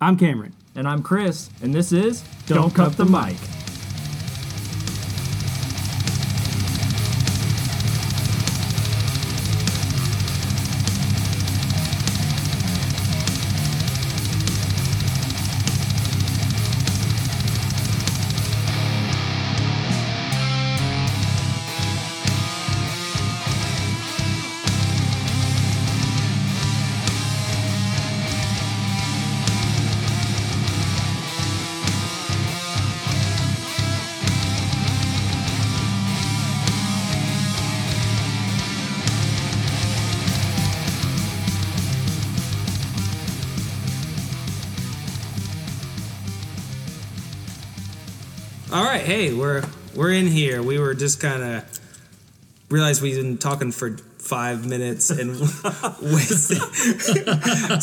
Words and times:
I'm 0.00 0.18
Cameron. 0.18 0.52
And 0.74 0.86
I'm 0.86 1.02
Chris, 1.02 1.48
and 1.62 1.74
this 1.74 1.90
is 1.90 2.22
Don't, 2.46 2.74
Cut, 2.74 2.98
the, 2.98 3.06
mic. 3.06 3.14
All 3.14 3.65
hey, 49.06 49.32
we're 49.32 49.62
we're 49.94 50.12
in 50.12 50.26
here. 50.26 50.62
We 50.62 50.78
were 50.78 50.92
just 50.94 51.20
kind 51.20 51.42
of 51.42 51.80
realized 52.68 53.00
we've 53.02 53.16
been 53.16 53.38
talking 53.38 53.70
for 53.72 53.96
five 54.18 54.66
minutes 54.66 55.10
and 55.10 55.38
wasted. 56.02 56.60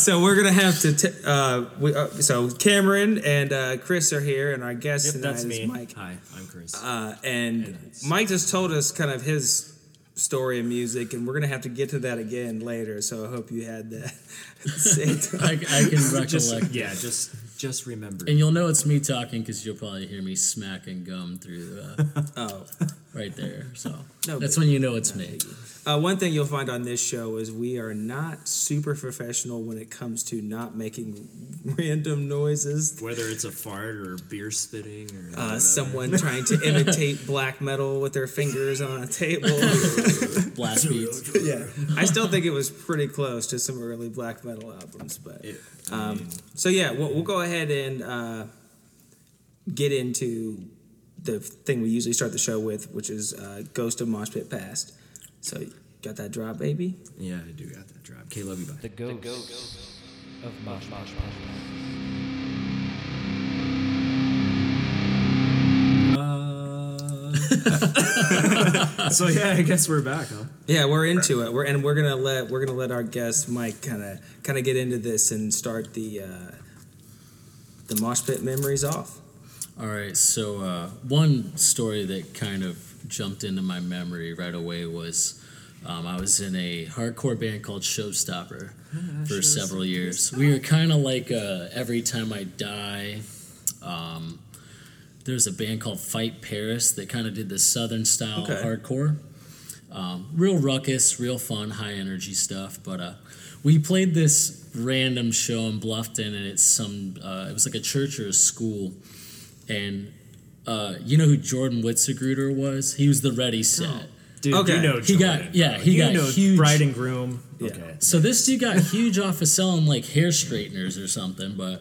so 0.00 0.22
we're 0.22 0.36
gonna 0.36 0.52
have 0.52 0.78
to. 0.80 0.92
T- 0.94 1.08
uh, 1.24 1.64
we, 1.80 1.94
uh, 1.94 2.08
so 2.08 2.50
Cameron 2.50 3.18
and 3.24 3.52
uh, 3.52 3.76
Chris 3.78 4.12
are 4.12 4.20
here, 4.20 4.52
and 4.52 4.62
our 4.62 4.74
guest 4.74 5.06
Yep, 5.06 5.14
tonight 5.14 5.28
that's 5.30 5.44
is 5.44 5.46
me. 5.48 5.66
Mike. 5.66 5.94
Hi, 5.94 6.16
I'm 6.36 6.46
Chris. 6.46 6.74
Uh, 6.82 7.16
and 7.24 7.62
it's- 7.68 8.04
Mike 8.04 8.28
just 8.28 8.50
told 8.50 8.70
us 8.72 8.92
kind 8.92 9.10
of 9.10 9.22
his 9.22 9.70
story 10.16 10.60
of 10.60 10.66
music, 10.66 11.14
and 11.14 11.26
we're 11.26 11.34
gonna 11.34 11.46
have 11.48 11.62
to 11.62 11.70
get 11.70 11.88
to 11.90 11.98
that 12.00 12.18
again 12.18 12.60
later. 12.60 13.00
So 13.00 13.24
I 13.24 13.28
hope 13.30 13.50
you 13.50 13.64
had 13.64 13.90
that. 13.90 14.12
I, 15.42 15.52
I 15.52 15.88
can 15.88 15.98
recollect. 16.12 16.30
just 16.30 16.70
yeah, 16.72 16.90
just 16.94 17.34
just 17.58 17.86
remember. 17.86 18.24
And 18.28 18.38
you'll 18.38 18.52
know 18.52 18.68
it's 18.68 18.84
me 18.86 19.00
talking 19.00 19.40
because 19.40 19.64
you'll 19.64 19.76
probably 19.76 20.06
hear 20.06 20.22
me 20.22 20.34
smacking 20.34 21.04
gum 21.04 21.38
through 21.38 21.80
uh, 21.80 22.22
oh. 22.36 22.66
right 23.14 23.34
there. 23.34 23.66
So 23.74 23.90
No 24.26 24.38
that's 24.38 24.56
big- 24.56 24.62
when 24.64 24.68
you 24.72 24.78
know 24.78 24.94
it's 24.96 25.14
me. 25.14 25.38
Uh, 25.86 26.00
one 26.00 26.16
thing 26.16 26.32
you'll 26.32 26.46
find 26.46 26.70
on 26.70 26.80
this 26.82 26.98
show 27.06 27.36
is 27.36 27.52
we 27.52 27.78
are 27.78 27.92
not 27.92 28.48
super 28.48 28.94
professional 28.94 29.62
when 29.62 29.76
it 29.76 29.90
comes 29.90 30.22
to 30.24 30.40
not 30.40 30.74
making 30.74 31.28
random 31.62 32.26
noises. 32.26 32.98
Whether 33.02 33.28
it's 33.28 33.44
a 33.44 33.52
fart 33.52 33.96
or 33.96 34.16
beer 34.30 34.50
spitting 34.50 35.10
or 35.14 35.38
Uh, 35.38 35.58
someone 35.58 36.10
trying 36.12 36.46
to 36.46 36.58
imitate 36.66 37.26
black 37.26 37.60
metal 37.60 38.00
with 38.00 38.14
their 38.14 38.26
fingers 38.26 38.80
on 38.80 39.02
a 39.02 39.06
table. 39.06 39.50
Blast 40.54 40.88
beats. 40.88 41.30
yeah, 41.42 41.66
I 41.98 42.06
still 42.06 42.28
think 42.28 42.46
it 42.46 42.50
was 42.50 42.70
pretty 42.70 43.06
close 43.08 43.48
to 43.48 43.58
some 43.58 43.82
early 43.82 44.08
black 44.08 44.42
metal 44.42 44.72
albums. 44.72 45.18
But 45.18 45.44
It- 45.44 45.60
I 45.83 45.83
um, 45.94 46.28
so 46.54 46.68
yeah, 46.68 46.90
we'll, 46.90 47.12
we'll 47.12 47.22
go 47.22 47.40
ahead 47.40 47.70
and 47.70 48.02
uh, 48.02 48.44
get 49.72 49.92
into 49.92 50.68
the 51.22 51.40
thing 51.40 51.82
we 51.82 51.88
usually 51.88 52.12
start 52.12 52.32
the 52.32 52.38
show 52.38 52.58
with, 52.60 52.92
which 52.92 53.10
is 53.10 53.32
uh, 53.34 53.62
Ghost 53.72 54.00
of 54.00 54.08
Mosh 54.08 54.30
Pit 54.30 54.50
Past. 54.50 54.92
So 55.40 55.64
got 56.02 56.16
that 56.16 56.32
drop, 56.32 56.58
baby? 56.58 56.96
yeah, 57.18 57.38
I 57.46 57.52
do 57.52 57.66
got 57.66 57.86
that 57.88 58.02
drop. 58.02 58.22
Okay, 58.24 58.42
love 58.42 58.60
you, 58.60 58.66
bye. 58.66 58.74
The 58.80 58.88
ghost, 58.88 60.00
of 60.44 60.52
Mosh 60.64 60.88
Mosh 60.90 61.12
Uh, 66.16 66.98
so 69.10 69.26
yeah, 69.28 69.54
I 69.56 69.62
guess 69.62 69.88
we're 69.88 70.02
back, 70.02 70.28
huh? 70.28 70.44
Yeah, 70.66 70.86
we're 70.86 71.06
into 71.06 71.42
it. 71.42 71.52
We're 71.52 71.64
and 71.64 71.84
we're 71.84 71.94
gonna 71.94 72.16
let 72.16 72.48
we're 72.48 72.64
gonna 72.64 72.78
let 72.78 72.90
our 72.90 73.02
guest 73.02 73.48
Mike 73.48 73.82
kind 73.82 74.02
of 74.02 74.18
kind 74.42 74.58
of 74.58 74.64
get 74.64 74.76
into 74.76 74.98
this 74.98 75.30
and 75.30 75.52
start 75.52 75.92
the 75.94 76.22
uh, 76.22 76.50
the 77.88 78.00
mosh 78.00 78.24
pit 78.24 78.42
memories 78.42 78.82
off. 78.84 79.18
All 79.78 79.86
right. 79.88 80.16
So 80.16 80.60
uh, 80.60 80.88
one 81.06 81.56
story 81.56 82.04
that 82.06 82.32
kind 82.34 82.62
of 82.62 82.78
jumped 83.08 83.44
into 83.44 83.60
my 83.62 83.80
memory 83.80 84.32
right 84.34 84.54
away 84.54 84.86
was. 84.86 85.40
Um, 85.86 86.06
I 86.06 86.18
was 86.18 86.40
in 86.40 86.56
a 86.56 86.86
hardcore 86.86 87.38
band 87.38 87.62
called 87.62 87.82
Showstopper 87.82 88.70
for 89.28 89.42
several 89.42 89.84
years. 89.84 90.32
We 90.32 90.50
were 90.50 90.58
kind 90.58 90.90
of 90.90 91.00
like 91.00 91.30
uh, 91.30 91.68
Every 91.74 92.00
Time 92.00 92.32
I 92.32 92.44
Die. 92.44 93.20
Um, 93.82 94.38
there's 95.26 95.46
a 95.46 95.52
band 95.52 95.82
called 95.82 96.00
Fight 96.00 96.40
Paris 96.40 96.90
that 96.92 97.10
kind 97.10 97.26
of 97.26 97.34
did 97.34 97.50
the 97.50 97.58
southern 97.58 98.06
style 98.06 98.44
Okay. 98.44 98.54
hardcore. 98.64 99.16
Um, 99.94 100.28
real 100.34 100.58
ruckus, 100.58 101.20
real 101.20 101.38
fun, 101.38 101.70
high 101.70 101.92
energy 101.92 102.34
stuff. 102.34 102.78
But 102.82 103.00
uh, 103.00 103.12
we 103.62 103.78
played 103.78 104.12
this 104.14 104.68
random 104.74 105.30
show 105.32 105.60
in 105.68 105.78
Bluffton, 105.80 106.26
and 106.34 106.46
it's 106.46 106.62
some. 106.64 107.14
Uh, 107.22 107.46
it 107.48 107.52
was 107.52 107.64
like 107.64 107.76
a 107.76 107.80
church 107.80 108.18
or 108.18 108.26
a 108.28 108.32
school, 108.32 108.92
and 109.68 110.12
uh, 110.66 110.94
you 111.04 111.16
know 111.16 111.26
who 111.26 111.36
Jordan 111.36 111.82
Witzigreuter 111.82 112.54
was? 112.54 112.94
He 112.94 113.06
was 113.08 113.20
the 113.22 113.32
Ready 113.32 113.62
Set. 113.62 114.06
Dude, 114.40 114.54
Okay. 114.54 114.76
you 114.76 114.82
know 114.82 115.00
He 115.00 115.16
got- 115.16 115.36
Jordan, 115.36 115.50
yeah, 115.54 115.78
he 115.78 115.92
you 115.92 116.02
got 116.02 116.12
know 116.12 116.26
huge- 116.26 116.58
bride 116.58 116.82
and 116.82 116.92
groom. 116.92 117.42
Yeah. 117.60 117.68
Okay. 117.70 117.94
So 118.00 118.18
this 118.18 118.44
dude 118.44 118.60
got 118.60 118.76
huge 118.78 119.18
off 119.18 119.40
of 119.40 119.48
selling 119.48 119.86
like 119.86 120.04
hair 120.04 120.32
straighteners 120.32 120.98
or 120.98 121.08
something, 121.08 121.54
but 121.56 121.80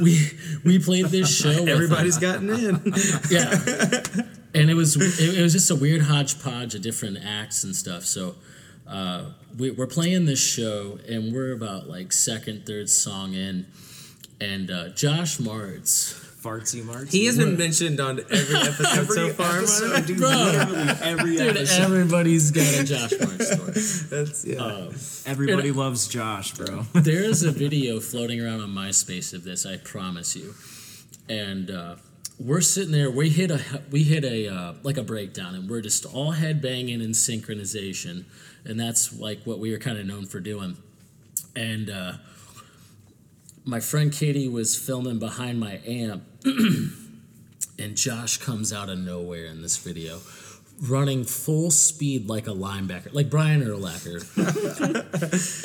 we 0.00 0.18
we 0.64 0.78
played 0.78 1.06
this 1.06 1.28
show. 1.36 1.48
with 1.50 1.58
him. 1.62 1.68
Everybody's 1.68 2.16
gotten 2.16 2.48
in. 2.48 2.94
yeah, 3.30 4.02
and 4.54 4.70
it 4.70 4.74
was 4.74 4.96
it, 4.96 5.38
it 5.38 5.42
was 5.42 5.52
just 5.52 5.70
a 5.70 5.76
weird 5.76 6.02
hodgepodge 6.02 6.74
of 6.74 6.82
different 6.82 7.18
acts 7.24 7.64
and 7.64 7.74
stuff. 7.74 8.04
So 8.04 8.34
uh, 8.86 9.30
we, 9.56 9.70
we're 9.70 9.86
playing 9.86 10.24
this 10.26 10.44
show, 10.44 10.98
and 11.08 11.32
we're 11.32 11.52
about 11.52 11.88
like 11.88 12.12
second, 12.12 12.66
third 12.66 12.88
song 12.88 13.34
in, 13.34 13.66
and 14.40 14.70
uh, 14.70 14.88
Josh 14.90 15.38
Martz. 15.38 16.26
Fartsy 16.40 16.80
Martsy. 16.82 17.10
he 17.12 17.26
has 17.26 17.36
been 17.36 17.58
mentioned 17.58 18.00
on 18.00 18.18
every 18.18 18.56
episode 18.56 19.06
so 19.12 19.28
far. 19.34 19.58
episode, 19.58 20.06
dude, 20.06 20.16
Bro. 20.20 20.30
every 21.02 21.36
Dude, 21.36 21.54
episode. 21.54 21.82
everybody's 21.82 22.50
got 22.50 22.78
a 22.80 22.82
Josh 22.84 23.10
Martz 23.10 23.42
story. 23.42 24.22
That's 24.24 24.44
yeah. 24.46 24.62
Uh, 24.64 24.90
Everybody 25.30 25.70
loves 25.70 26.08
Josh, 26.08 26.54
bro. 26.54 26.86
there 26.94 27.22
is 27.24 27.42
a 27.42 27.50
video 27.50 28.00
floating 28.00 28.40
around 28.40 28.62
on 28.62 28.70
MySpace 28.70 29.34
of 29.34 29.44
this. 29.44 29.66
I 29.66 29.76
promise 29.76 30.34
you. 30.34 30.54
And 31.28 31.70
uh, 31.70 31.96
we're 32.40 32.62
sitting 32.62 32.92
there. 32.92 33.10
We 33.10 33.28
hit 33.28 33.50
a 33.50 33.60
we 33.90 34.02
hit 34.02 34.24
a 34.24 34.48
uh, 34.48 34.74
like 34.82 34.96
a 34.96 35.02
breakdown, 35.02 35.54
and 35.54 35.68
we're 35.68 35.82
just 35.82 36.06
all 36.06 36.32
head 36.32 36.62
banging 36.62 37.00
in 37.00 37.10
synchronization, 37.10 38.24
and 38.64 38.80
that's 38.80 39.18
like 39.18 39.42
what 39.44 39.58
we 39.58 39.70
were 39.70 39.78
kind 39.78 39.98
of 39.98 40.06
known 40.06 40.24
for 40.24 40.40
doing. 40.40 40.78
And 41.54 41.90
uh, 41.90 42.12
my 43.64 43.80
friend 43.80 44.10
Katie 44.10 44.48
was 44.48 44.74
filming 44.74 45.18
behind 45.18 45.60
my 45.60 45.80
amp, 45.86 46.24
and 47.78 47.96
Josh 47.96 48.38
comes 48.38 48.72
out 48.72 48.88
of 48.88 48.98
nowhere 48.98 49.44
in 49.44 49.60
this 49.60 49.76
video. 49.76 50.20
Running 50.82 51.24
full 51.24 51.70
speed 51.70 52.26
like 52.26 52.46
a 52.46 52.52
linebacker, 52.52 53.12
like 53.12 53.28
Brian 53.28 53.60
Urlacher 53.62 54.20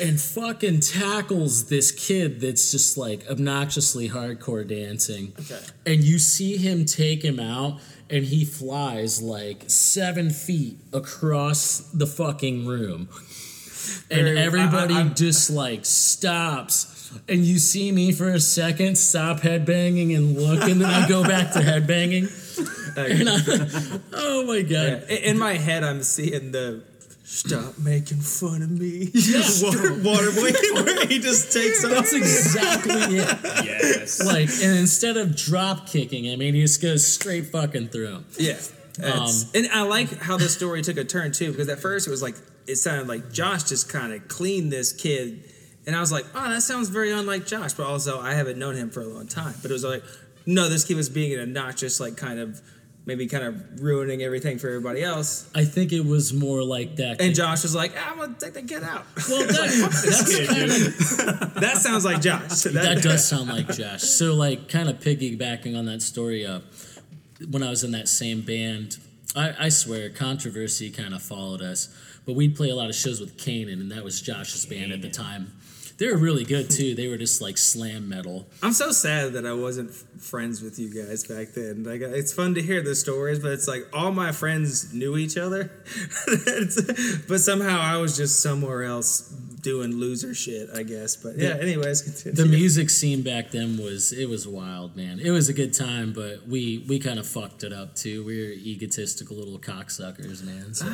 and 0.00 0.20
fucking 0.20 0.80
tackles 0.80 1.68
this 1.70 1.90
kid 1.90 2.42
that's 2.42 2.70
just 2.70 2.98
like 2.98 3.26
obnoxiously 3.30 4.10
hardcore 4.10 4.68
dancing. 4.68 5.32
Okay. 5.40 5.58
And 5.86 6.04
you 6.04 6.18
see 6.18 6.58
him 6.58 6.84
take 6.84 7.22
him 7.24 7.40
out, 7.40 7.80
and 8.10 8.26
he 8.26 8.44
flies 8.44 9.22
like 9.22 9.64
seven 9.68 10.28
feet 10.28 10.80
across 10.92 11.78
the 11.94 12.06
fucking 12.06 12.66
room. 12.66 13.08
And 14.10 14.20
Very- 14.22 14.38
I- 14.38 14.42
I- 14.42 14.44
everybody 14.44 14.94
I'm- 14.96 15.14
just 15.14 15.48
like 15.48 15.86
stops. 15.86 16.92
And 17.28 17.44
you 17.46 17.58
see 17.58 17.90
me 17.90 18.12
for 18.12 18.28
a 18.30 18.40
second 18.40 18.98
stop 18.98 19.40
headbanging 19.40 20.14
and 20.14 20.36
look, 20.36 20.68
and 20.68 20.78
then 20.80 20.90
I 20.90 21.08
go 21.08 21.22
back 21.22 21.52
to 21.52 21.60
headbanging. 21.60 22.28
And 22.96 23.28
I, 23.28 24.00
oh 24.12 24.44
my 24.46 24.62
god. 24.62 25.04
In 25.08 25.36
in 25.36 25.38
my 25.38 25.54
head, 25.54 25.84
I'm 25.84 26.02
seeing 26.02 26.52
the 26.52 26.82
stop 27.24 27.76
making 27.78 28.18
fun 28.20 28.62
of 28.62 28.70
me. 28.70 29.10
Yes. 29.14 29.62
water, 29.62 29.94
water 29.94 30.30
boy, 30.30 30.52
where 30.74 31.06
he 31.06 31.18
just 31.18 31.52
takes 31.52 31.84
off. 31.84 31.90
That's 31.90 32.12
exactly 32.12 32.94
it. 32.94 33.38
yes. 33.64 34.24
like 34.24 34.48
and 34.48 34.78
instead 34.78 35.16
of 35.16 35.36
drop 35.36 35.88
kicking 35.88 36.30
I 36.30 36.36
mean, 36.36 36.54
he 36.54 36.62
just 36.62 36.80
goes 36.80 37.06
straight 37.06 37.46
fucking 37.46 37.88
through 37.88 38.08
him. 38.08 38.24
Yeah. 38.38 38.58
Um, 39.02 39.30
and 39.54 39.68
I 39.72 39.82
like 39.82 40.20
how 40.20 40.38
the 40.38 40.48
story 40.48 40.80
took 40.82 40.96
a 40.96 41.04
turn 41.04 41.32
too, 41.32 41.50
because 41.50 41.68
at 41.68 41.80
first 41.80 42.06
it 42.06 42.10
was 42.10 42.22
like 42.22 42.36
it 42.66 42.76
sounded 42.76 43.08
like 43.08 43.30
Josh 43.32 43.64
just 43.64 43.88
kind 43.88 44.12
of 44.12 44.26
cleaned 44.28 44.72
this 44.72 44.92
kid, 44.92 45.44
and 45.86 45.94
I 45.94 46.00
was 46.00 46.10
like, 46.10 46.24
oh, 46.34 46.50
that 46.50 46.62
sounds 46.62 46.88
very 46.88 47.12
unlike 47.12 47.46
Josh. 47.46 47.74
But 47.74 47.86
also, 47.86 48.20
I 48.20 48.34
haven't 48.34 48.58
known 48.58 48.74
him 48.74 48.90
for 48.90 49.02
a 49.02 49.06
long 49.06 49.28
time. 49.28 49.54
But 49.62 49.70
it 49.70 49.74
was 49.74 49.84
like, 49.84 50.02
no, 50.46 50.68
this 50.68 50.84
kid 50.84 50.96
was 50.96 51.08
being 51.08 51.38
obnoxious, 51.38 52.00
like 52.00 52.16
kind 52.16 52.38
of 52.38 52.62
maybe 53.04 53.26
kind 53.28 53.44
of 53.44 53.82
ruining 53.82 54.22
everything 54.22 54.58
for 54.58 54.68
everybody 54.68 55.02
else. 55.02 55.48
I 55.54 55.64
think 55.64 55.92
it 55.92 56.04
was 56.04 56.32
more 56.32 56.62
like 56.62 56.96
that. 56.96 57.20
And 57.20 57.34
Josh 57.34 57.62
was 57.62 57.74
like, 57.74 57.92
"I'm 57.96 58.18
gonna 58.18 58.34
take 58.38 58.54
the 58.54 58.62
kid 58.62 58.82
out." 58.82 59.04
well, 59.28 59.46
that, 59.46 61.44
of 61.54 61.54
that 61.60 61.76
sounds 61.78 62.04
like 62.04 62.20
Josh. 62.20 62.62
that 62.62 63.00
does 63.02 63.26
sound 63.26 63.48
like 63.48 63.68
Josh. 63.68 64.02
So 64.02 64.34
like 64.34 64.68
kind 64.68 64.88
of 64.88 65.00
piggybacking 65.00 65.76
on 65.78 65.86
that 65.86 66.02
story, 66.02 66.44
uh, 66.46 66.60
when 67.50 67.62
I 67.62 67.70
was 67.70 67.84
in 67.84 67.92
that 67.92 68.08
same 68.08 68.42
band, 68.42 68.98
I, 69.34 69.54
I 69.58 69.68
swear 69.68 70.10
controversy 70.10 70.90
kind 70.90 71.14
of 71.14 71.22
followed 71.22 71.62
us, 71.62 71.94
but 72.24 72.34
we'd 72.34 72.56
play 72.56 72.70
a 72.70 72.74
lot 72.74 72.88
of 72.88 72.94
shows 72.94 73.20
with 73.20 73.36
Kanan, 73.36 73.74
and 73.74 73.92
that 73.92 74.04
was 74.04 74.20
Josh's 74.20 74.66
band 74.66 74.92
at 74.92 75.02
the 75.02 75.10
time. 75.10 75.52
They 75.98 76.08
were 76.10 76.18
really 76.18 76.44
good 76.44 76.68
too. 76.68 76.94
They 76.94 77.08
were 77.08 77.16
just 77.16 77.40
like 77.40 77.56
slam 77.56 78.08
metal. 78.08 78.46
I'm 78.62 78.72
so 78.72 78.90
sad 78.92 79.32
that 79.32 79.46
I 79.46 79.54
wasn't 79.54 79.90
f- 79.90 80.04
friends 80.22 80.60
with 80.60 80.78
you 80.78 80.92
guys 80.92 81.24
back 81.26 81.54
then. 81.54 81.84
Like, 81.84 82.02
it's 82.02 82.32
fun 82.32 82.54
to 82.54 82.62
hear 82.62 82.82
the 82.82 82.94
stories, 82.94 83.38
but 83.38 83.52
it's 83.52 83.66
like 83.66 83.86
all 83.94 84.12
my 84.12 84.32
friends 84.32 84.92
knew 84.92 85.16
each 85.16 85.38
other, 85.38 85.70
but 87.28 87.40
somehow 87.40 87.80
I 87.80 87.96
was 87.96 88.16
just 88.16 88.40
somewhere 88.40 88.82
else 88.84 89.34
doing 89.66 89.96
loser 89.96 90.32
shit, 90.34 90.68
I 90.74 90.82
guess. 90.84 91.16
But 91.16 91.38
yeah, 91.38 91.56
anyways, 91.60 92.02
continue. 92.02 92.36
The 92.36 92.46
music 92.46 92.90
scene 92.90 93.22
back 93.22 93.50
then 93.50 93.78
was 93.78 94.12
it 94.12 94.28
was 94.28 94.46
wild, 94.46 94.96
man. 94.96 95.18
It 95.18 95.30
was 95.30 95.48
a 95.48 95.52
good 95.52 95.72
time, 95.72 96.12
but 96.12 96.46
we 96.46 96.84
we 96.86 96.98
kind 96.98 97.18
of 97.18 97.26
fucked 97.26 97.64
it 97.64 97.72
up 97.72 97.94
too. 97.94 98.24
We 98.24 98.38
were 98.38 98.52
egotistical 98.52 99.36
little 99.36 99.58
cocksuckers, 99.58 100.44
man. 100.44 100.74
So, 100.74 100.86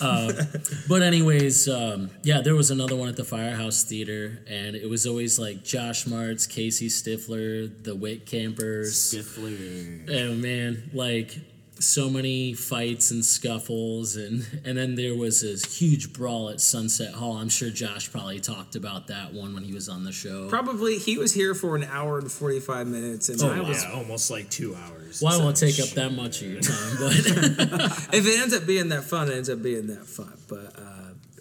uh, 0.00 0.32
but 0.88 1.02
anyways, 1.02 1.68
um, 1.68 2.10
yeah, 2.22 2.40
there 2.40 2.54
was 2.54 2.70
another 2.70 2.96
one 2.96 3.08
at 3.08 3.16
the 3.16 3.24
Firehouse 3.24 3.84
Theater, 3.84 4.03
and 4.08 4.74
it 4.76 4.88
was 4.88 5.06
always 5.06 5.38
like 5.38 5.64
Josh 5.64 6.04
Martz, 6.04 6.48
Casey 6.48 6.88
Stifler, 6.88 7.70
the 7.82 7.94
Wit 7.94 8.26
Campers. 8.26 8.94
Stifler. 8.94 10.08
Oh 10.14 10.34
man, 10.34 10.90
like 10.92 11.36
so 11.80 12.08
many 12.08 12.54
fights 12.54 13.10
and 13.10 13.24
scuffles 13.24 14.14
and 14.14 14.46
and 14.64 14.78
then 14.78 14.94
there 14.94 15.14
was 15.14 15.42
this 15.42 15.76
huge 15.78 16.12
brawl 16.12 16.48
at 16.48 16.60
Sunset 16.60 17.12
Hall. 17.14 17.36
I'm 17.36 17.48
sure 17.48 17.68
Josh 17.68 18.10
probably 18.12 18.38
talked 18.38 18.76
about 18.76 19.08
that 19.08 19.32
one 19.34 19.54
when 19.54 19.64
he 19.64 19.74
was 19.74 19.88
on 19.88 20.04
the 20.04 20.12
show. 20.12 20.48
Probably 20.48 20.98
he 20.98 21.18
was 21.18 21.34
here 21.34 21.52
for 21.52 21.74
an 21.74 21.82
hour 21.84 22.18
and 22.18 22.30
45 22.30 22.86
minutes, 22.86 23.28
and 23.28 23.42
Oh, 23.42 23.50
I 23.52 23.60
was. 23.60 23.84
almost 23.92 24.30
like 24.30 24.48
two 24.50 24.74
hours. 24.76 25.20
Well, 25.20 25.40
I 25.40 25.44
won't 25.44 25.58
So, 25.58 25.66
take 25.66 25.80
up 25.80 25.88
that 25.90 26.10
much 26.12 26.42
of 26.42 26.48
your 26.52 26.60
time, 26.60 26.96
but 26.98 27.12
If 28.14 28.26
it 28.26 28.40
ends 28.40 28.54
up 28.54 28.66
being 28.66 28.88
that 28.90 29.02
fun, 29.04 29.28
it 29.28 29.34
ends 29.34 29.50
up 29.50 29.60
being 29.60 29.88
that 29.88 30.06
fun. 30.06 30.32
But 30.48 30.78
uh, 30.78 30.93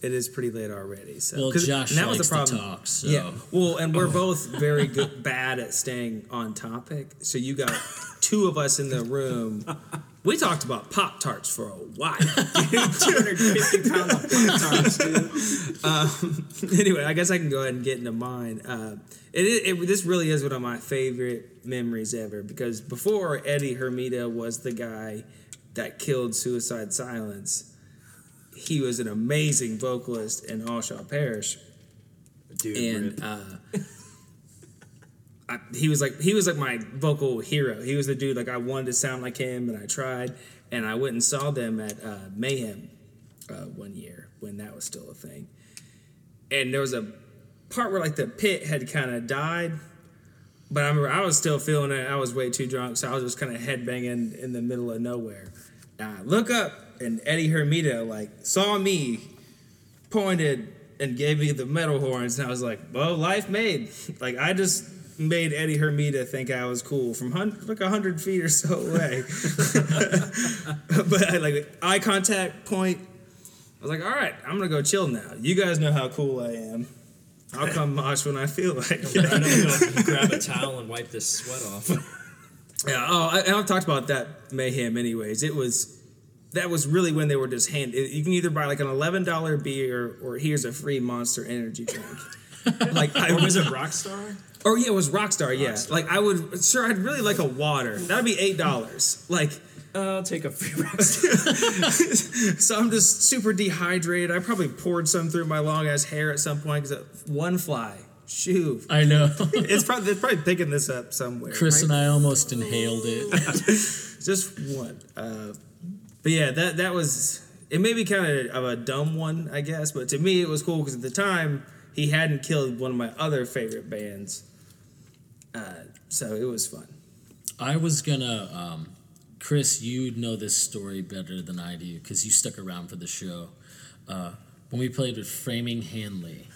it 0.03 0.11
is 0.13 0.27
pretty 0.29 0.51
late 0.51 0.69
already. 0.71 1.19
So 1.19 1.37
Well, 1.37 1.51
Josh 1.51 1.91
and 1.91 1.99
that 1.99 2.07
was 2.07 2.17
the 2.17 2.25
problem. 2.25 2.57
talk, 2.57 2.87
so- 2.87 3.07
Yeah. 3.07 3.31
Well, 3.51 3.77
and 3.77 3.95
we're 3.95 4.07
both 4.09 4.47
very 4.47 4.87
good, 4.97 5.23
bad 5.23 5.59
at 5.59 5.73
staying 5.73 6.25
on 6.29 6.53
topic. 6.53 7.07
So 7.21 7.37
you 7.37 7.55
got 7.55 7.71
two 8.21 8.47
of 8.47 8.57
us 8.57 8.79
in 8.79 8.89
the 8.89 9.01
room. 9.03 9.65
We 10.25 10.37
talked 10.37 10.63
about 10.63 10.89
Pop 10.89 11.19
Tarts 11.19 11.53
for 11.53 11.67
a 11.67 11.71
while. 11.71 12.15
250 12.17 13.89
pounds 13.89 14.13
of 14.13 14.31
Pop 14.47 14.61
Tarts, 14.61 14.97
dude. 14.97 15.85
Um, 15.85 16.47
anyway, 16.79 17.03
I 17.03 17.13
guess 17.13 17.29
I 17.31 17.37
can 17.37 17.49
go 17.49 17.59
ahead 17.61 17.75
and 17.75 17.83
get 17.83 17.97
into 17.97 18.11
mine. 18.11 18.61
Uh, 18.61 18.97
it, 19.33 19.41
it, 19.41 19.67
it, 19.79 19.87
this 19.87 20.05
really 20.05 20.29
is 20.29 20.43
one 20.43 20.51
of 20.53 20.61
my 20.61 20.77
favorite 20.77 21.65
memories 21.65 22.13
ever 22.13 22.43
because 22.43 22.79
before 22.81 23.41
Eddie 23.45 23.75
Hermida 23.75 24.31
was 24.31 24.59
the 24.59 24.71
guy 24.71 25.23
that 25.73 25.99
killed 25.99 26.35
Suicide 26.35 26.93
Silence, 26.93 27.72
he 28.55 28.81
was 28.81 28.99
an 28.99 29.07
amazing 29.07 29.77
vocalist 29.77 30.45
in 30.45 30.67
All 30.67 30.81
Shall 30.81 31.03
Perish 31.03 31.57
Dude, 32.57 32.77
and 32.77 33.23
uh, 33.23 33.79
I, 35.49 35.57
he 35.75 35.89
was 35.89 36.01
like 36.01 36.19
he 36.21 36.33
was 36.33 36.47
like 36.47 36.57
my 36.57 36.79
vocal 36.93 37.39
hero. 37.39 37.81
He 37.81 37.95
was 37.95 38.07
the 38.07 38.15
dude 38.15 38.37
like 38.37 38.49
I 38.49 38.57
wanted 38.57 38.87
to 38.87 38.93
sound 38.93 39.21
like 39.21 39.37
him, 39.37 39.69
and 39.69 39.81
I 39.81 39.85
tried. 39.85 40.35
And 40.71 40.87
I 40.87 40.95
went 40.95 41.13
and 41.13 41.23
saw 41.23 41.51
them 41.51 41.79
at 41.79 42.03
uh, 42.03 42.29
Mayhem 42.35 42.89
uh, 43.47 43.65
one 43.65 43.93
year 43.93 44.29
when 44.39 44.57
that 44.57 44.73
was 44.73 44.83
still 44.83 45.07
a 45.11 45.13
thing. 45.13 45.47
And 46.49 46.73
there 46.73 46.81
was 46.81 46.93
a 46.93 47.13
part 47.69 47.91
where 47.91 48.01
like 48.01 48.15
the 48.15 48.25
pit 48.25 48.65
had 48.65 48.91
kind 48.91 49.11
of 49.11 49.27
died, 49.27 49.73
but 50.71 50.83
I 50.83 50.87
remember 50.87 51.11
I 51.11 51.21
was 51.21 51.37
still 51.37 51.59
feeling 51.59 51.91
it. 51.91 52.09
I 52.09 52.15
was 52.15 52.33
way 52.33 52.49
too 52.49 52.65
drunk, 52.65 52.97
so 52.97 53.07
I 53.07 53.13
was 53.13 53.23
just 53.23 53.39
kind 53.39 53.55
of 53.55 53.61
headbanging 53.61 54.35
in 54.35 54.53
the 54.53 54.61
middle 54.63 54.91
of 54.91 54.99
nowhere. 54.99 55.53
And 55.99 56.17
I 56.17 56.21
look 56.23 56.49
up, 56.49 56.71
and 57.03 57.21
Eddie 57.25 57.49
Hermida 57.49 58.07
like 58.07 58.29
saw 58.43 58.77
me, 58.77 59.19
pointed, 60.09 60.73
and 60.99 61.17
gave 61.17 61.39
me 61.39 61.51
the 61.51 61.65
metal 61.65 61.99
horns, 61.99 62.39
and 62.39 62.47
I 62.47 62.49
was 62.49 62.61
like, 62.61 62.79
"Well, 62.91 63.15
life 63.15 63.49
made." 63.49 63.89
Like 64.19 64.37
I 64.37 64.53
just 64.53 64.89
made 65.19 65.53
Eddie 65.53 65.77
Hermida 65.77 66.27
think 66.27 66.49
I 66.49 66.65
was 66.65 66.81
cool 66.81 67.13
from 67.13 67.31
hun- 67.31 67.59
like 67.67 67.81
a 67.81 67.89
hundred 67.89 68.21
feet 68.21 68.43
or 68.43 68.49
so 68.49 68.79
away. 68.79 69.23
but 71.09 71.29
I, 71.29 71.37
like 71.37 71.77
eye 71.81 71.99
contact, 71.99 72.65
point. 72.65 72.99
I 72.99 73.81
was 73.81 73.91
like, 73.91 74.03
"All 74.03 74.09
right, 74.09 74.33
I'm 74.47 74.57
gonna 74.57 74.69
go 74.69 74.81
chill 74.81 75.07
now. 75.07 75.33
You 75.39 75.55
guys 75.55 75.79
know 75.79 75.91
how 75.91 76.09
cool 76.09 76.39
I 76.39 76.53
am." 76.53 76.87
I'll 77.55 77.67
come 77.67 77.95
mosh 77.95 78.25
when 78.25 78.37
I 78.37 78.47
feel 78.47 78.75
like 78.75 78.91
it. 78.91 80.05
Grab 80.05 80.31
a 80.31 80.39
towel 80.39 80.79
and 80.79 80.89
wipe 80.89 81.09
this 81.09 81.29
sweat 81.29 81.63
off. 81.73 81.89
Yeah. 82.87 83.05
Oh, 83.07 83.29
I, 83.31 83.39
and 83.41 83.55
I've 83.55 83.65
talked 83.65 83.85
about 83.85 84.07
that 84.07 84.51
mayhem. 84.51 84.97
Anyways, 84.97 85.43
it 85.43 85.55
was 85.55 85.92
that 86.53 86.69
was 86.69 86.87
really 86.87 87.11
when 87.11 87.27
they 87.27 87.35
were 87.35 87.47
just 87.47 87.69
hand. 87.71 87.93
You 87.93 88.23
can 88.23 88.33
either 88.33 88.49
buy 88.49 88.65
like 88.65 88.79
an 88.79 88.87
eleven 88.87 89.23
dollar 89.23 89.57
beer 89.57 90.15
or 90.23 90.37
here's 90.37 90.65
a 90.65 90.71
free 90.71 90.99
Monster 90.99 91.45
Energy 91.45 91.85
drink. 91.85 92.05
like 92.93 93.15
I 93.15 93.33
was, 93.33 93.55
it 93.57 93.65
Rockstar? 93.67 94.35
or 94.63 94.77
yeah, 94.77 94.87
it 94.87 94.93
was 94.93 95.09
Rockstar. 95.09 95.57
Yeah. 95.57 95.71
Rockstar. 95.73 95.91
Like 95.91 96.09
I 96.09 96.19
would 96.19 96.63
sure 96.63 96.85
I'd 96.89 96.97
really 96.97 97.21
like 97.21 97.39
a 97.39 97.43
water. 97.43 97.97
That'd 97.99 98.23
be 98.25 98.39
eight 98.39 98.57
dollars. 98.57 99.25
Like 99.29 99.51
Uh, 99.95 100.15
I'll 100.15 100.23
take 100.23 100.45
a 100.45 100.49
free 100.51 100.69
Rockstar. 100.83 102.59
so, 102.59 102.79
I'm 102.79 102.89
just 102.89 103.23
super 103.23 103.53
dehydrated. 103.53 104.31
I 104.35 104.39
probably 104.39 104.67
poured 104.69 105.07
some 105.07 105.29
through 105.29 105.45
my 105.45 105.59
long 105.59 105.87
ass 105.87 106.05
hair 106.05 106.31
at 106.31 106.39
some 106.39 106.61
point 106.61 106.87
because 106.89 107.03
one 107.27 107.57
fly. 107.57 107.97
Shoo. 108.25 108.81
I 108.89 109.03
know 109.03 109.25
It's 109.53 109.83
probably 109.83 110.09
it's 110.09 110.19
probably 110.19 110.37
picking 110.37 110.69
this 110.69 110.89
up 110.89 111.13
somewhere. 111.13 111.51
Chris 111.53 111.75
right? 111.75 111.83
and 111.83 111.93
I 111.93 112.07
almost 112.07 112.51
inhaled 112.53 113.03
it. 113.05 113.29
just 114.23 114.57
one. 114.75 114.99
Uh, 115.17 115.53
but 116.23 116.31
yeah, 116.31 116.51
that 116.51 116.77
that 116.77 116.93
was 116.93 117.45
it. 117.69 117.79
May 117.79 117.93
be 117.93 118.05
kind 118.05 118.49
of 118.49 118.63
a 118.63 118.75
dumb 118.75 119.15
one, 119.15 119.49
I 119.53 119.61
guess, 119.61 119.91
but 119.91 120.09
to 120.09 120.17
me 120.17 120.41
it 120.41 120.47
was 120.47 120.63
cool 120.63 120.79
because 120.79 120.95
at 120.95 121.01
the 121.01 121.11
time 121.11 121.63
he 121.93 122.09
hadn't 122.09 122.43
killed 122.43 122.79
one 122.79 122.91
of 122.91 122.97
my 122.97 123.11
other 123.19 123.45
favorite 123.45 123.89
bands, 123.89 124.43
uh, 125.53 125.73
so 126.09 126.33
it 126.33 126.45
was 126.45 126.65
fun. 126.65 126.87
I 127.59 127.77
was 127.77 128.01
gonna, 128.01 128.49
um, 128.53 128.95
Chris, 129.39 129.81
You'd 129.81 130.17
know 130.17 130.35
this 130.35 130.55
story 130.55 131.01
better 131.01 131.41
than 131.41 131.59
I 131.59 131.75
do 131.75 131.99
because 131.99 132.25
you 132.25 132.31
stuck 132.31 132.57
around 132.57 132.87
for 132.87 132.95
the 132.95 133.07
show. 133.07 133.49
Uh, 134.07 134.31
when 134.69 134.79
we 134.79 134.89
played 134.89 135.17
with 135.17 135.29
Framing 135.29 135.83
Hanley, 135.83 136.47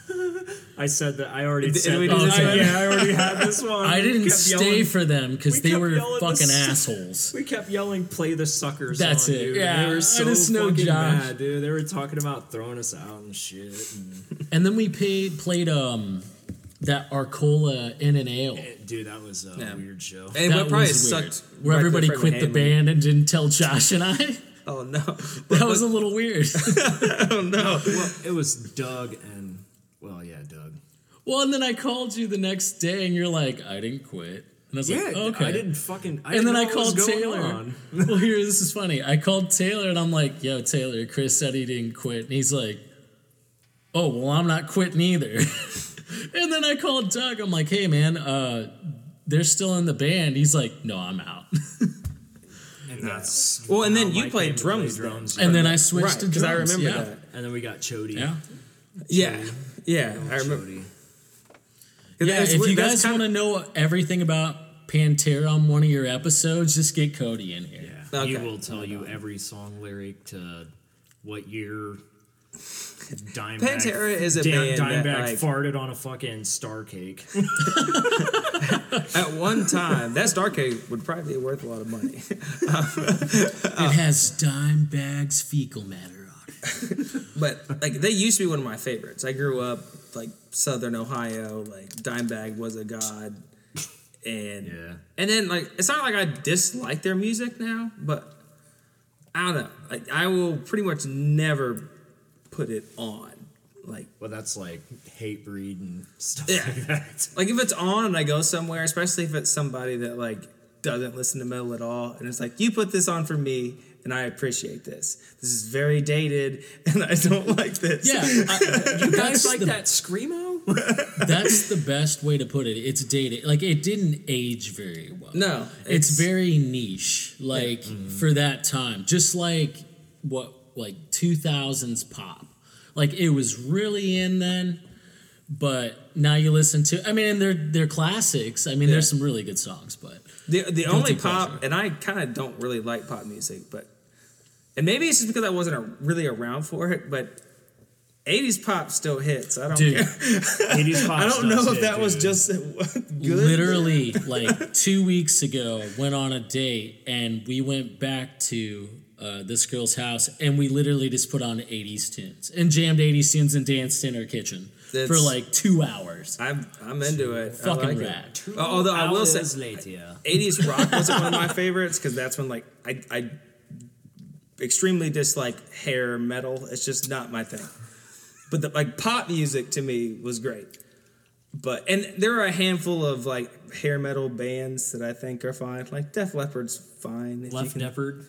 I 0.80 0.86
said 0.86 1.18
that 1.18 1.30
I 1.30 1.46
already 1.46 1.72
Did- 1.72 1.82
said 1.82 2.00
we 2.00 2.08
that. 2.08 2.18
did 2.20 2.30
I- 2.30 2.54
yeah, 2.56 2.80
I 2.80 2.86
already 2.88 3.14
had 3.14 3.40
this 3.40 3.62
one. 3.68 3.86
I 3.86 4.00
didn't 4.02 4.30
stay 4.30 4.66
yelling- 4.70 4.86
for 4.86 5.04
them 5.06 5.36
because 5.36 5.56
we 5.64 5.72
they 5.72 5.76
were 5.78 6.00
fucking 6.20 6.48
this- 6.48 6.68
assholes. 6.70 7.34
We 7.38 7.44
kept 7.44 7.70
yelling, 7.70 8.06
"Play 8.06 8.34
the 8.36 8.46
suckers!" 8.46 9.00
That's 9.00 9.28
on 9.28 9.36
it, 9.36 9.42
you. 9.42 9.54
yeah, 9.56 9.74
and 9.80 9.86
they 9.86 9.90
were 9.92 9.98
I 9.98 10.02
so 10.02 10.24
just 10.26 10.50
know 10.52 10.70
fucking 10.70 10.86
Josh. 10.86 11.14
mad, 11.26 11.38
dude. 11.38 11.64
They 11.64 11.70
were 11.70 11.84
talking 11.84 12.20
about 12.20 12.52
throwing 12.52 12.78
us 12.78 12.94
out 12.94 13.20
and 13.22 13.36
shit. 13.36 13.74
And, 13.96 14.48
And 14.52 14.66
then 14.66 14.76
we 14.76 14.88
paid, 14.88 15.40
played 15.40 15.68
um, 15.68 16.22
that 16.82 17.12
Arcola 17.12 17.94
in 18.00 18.16
an 18.16 18.28
ale. 18.28 18.58
dude, 18.86 19.08
that 19.08 19.22
was 19.22 19.46
a 19.46 19.56
Yeah. 19.60 19.76
weird 19.76 20.02
show. 20.02 20.28
And 20.36 20.54
That 20.54 20.70
probably 20.70 20.88
was 20.88 21.12
weird. 21.12 21.34
sucked. 21.34 21.44
Where 21.64 21.74
right 21.76 21.80
everybody 21.80 22.08
quit 22.08 22.34
the 22.34 22.40
Hanley. 22.46 22.54
band 22.54 22.90
and 22.90 23.02
didn't 23.02 23.26
tell 23.26 23.50
Josh 23.50 23.92
and 23.92 24.04
I. 24.04 24.16
Oh 24.70 24.84
no! 24.84 25.00
That 25.00 25.66
was 25.66 25.82
a 25.82 25.88
little 25.88 26.14
weird. 26.14 26.46
oh 27.32 27.40
no! 27.42 27.80
Well, 27.86 28.12
it 28.26 28.32
was 28.34 28.54
Doug 28.56 29.14
and 29.14 29.37
well, 30.08 30.24
yeah, 30.24 30.38
Doug. 30.48 30.74
well, 31.26 31.42
and 31.42 31.54
then 31.54 31.64
I 31.64 31.74
called 31.74 32.16
you 32.16 32.28
the 32.28 32.38
next 32.38 32.74
day 32.74 33.06
and 33.06 33.14
you're 33.16 33.28
like, 33.28 33.66
I 33.66 33.80
didn't 33.80 34.06
quit. 34.08 34.46
And 34.70 34.76
I 34.76 34.78
was 34.80 34.90
Yeah, 34.90 34.98
like, 35.04 35.16
okay. 35.16 35.46
I 35.46 35.52
didn't 35.52 35.76
fucking. 35.76 36.22
I 36.26 36.36
and 36.36 36.46
didn't 36.46 36.46
then 36.48 36.56
I 36.56 36.64
know 36.64 36.66
what 36.68 36.74
called 36.74 36.98
Taylor. 37.08 37.40
on. 37.42 37.76
well, 37.94 38.18
here, 38.18 38.38
this 38.44 38.62
is 38.62 38.72
funny. 38.74 39.02
I 39.04 39.18
called 39.18 39.52
Taylor 39.52 39.90
and 39.90 39.98
I'm 39.98 40.12
like, 40.12 40.44
yo, 40.44 40.62
Taylor, 40.62 41.06
Chris 41.06 41.38
said 41.40 41.54
he 41.54 41.66
didn't 41.66 41.94
quit. 41.94 42.24
And 42.26 42.32
he's 42.34 42.52
like, 42.52 42.80
oh, 43.94 44.10
well, 44.10 44.30
I'm 44.32 44.48
not 44.48 44.68
quitting 44.68 45.00
either. 45.02 45.38
and 46.34 46.52
then 46.52 46.66
I 46.66 46.76
called 46.76 47.12
Doug. 47.12 47.40
I'm 47.40 47.50
like, 47.52 47.70
hey, 47.70 47.88
man, 47.88 48.18
uh, 48.18 48.72
they're 49.26 49.44
still 49.46 49.76
in 49.78 49.86
the 49.86 49.94
band. 49.94 50.36
He's 50.36 50.54
like, 50.56 50.84
no, 50.84 50.98
I'm 50.98 51.20
out. 51.20 51.46
And 52.90 53.06
that's 53.08 53.68
Well, 53.68 53.84
and 53.84 53.96
then 53.96 54.12
you 54.14 54.24
Mike 54.24 54.32
played 54.32 54.48
came 54.52 54.56
drums 54.56 54.98
play 54.98 55.10
drums. 55.10 55.38
and 55.38 55.48
yeah. 55.48 55.54
then 55.62 55.68
I 55.68 55.76
switched 55.76 56.06
Right, 56.08 56.20
to 56.22 56.26
because. 56.28 56.44
I 56.44 56.54
remember 56.54 56.82
yeah. 56.84 56.92
that. 57.04 57.18
and 57.34 57.46
then 57.46 57.52
we 57.52 57.62
got 57.62 57.78
Chody. 57.78 58.14
Yeah. 58.16 58.36
Yeah, 59.08 59.38
yeah, 59.88 60.14
I 60.30 60.36
remember. 60.36 60.66
Chody. 60.68 60.84
Yeah, 62.20 62.42
It's 62.44 62.54
if 62.54 62.68
you 62.68 62.76
guys 62.76 63.02
kinda- 63.02 63.18
want 63.20 63.30
to 63.30 63.34
know 63.34 63.64
everything 63.76 64.22
about 64.22 64.88
Pantera 64.88 65.52
on 65.52 65.68
one 65.68 65.84
of 65.84 65.90
your 65.90 66.06
episodes, 66.06 66.76
just 66.76 66.96
get 66.96 67.16
Cody 67.16 67.54
in 67.54 67.66
here. 67.66 68.06
Yeah, 68.14 68.26
he 68.26 68.38
will 68.38 68.58
tell 68.60 68.86
you 68.86 69.06
every 69.06 69.38
song 69.38 69.82
lyric 69.82 70.24
to 70.26 70.68
what 71.24 71.48
year. 71.48 71.98
Dimebag, 72.56 73.60
Pantera 73.60 74.14
is 74.20 74.36
a 74.36 74.44
Dan- 74.44 74.78
band 74.78 75.06
that, 75.06 75.06
Dimebag 75.06 75.26
like- 75.26 75.40
farted 75.40 75.78
on 75.80 75.90
a 75.92 75.96
fucking 75.96 76.44
star 76.46 76.84
cake. 76.84 77.26
At 79.16 79.34
one 79.34 79.66
time, 79.68 80.14
that 80.16 80.30
star 80.30 80.50
cake 80.50 80.90
would 80.90 81.06
probably 81.06 81.34
be 81.34 81.40
worth 81.40 81.64
a 81.64 81.68
lot 81.68 81.82
of 81.82 81.88
money. 81.88 82.16
it 82.32 83.92
has 83.94 84.32
Dimebag's 84.32 85.42
fecal 85.42 85.84
matter 85.84 86.02
on 86.02 86.12
it. 86.12 86.17
But 87.40 87.82
like 87.82 87.94
they 87.94 88.10
used 88.10 88.38
to 88.40 88.44
be 88.46 88.50
one 88.50 88.60
of 88.60 88.66
my 88.66 88.78
favorites. 88.78 89.24
I 89.24 89.32
grew 89.34 89.62
up 89.62 89.80
like 90.16 90.30
Southern 90.52 90.96
Ohio, 90.96 91.64
like 91.64 91.90
Dimebag 91.90 92.58
was 92.58 92.76
a 92.76 92.84
god, 92.86 93.36
and 94.26 94.68
Yeah. 94.68 94.94
and 95.18 95.30
then 95.30 95.48
like 95.48 95.70
it's 95.78 95.88
not 95.88 96.04
like 96.04 96.16
I 96.16 96.26
dislike 96.26 97.02
their 97.04 97.16
music 97.16 97.60
now, 97.60 97.92
but 98.00 98.34
I 99.36 99.44
don't 99.44 99.56
know. 99.56 99.70
Like 99.92 100.10
I 100.12 100.28
will 100.28 100.58
pretty 100.58 100.84
much 100.84 101.06
never 101.06 101.90
put 102.50 102.70
it 102.70 102.86
on. 102.98 103.32
Like 103.86 104.08
Well, 104.20 104.30
that's 104.30 104.58
like 104.58 104.82
Hatebreed 105.20 105.80
and 105.80 106.06
stuff 106.18 106.50
Yeah. 106.50 106.64
like 106.66 106.88
that. 106.88 107.28
like 107.38 107.48
if 107.50 107.60
it's 107.62 107.74
on 107.74 108.06
and 108.06 108.18
I 108.18 108.24
go 108.24 108.42
somewhere, 108.42 108.84
especially 108.84 109.26
if 109.26 109.34
it's 109.36 109.52
somebody 109.52 109.98
that 109.98 110.18
like 110.18 110.40
doesn't 110.82 111.16
listen 111.16 111.40
to 111.40 111.46
metal 111.46 111.74
at 111.74 111.82
all, 111.82 112.14
and 112.14 112.28
it's 112.28 112.40
like 112.40 112.60
you 112.60 112.72
put 112.72 112.92
this 112.92 113.08
on 113.08 113.26
for 113.26 113.38
me. 113.38 113.76
And 114.08 114.14
I 114.14 114.22
appreciate 114.22 114.86
this. 114.86 115.16
This 115.42 115.52
is 115.52 115.64
very 115.68 116.00
dated, 116.00 116.64
and 116.86 117.04
I 117.04 117.16
don't 117.16 117.58
like 117.58 117.74
this. 117.74 118.08
Yeah, 118.08 118.22
I, 118.24 119.00
You 119.06 119.12
guys 119.12 119.46
like 119.46 119.60
the, 119.60 119.66
that 119.66 119.84
screamo? 119.84 120.66
That's 121.28 121.68
the 121.68 121.76
best 121.76 122.24
way 122.24 122.38
to 122.38 122.46
put 122.46 122.68
it. 122.68 122.78
It's 122.78 123.04
dated. 123.04 123.44
Like 123.44 123.64
it 123.64 123.84
didn't 123.84 124.24
age 124.30 124.74
very 124.74 125.14
well. 125.20 125.32
No, 125.34 125.68
it's, 125.82 126.10
it's- 126.10 126.18
very 126.18 126.58
niche. 126.58 127.36
Like 127.42 127.82
mm-hmm. 127.82 128.08
for 128.08 128.32
that 128.32 128.64
time, 128.64 129.04
just 129.04 129.36
like 129.36 129.76
what 130.22 130.54
like 130.78 131.12
two 131.12 131.36
thousands 131.36 132.06
pop. 132.06 132.46
Like 132.96 133.14
it 133.14 133.32
was 133.32 133.60
really 133.60 134.18
in 134.18 134.40
then, 134.40 134.80
but 135.50 136.16
now 136.16 136.36
you 136.36 136.52
listen 136.54 136.84
to. 136.86 137.06
I 137.06 137.12
mean, 137.12 137.40
they're 137.40 137.54
they're 137.54 137.88
classics. 137.88 138.68
I 138.68 138.76
mean, 138.76 138.90
there's 138.90 139.10
some 139.10 139.20
really 139.20 139.44
good 139.44 139.60
songs, 139.60 139.98
but 139.98 140.20
The 140.48 140.64
the 140.64 140.84
Guilty 140.84 140.86
only 140.88 141.16
pop, 141.16 141.50
pleasure. 141.50 141.66
and 141.66 141.76
I 141.76 141.90
kind 141.90 142.22
of 142.22 142.34
don't 142.34 142.58
really 142.62 142.80
like 142.80 143.10
pop 143.10 143.26
music, 143.26 143.70
but 143.70 143.86
and 144.78 144.86
maybe 144.86 145.08
it's 145.08 145.20
just 145.20 145.28
because 145.28 145.44
I 145.44 145.50
wasn't 145.50 145.76
a, 145.76 145.82
really 146.06 146.28
around 146.28 146.64
for 146.64 146.92
it, 146.92 147.10
but. 147.10 147.42
80s 148.26 148.66
pop 148.66 148.92
still 148.92 149.20
hits. 149.20 149.58
I 149.58 149.70
don't 149.70 149.78
Dude. 149.78 149.96
care. 149.96 150.04
80s 150.06 151.08
pop 151.08 151.20
I 151.22 151.30
don't 151.30 151.48
know 151.48 151.62
if 151.62 151.76
hit, 151.76 151.82
that 151.84 151.98
was 152.02 152.18
just 152.18 152.50
good. 152.50 153.22
literally 153.22 154.12
like 154.12 154.74
two 154.74 155.06
weeks 155.06 155.44
ago 155.44 155.82
went 155.98 156.14
on 156.14 156.34
a 156.34 156.42
date 156.42 157.04
and 157.08 157.48
we 157.48 157.62
went 157.62 158.02
back 158.02 158.38
to 158.52 158.90
uh, 159.22 159.44
this 159.44 159.66
girl's 159.66 159.96
house 159.96 160.30
and 160.42 160.58
we 160.58 160.68
literally 160.68 161.10
just 161.10 161.32
put 161.32 161.42
on 161.42 161.60
80s 161.60 162.14
tunes 162.14 162.50
and 162.50 162.70
jammed 162.70 163.00
80s 163.00 163.32
tunes 163.32 163.56
and 163.56 163.66
danced 163.66 164.04
in 164.04 164.14
her 164.14 164.26
kitchen 164.26 164.72
for 165.08 165.18
like 165.18 165.50
two 165.54 165.82
hours 165.82 166.38
I'm 166.38 166.68
I'm 166.84 167.02
into 167.04 167.34
it. 167.34 167.54
I 167.54 167.56
fucking 167.56 167.90
like 167.90 168.00
rad 168.00 168.40
It. 168.46 168.58
Although 168.58 168.94
I 168.94 169.10
will 169.10 169.26
say, 169.26 169.58
later. 169.58 170.18
80s 170.26 170.68
rock 170.68 170.92
wasn't 170.92 171.24
one 171.24 171.34
of 171.34 171.40
my 171.40 171.48
favorites 171.48 171.98
because 171.98 172.14
that's 172.14 172.38
when 172.38 172.50
like 172.50 172.66
I 172.86 173.02
I 173.10 173.30
extremely 174.62 175.10
dislike 175.10 175.74
hair 175.74 176.18
metal. 176.18 176.66
It's 176.68 176.86
just 176.86 177.10
not 177.10 177.32
my 177.32 177.44
thing. 177.44 177.66
But 178.50 178.62
the, 178.62 178.70
like 178.70 178.98
pop 178.98 179.30
music 179.30 179.72
to 179.72 179.82
me 179.82 180.14
was 180.22 180.40
great. 180.40 180.78
But 181.54 181.90
and 181.90 182.14
there 182.18 182.40
are 182.40 182.46
a 182.46 182.52
handful 182.52 183.06
of 183.06 183.26
like 183.26 183.74
hair 183.74 183.98
metal 184.00 184.30
bands 184.30 184.92
that 184.92 185.02
I 185.02 185.14
think 185.14 185.44
are 185.44 185.54
fine. 185.54 185.88
Like 185.92 186.14
Def 186.14 186.34
Leppard's 186.34 186.78
fine. 186.78 187.44
if 187.46 187.52
you 187.54 187.58
Left 187.58 187.74
can- 187.74 187.82
Neppard. 187.82 188.26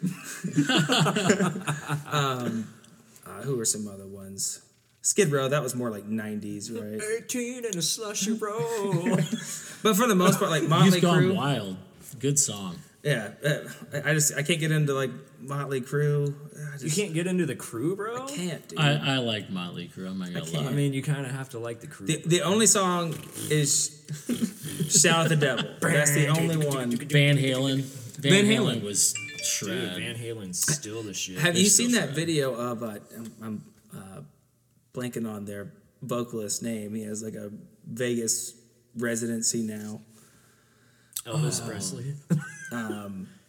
uh, 3.26 3.42
who 3.42 3.60
are 3.60 3.64
some 3.64 3.86
other 3.88 4.06
ones? 4.06 4.62
Skid 5.02 5.30
Row, 5.30 5.48
that 5.48 5.62
was 5.62 5.74
more 5.74 5.90
like 5.90 6.08
90s, 6.08 6.70
right? 6.74 7.00
18 7.22 7.64
and 7.64 7.76
a 7.76 7.82
slushy 7.82 8.32
roll. 8.32 9.18
But 9.80 9.94
for 9.94 10.08
the 10.08 10.16
most 10.16 10.40
part, 10.40 10.50
like 10.50 10.62
you've 10.62 10.70
Motley 10.70 11.00
gone 11.00 11.22
Crue, 11.22 11.36
wild 11.36 11.76
good 12.18 12.36
song 12.36 12.76
yeah, 13.02 13.30
uh, 13.44 13.58
I 13.92 14.10
I 14.10 14.14
just 14.14 14.34
I 14.36 14.42
can't 14.42 14.60
get 14.60 14.70
into 14.72 14.92
like 14.92 15.10
Motley 15.40 15.80
Crue. 15.80 16.34
I 16.56 16.84
you 16.84 16.90
can't 16.90 17.14
get 17.14 17.26
into 17.26 17.46
the 17.46 17.54
crew, 17.54 17.96
bro? 17.96 18.24
I 18.24 18.26
can't, 18.28 18.68
dude. 18.68 18.78
I, 18.78 19.14
I 19.14 19.18
like 19.18 19.50
Motley 19.50 19.88
Crue 19.88 20.08
I'm 20.08 20.18
not 20.18 20.32
gonna 20.32 20.44
can't. 20.44 20.64
lie 20.64 20.70
I 20.70 20.74
mean, 20.74 20.92
you 20.92 21.02
kind 21.02 21.24
of 21.24 21.32
have 21.32 21.50
to 21.50 21.58
like 21.58 21.80
the 21.80 21.86
crew. 21.86 22.06
The, 22.06 22.22
the 22.26 22.42
only 22.42 22.66
song 22.66 23.14
is 23.50 24.04
"Shout 24.88 25.24
at 25.24 25.28
the 25.28 25.36
Devil." 25.36 25.70
That's 25.80 26.12
the 26.12 26.28
only 26.28 26.56
one. 26.56 26.90
Van 26.90 27.36
Halen 27.36 27.82
Van, 28.18 28.32
Van 28.32 28.44
Halen. 28.46 28.80
Halen. 28.80 28.82
was 28.82 29.14
Dude, 29.14 29.44
shred 29.44 29.96
Van 29.96 30.16
Halen's 30.16 30.60
still 30.60 31.02
the 31.02 31.14
shit. 31.14 31.38
Have 31.38 31.54
They're 31.54 31.62
you 31.62 31.68
still 31.68 31.86
seen 31.86 31.94
that 31.94 32.04
shred. 32.06 32.16
video 32.16 32.54
of? 32.54 32.82
Uh, 32.82 32.98
I'm, 33.16 33.32
I'm 33.42 33.64
uh, 33.96 34.20
blanking 34.92 35.28
on 35.32 35.44
their 35.44 35.72
vocalist 36.02 36.62
name. 36.62 36.94
He 36.94 37.04
has 37.04 37.22
like 37.22 37.34
a 37.34 37.50
Vegas 37.86 38.54
residency 38.96 39.62
now. 39.62 40.00
Elvis 41.26 41.64
Presley. 41.66 42.14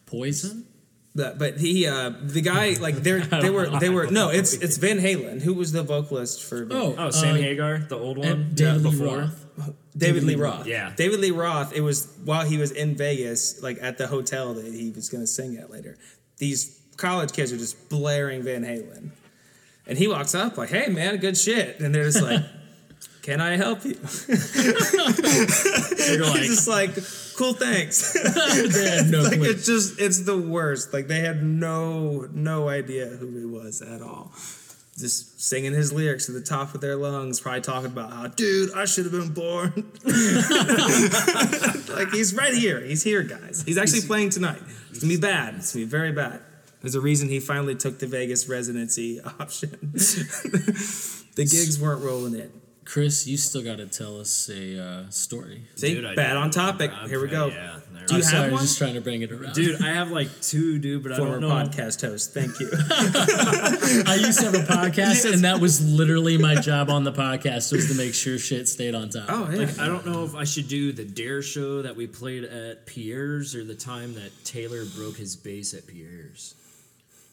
Poison 0.06 0.66
But, 1.16 1.40
but 1.40 1.58
he, 1.58 1.88
uh, 1.88 2.12
the 2.22 2.42
guy, 2.42 2.74
like 2.80 2.96
they 2.98 3.20
they 3.20 3.50
were 3.50 3.80
they 3.80 3.90
were 3.90 4.08
no, 4.12 4.30
it's 4.40 4.54
it's 4.54 4.78
Van 4.78 5.00
Halen. 5.00 5.42
Who 5.42 5.54
was 5.54 5.72
the 5.72 5.84
vocalist 5.84 6.44
for? 6.44 6.64
Van- 6.66 6.78
oh 6.78 6.96
Oh, 6.98 7.10
Sammy 7.12 7.40
uh, 7.40 7.44
Hagar, 7.44 7.78
the 7.80 7.98
old 7.98 8.18
one. 8.20 8.28
and 8.28 8.56
David 8.56 8.84
Lee 8.84 8.92
before. 8.92 9.18
Roth 9.18 9.46
David 9.98 10.24
Lee 10.24 10.36
Lee 10.36 10.42
Roth. 10.42 10.66
Yeah. 10.68 10.94
David 10.96 11.20
Lee 11.20 11.32
Roth. 11.32 11.74
It 11.74 11.82
was 11.82 12.08
while 12.24 12.46
he 12.46 12.58
was 12.58 12.72
in 12.72 12.96
Vegas, 12.96 13.62
like 13.62 13.80
at 13.82 13.98
the 13.98 14.08
hotel 14.08 14.54
that 14.54 14.66
he 14.66 14.92
was 14.92 15.10
going 15.10 15.22
to 15.24 15.28
sing 15.28 15.58
at 15.58 15.70
later. 15.70 15.98
These 16.38 16.80
college 16.96 17.34
kids 17.34 17.52
are 17.52 17.58
just 17.58 17.90
blaring 17.90 18.44
Van 18.44 18.64
Halen, 18.64 19.10
and 19.88 19.98
he 19.98 20.08
walks 20.08 20.34
up 20.36 20.58
like, 20.58 20.70
"Hey, 20.70 20.88
man, 20.88 21.18
good 21.18 21.38
shit," 21.38 21.80
and 21.80 21.94
they're 21.94 22.06
just 22.06 22.22
like. 22.22 22.42
Can 23.22 23.42
I 23.42 23.58
help 23.58 23.84
you? 23.84 23.96
You're 24.56 26.26
like, 26.26 26.42
just 26.44 26.68
like, 26.68 26.92
cool, 27.40 27.54
thanks. 27.54 28.16
no 29.10 29.22
like 29.22 29.40
clue. 29.40 29.50
it's 29.50 29.66
just, 29.66 30.00
it's 30.00 30.24
the 30.24 30.38
worst. 30.38 30.94
Like 30.94 31.08
they 31.08 31.22
had 31.22 31.42
no, 31.42 32.28
no 32.34 32.68
idea 32.68 33.06
who 33.06 33.38
he 33.38 33.46
was 33.46 33.82
at 33.82 34.02
all. 34.02 34.34
Just 34.98 35.42
singing 35.42 35.72
his 35.72 35.94
lyrics 35.94 36.26
to 36.26 36.34
the 36.34 36.42
top 36.42 36.76
of 36.76 36.82
their 36.82 36.98
lungs, 36.98 37.40
probably 37.40 37.62
talking 37.62 37.86
about 37.86 38.12
how, 38.12 38.28
dude, 38.28 38.74
I 38.74 38.84
should 38.84 39.06
have 39.06 39.14
been 39.14 39.34
born. 39.34 39.72
like 41.96 42.10
he's 42.12 42.36
right 42.36 42.54
here. 42.54 42.82
He's 42.82 43.02
here, 43.02 43.24
guys. 43.24 43.64
He's 43.66 43.78
actually 43.78 44.02
playing 44.02 44.32
tonight. 44.32 44.62
It's 44.90 45.00
gonna 45.00 45.14
be 45.14 45.20
bad. 45.20 45.56
It's 45.56 45.74
gonna 45.74 45.86
be 45.86 45.90
very 45.90 46.12
bad. 46.12 46.42
There's 46.82 46.96
a 46.96 47.02
reason 47.02 47.30
he 47.30 47.40
finally 47.40 47.76
took 47.76 48.00
the 48.00 48.08
Vegas 48.08 48.50
residency 48.50 49.22
option. 49.22 49.78
the 49.94 51.48
gigs 51.50 51.80
weren't 51.80 52.04
rolling 52.04 52.34
in. 52.34 52.52
Chris, 52.90 53.28
you 53.28 53.38
still 53.38 53.62
got 53.62 53.78
to 53.78 53.86
tell 53.86 54.20
us 54.20 54.50
a 54.50 54.84
uh, 54.84 55.10
story. 55.12 55.62
See, 55.76 55.94
Dude, 55.94 56.06
I 56.06 56.16
bad 56.16 56.34
don't 56.34 56.44
on 56.46 56.50
topic. 56.50 56.90
remember. 56.90 57.04
I'm 57.04 57.10
Here 57.10 57.22
we 57.22 57.28
go. 57.28 57.48
Yeah, 57.50 57.80
there 57.94 58.06
Do 58.08 58.16
I'm 58.16 58.22
have 58.22 58.30
sorry, 58.32 58.52
one? 58.52 58.62
just 58.62 58.80
trying 58.80 58.96
to 58.96 59.02
bring 59.02 59.22
it 59.22 59.32
around. 59.32 59.54
Dude, 59.54 59.80
I 59.80 59.90
have 59.94 60.10
like 60.10 60.28
two, 60.42 60.80
dude, 60.80 61.04
but 61.04 61.12
I 61.12 61.18
Former 61.18 61.40
don't 61.40 61.50
know. 61.50 61.50
podcast 61.56 62.02
host. 62.02 62.34
Thank 62.34 62.60
you. 62.60 62.68
I 64.08 64.18
used 64.20 64.40
to 64.40 64.46
have 64.46 64.56
a 64.56 64.66
podcast, 64.66 65.32
and 65.32 65.44
that 65.44 65.60
was 65.60 65.88
literally 65.88 66.40
my 66.40 66.56
job 66.56 66.90
on 66.90 67.04
the 67.04 67.14
podcast 67.14 67.72
was 67.72 67.90
to 67.90 67.94
make 67.96 68.16
sure 68.16 68.40
shit 68.40 68.68
stayed 68.68 68.96
on 68.96 69.10
top. 69.10 69.26
oh, 69.30 69.48
yeah. 69.52 69.58
Like, 69.68 69.78
I 69.78 69.86
don't 69.86 70.08
know 70.08 70.24
if 70.26 70.34
I 70.34 70.44
should 70.44 70.68
do 70.68 70.92
the 70.92 71.06
Dare 71.06 71.44
show 71.44 71.84
that 71.84 71.96
we 71.96 72.08
played 72.08 72.44
at 72.44 72.88
Pierre's 72.88 73.54
or 73.54 73.64
the 73.64 73.76
time 73.76 74.16
that 74.16 74.32
Taylor 74.46 74.84
broke 74.96 75.18
his 75.18 75.36
bass 75.36 75.76
at 75.76 75.86
Pierre's. 75.86 76.56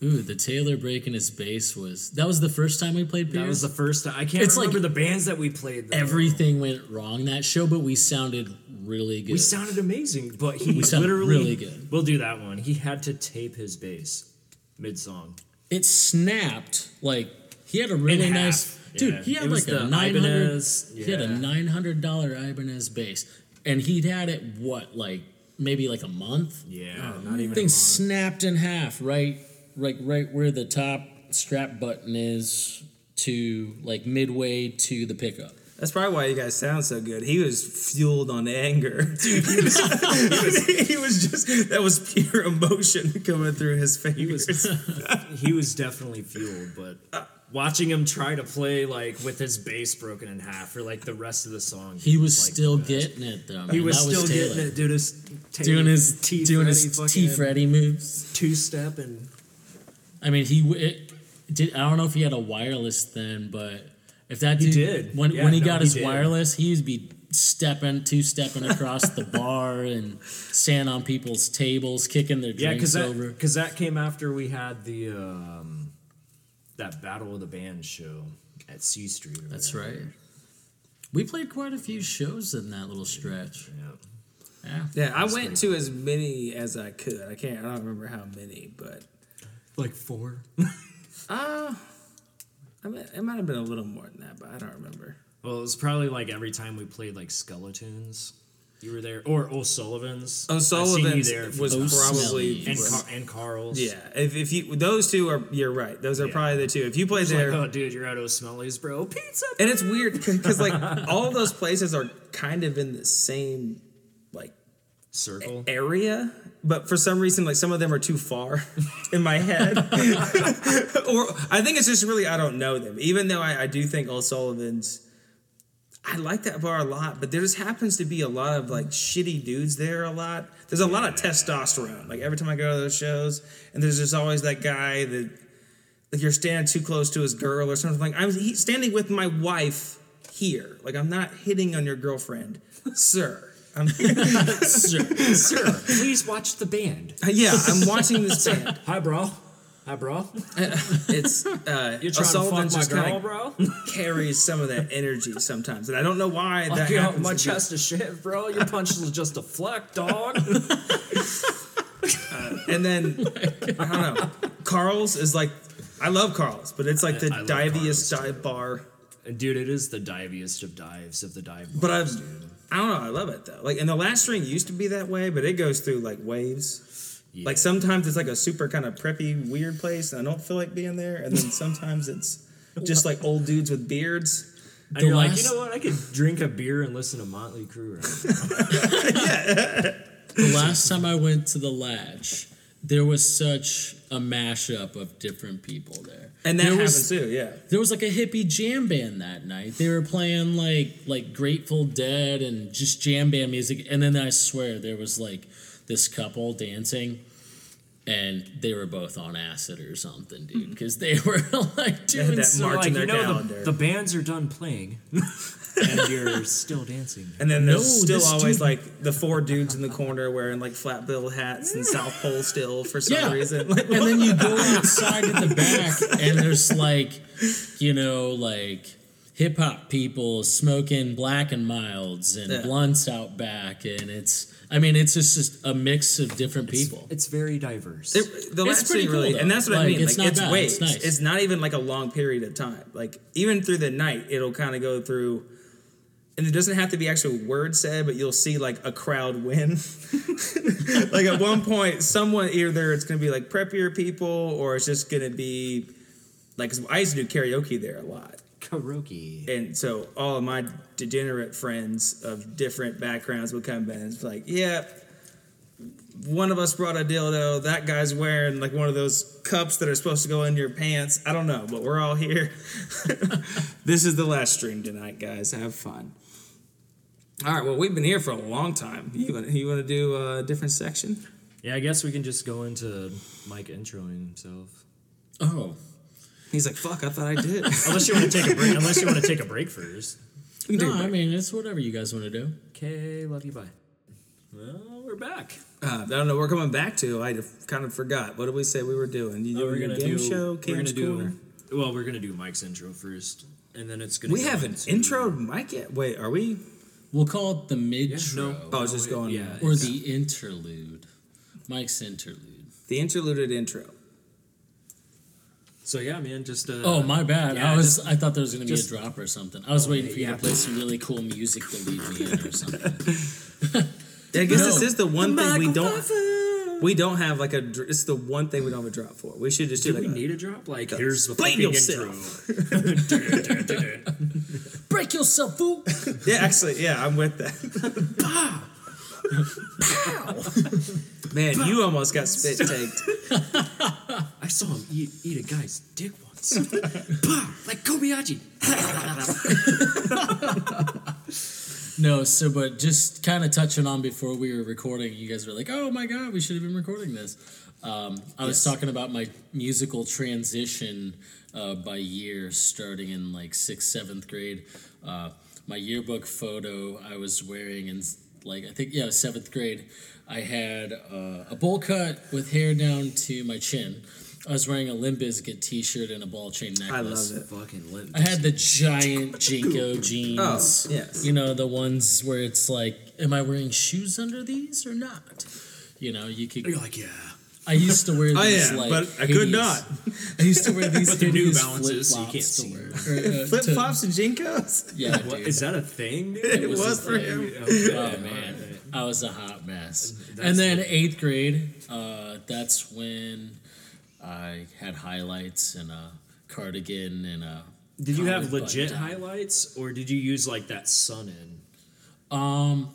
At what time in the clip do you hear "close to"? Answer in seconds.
136.85-137.20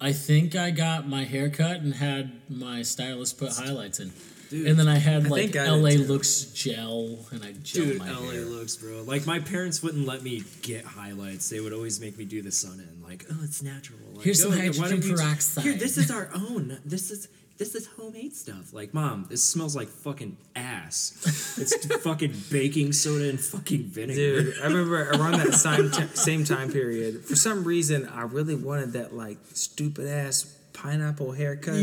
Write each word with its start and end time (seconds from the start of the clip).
I 0.00 0.12
think 0.12 0.56
I 0.56 0.70
got 0.70 1.06
my 1.08 1.24
hair 1.24 1.50
cut 1.50 1.80
and 1.80 1.94
had 1.94 2.32
my 2.48 2.82
stylist 2.82 3.38
put 3.38 3.52
highlights 3.52 4.00
in. 4.00 4.10
and 4.50 4.78
then 4.78 4.88
I 4.88 4.96
had 4.96 5.26
I 5.26 5.28
like 5.28 5.56
I 5.56 5.68
LA 5.68 5.90
looks 5.90 6.44
gel 6.54 7.18
and 7.30 7.44
I 7.44 7.52
gel 7.62 7.84
Dude, 7.84 7.98
my 7.98 8.10
LA 8.10 8.30
hair. 8.30 8.40
looks, 8.44 8.76
bro. 8.76 9.02
Like 9.02 9.26
my 9.26 9.38
parents 9.40 9.82
wouldn't 9.82 10.06
let 10.06 10.22
me 10.22 10.42
get 10.62 10.84
highlights. 10.84 11.48
They 11.50 11.60
would 11.60 11.72
always 11.72 12.00
make 12.00 12.16
me 12.16 12.24
do 12.24 12.40
the 12.42 12.50
sun 12.52 12.80
in. 12.80 13.02
Like, 13.02 13.26
oh, 13.30 13.38
it's 13.42 13.62
natural. 13.62 13.98
Like, 14.14 14.24
Here's 14.24 14.40
some 14.42 14.52
"Oh, 14.52 14.56
hydrogen 14.56 15.02
peroxide." 15.02 15.64
Here, 15.64 15.74
this 15.74 15.98
is 15.98 16.10
our 16.10 16.30
own. 16.34 16.78
This 16.84 17.10
is 17.10 17.28
this 17.60 17.74
is 17.74 17.86
homemade 17.86 18.34
stuff. 18.34 18.72
Like, 18.72 18.92
mom, 18.94 19.26
this 19.28 19.44
smells 19.44 19.76
like 19.76 19.88
fucking 19.88 20.36
ass. 20.56 21.56
it's 21.60 21.86
fucking 22.02 22.32
baking 22.50 22.92
soda 22.92 23.28
and 23.28 23.38
fucking 23.38 23.84
vinegar. 23.84 24.14
Dude, 24.42 24.54
I 24.60 24.66
remember 24.66 25.10
around 25.12 25.32
that 25.32 25.52
same, 25.54 25.90
t- 25.90 26.06
same 26.14 26.44
time 26.44 26.72
period, 26.72 27.22
for 27.24 27.36
some 27.36 27.62
reason, 27.62 28.08
I 28.08 28.22
really 28.22 28.54
wanted 28.54 28.94
that, 28.94 29.14
like, 29.14 29.36
stupid 29.52 30.08
ass 30.08 30.56
pineapple 30.72 31.32
haircut. 31.32 31.74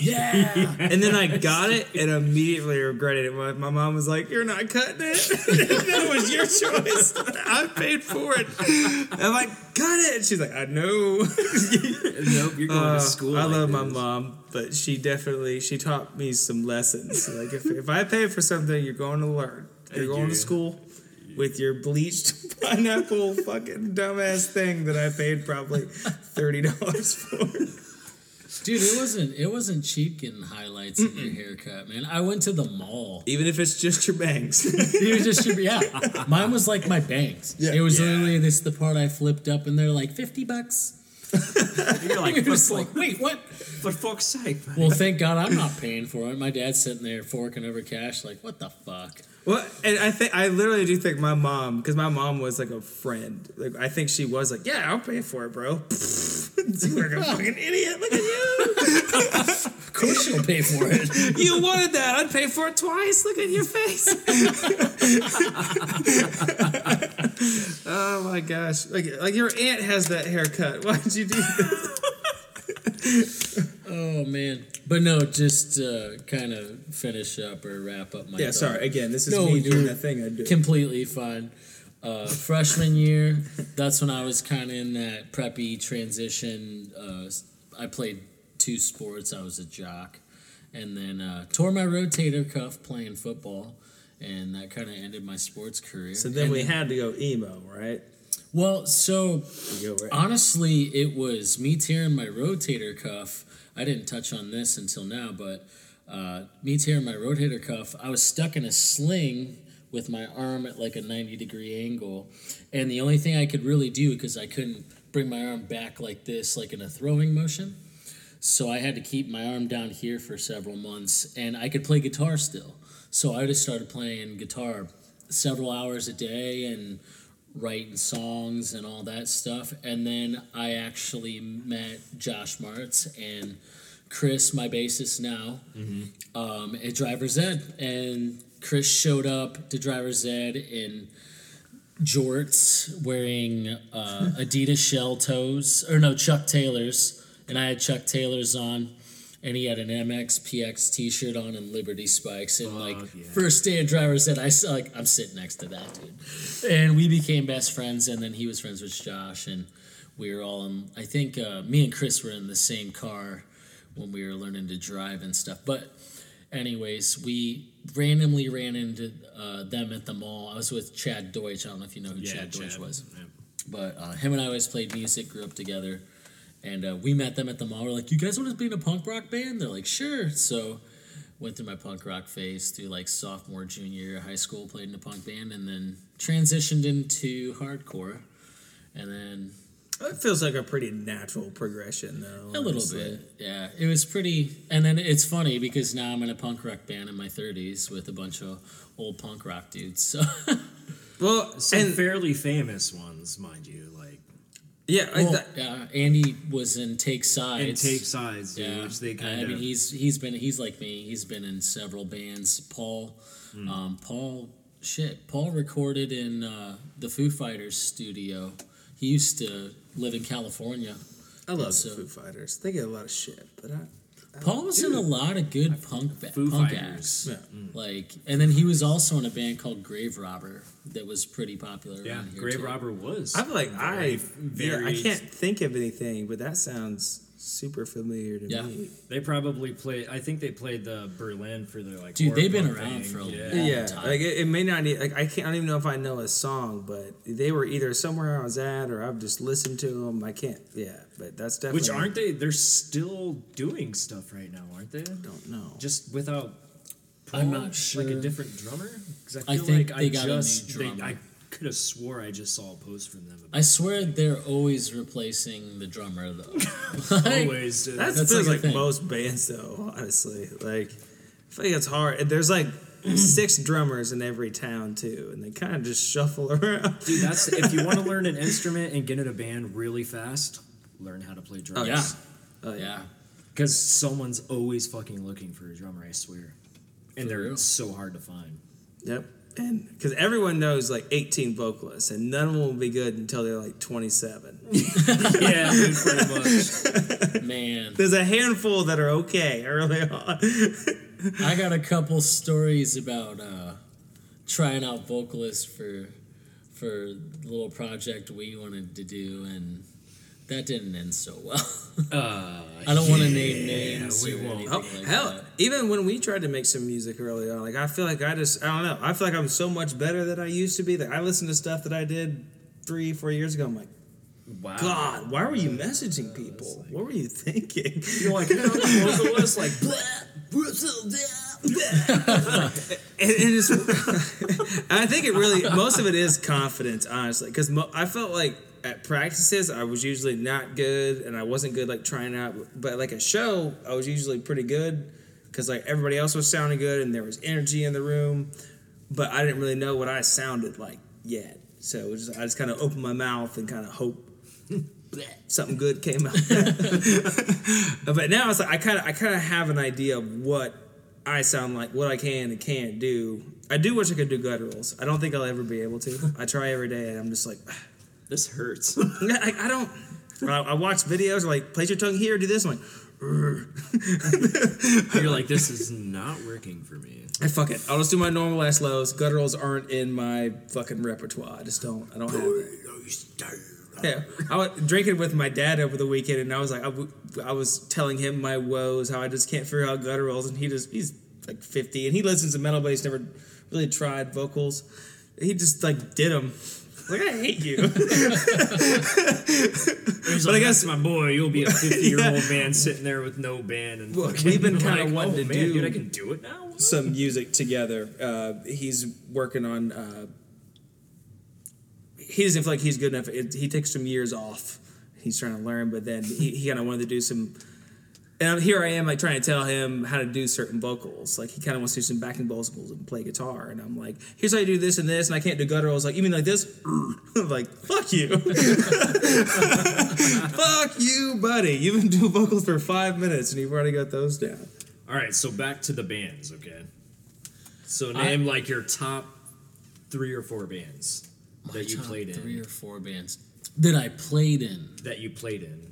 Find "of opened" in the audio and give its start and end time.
352.70-353.02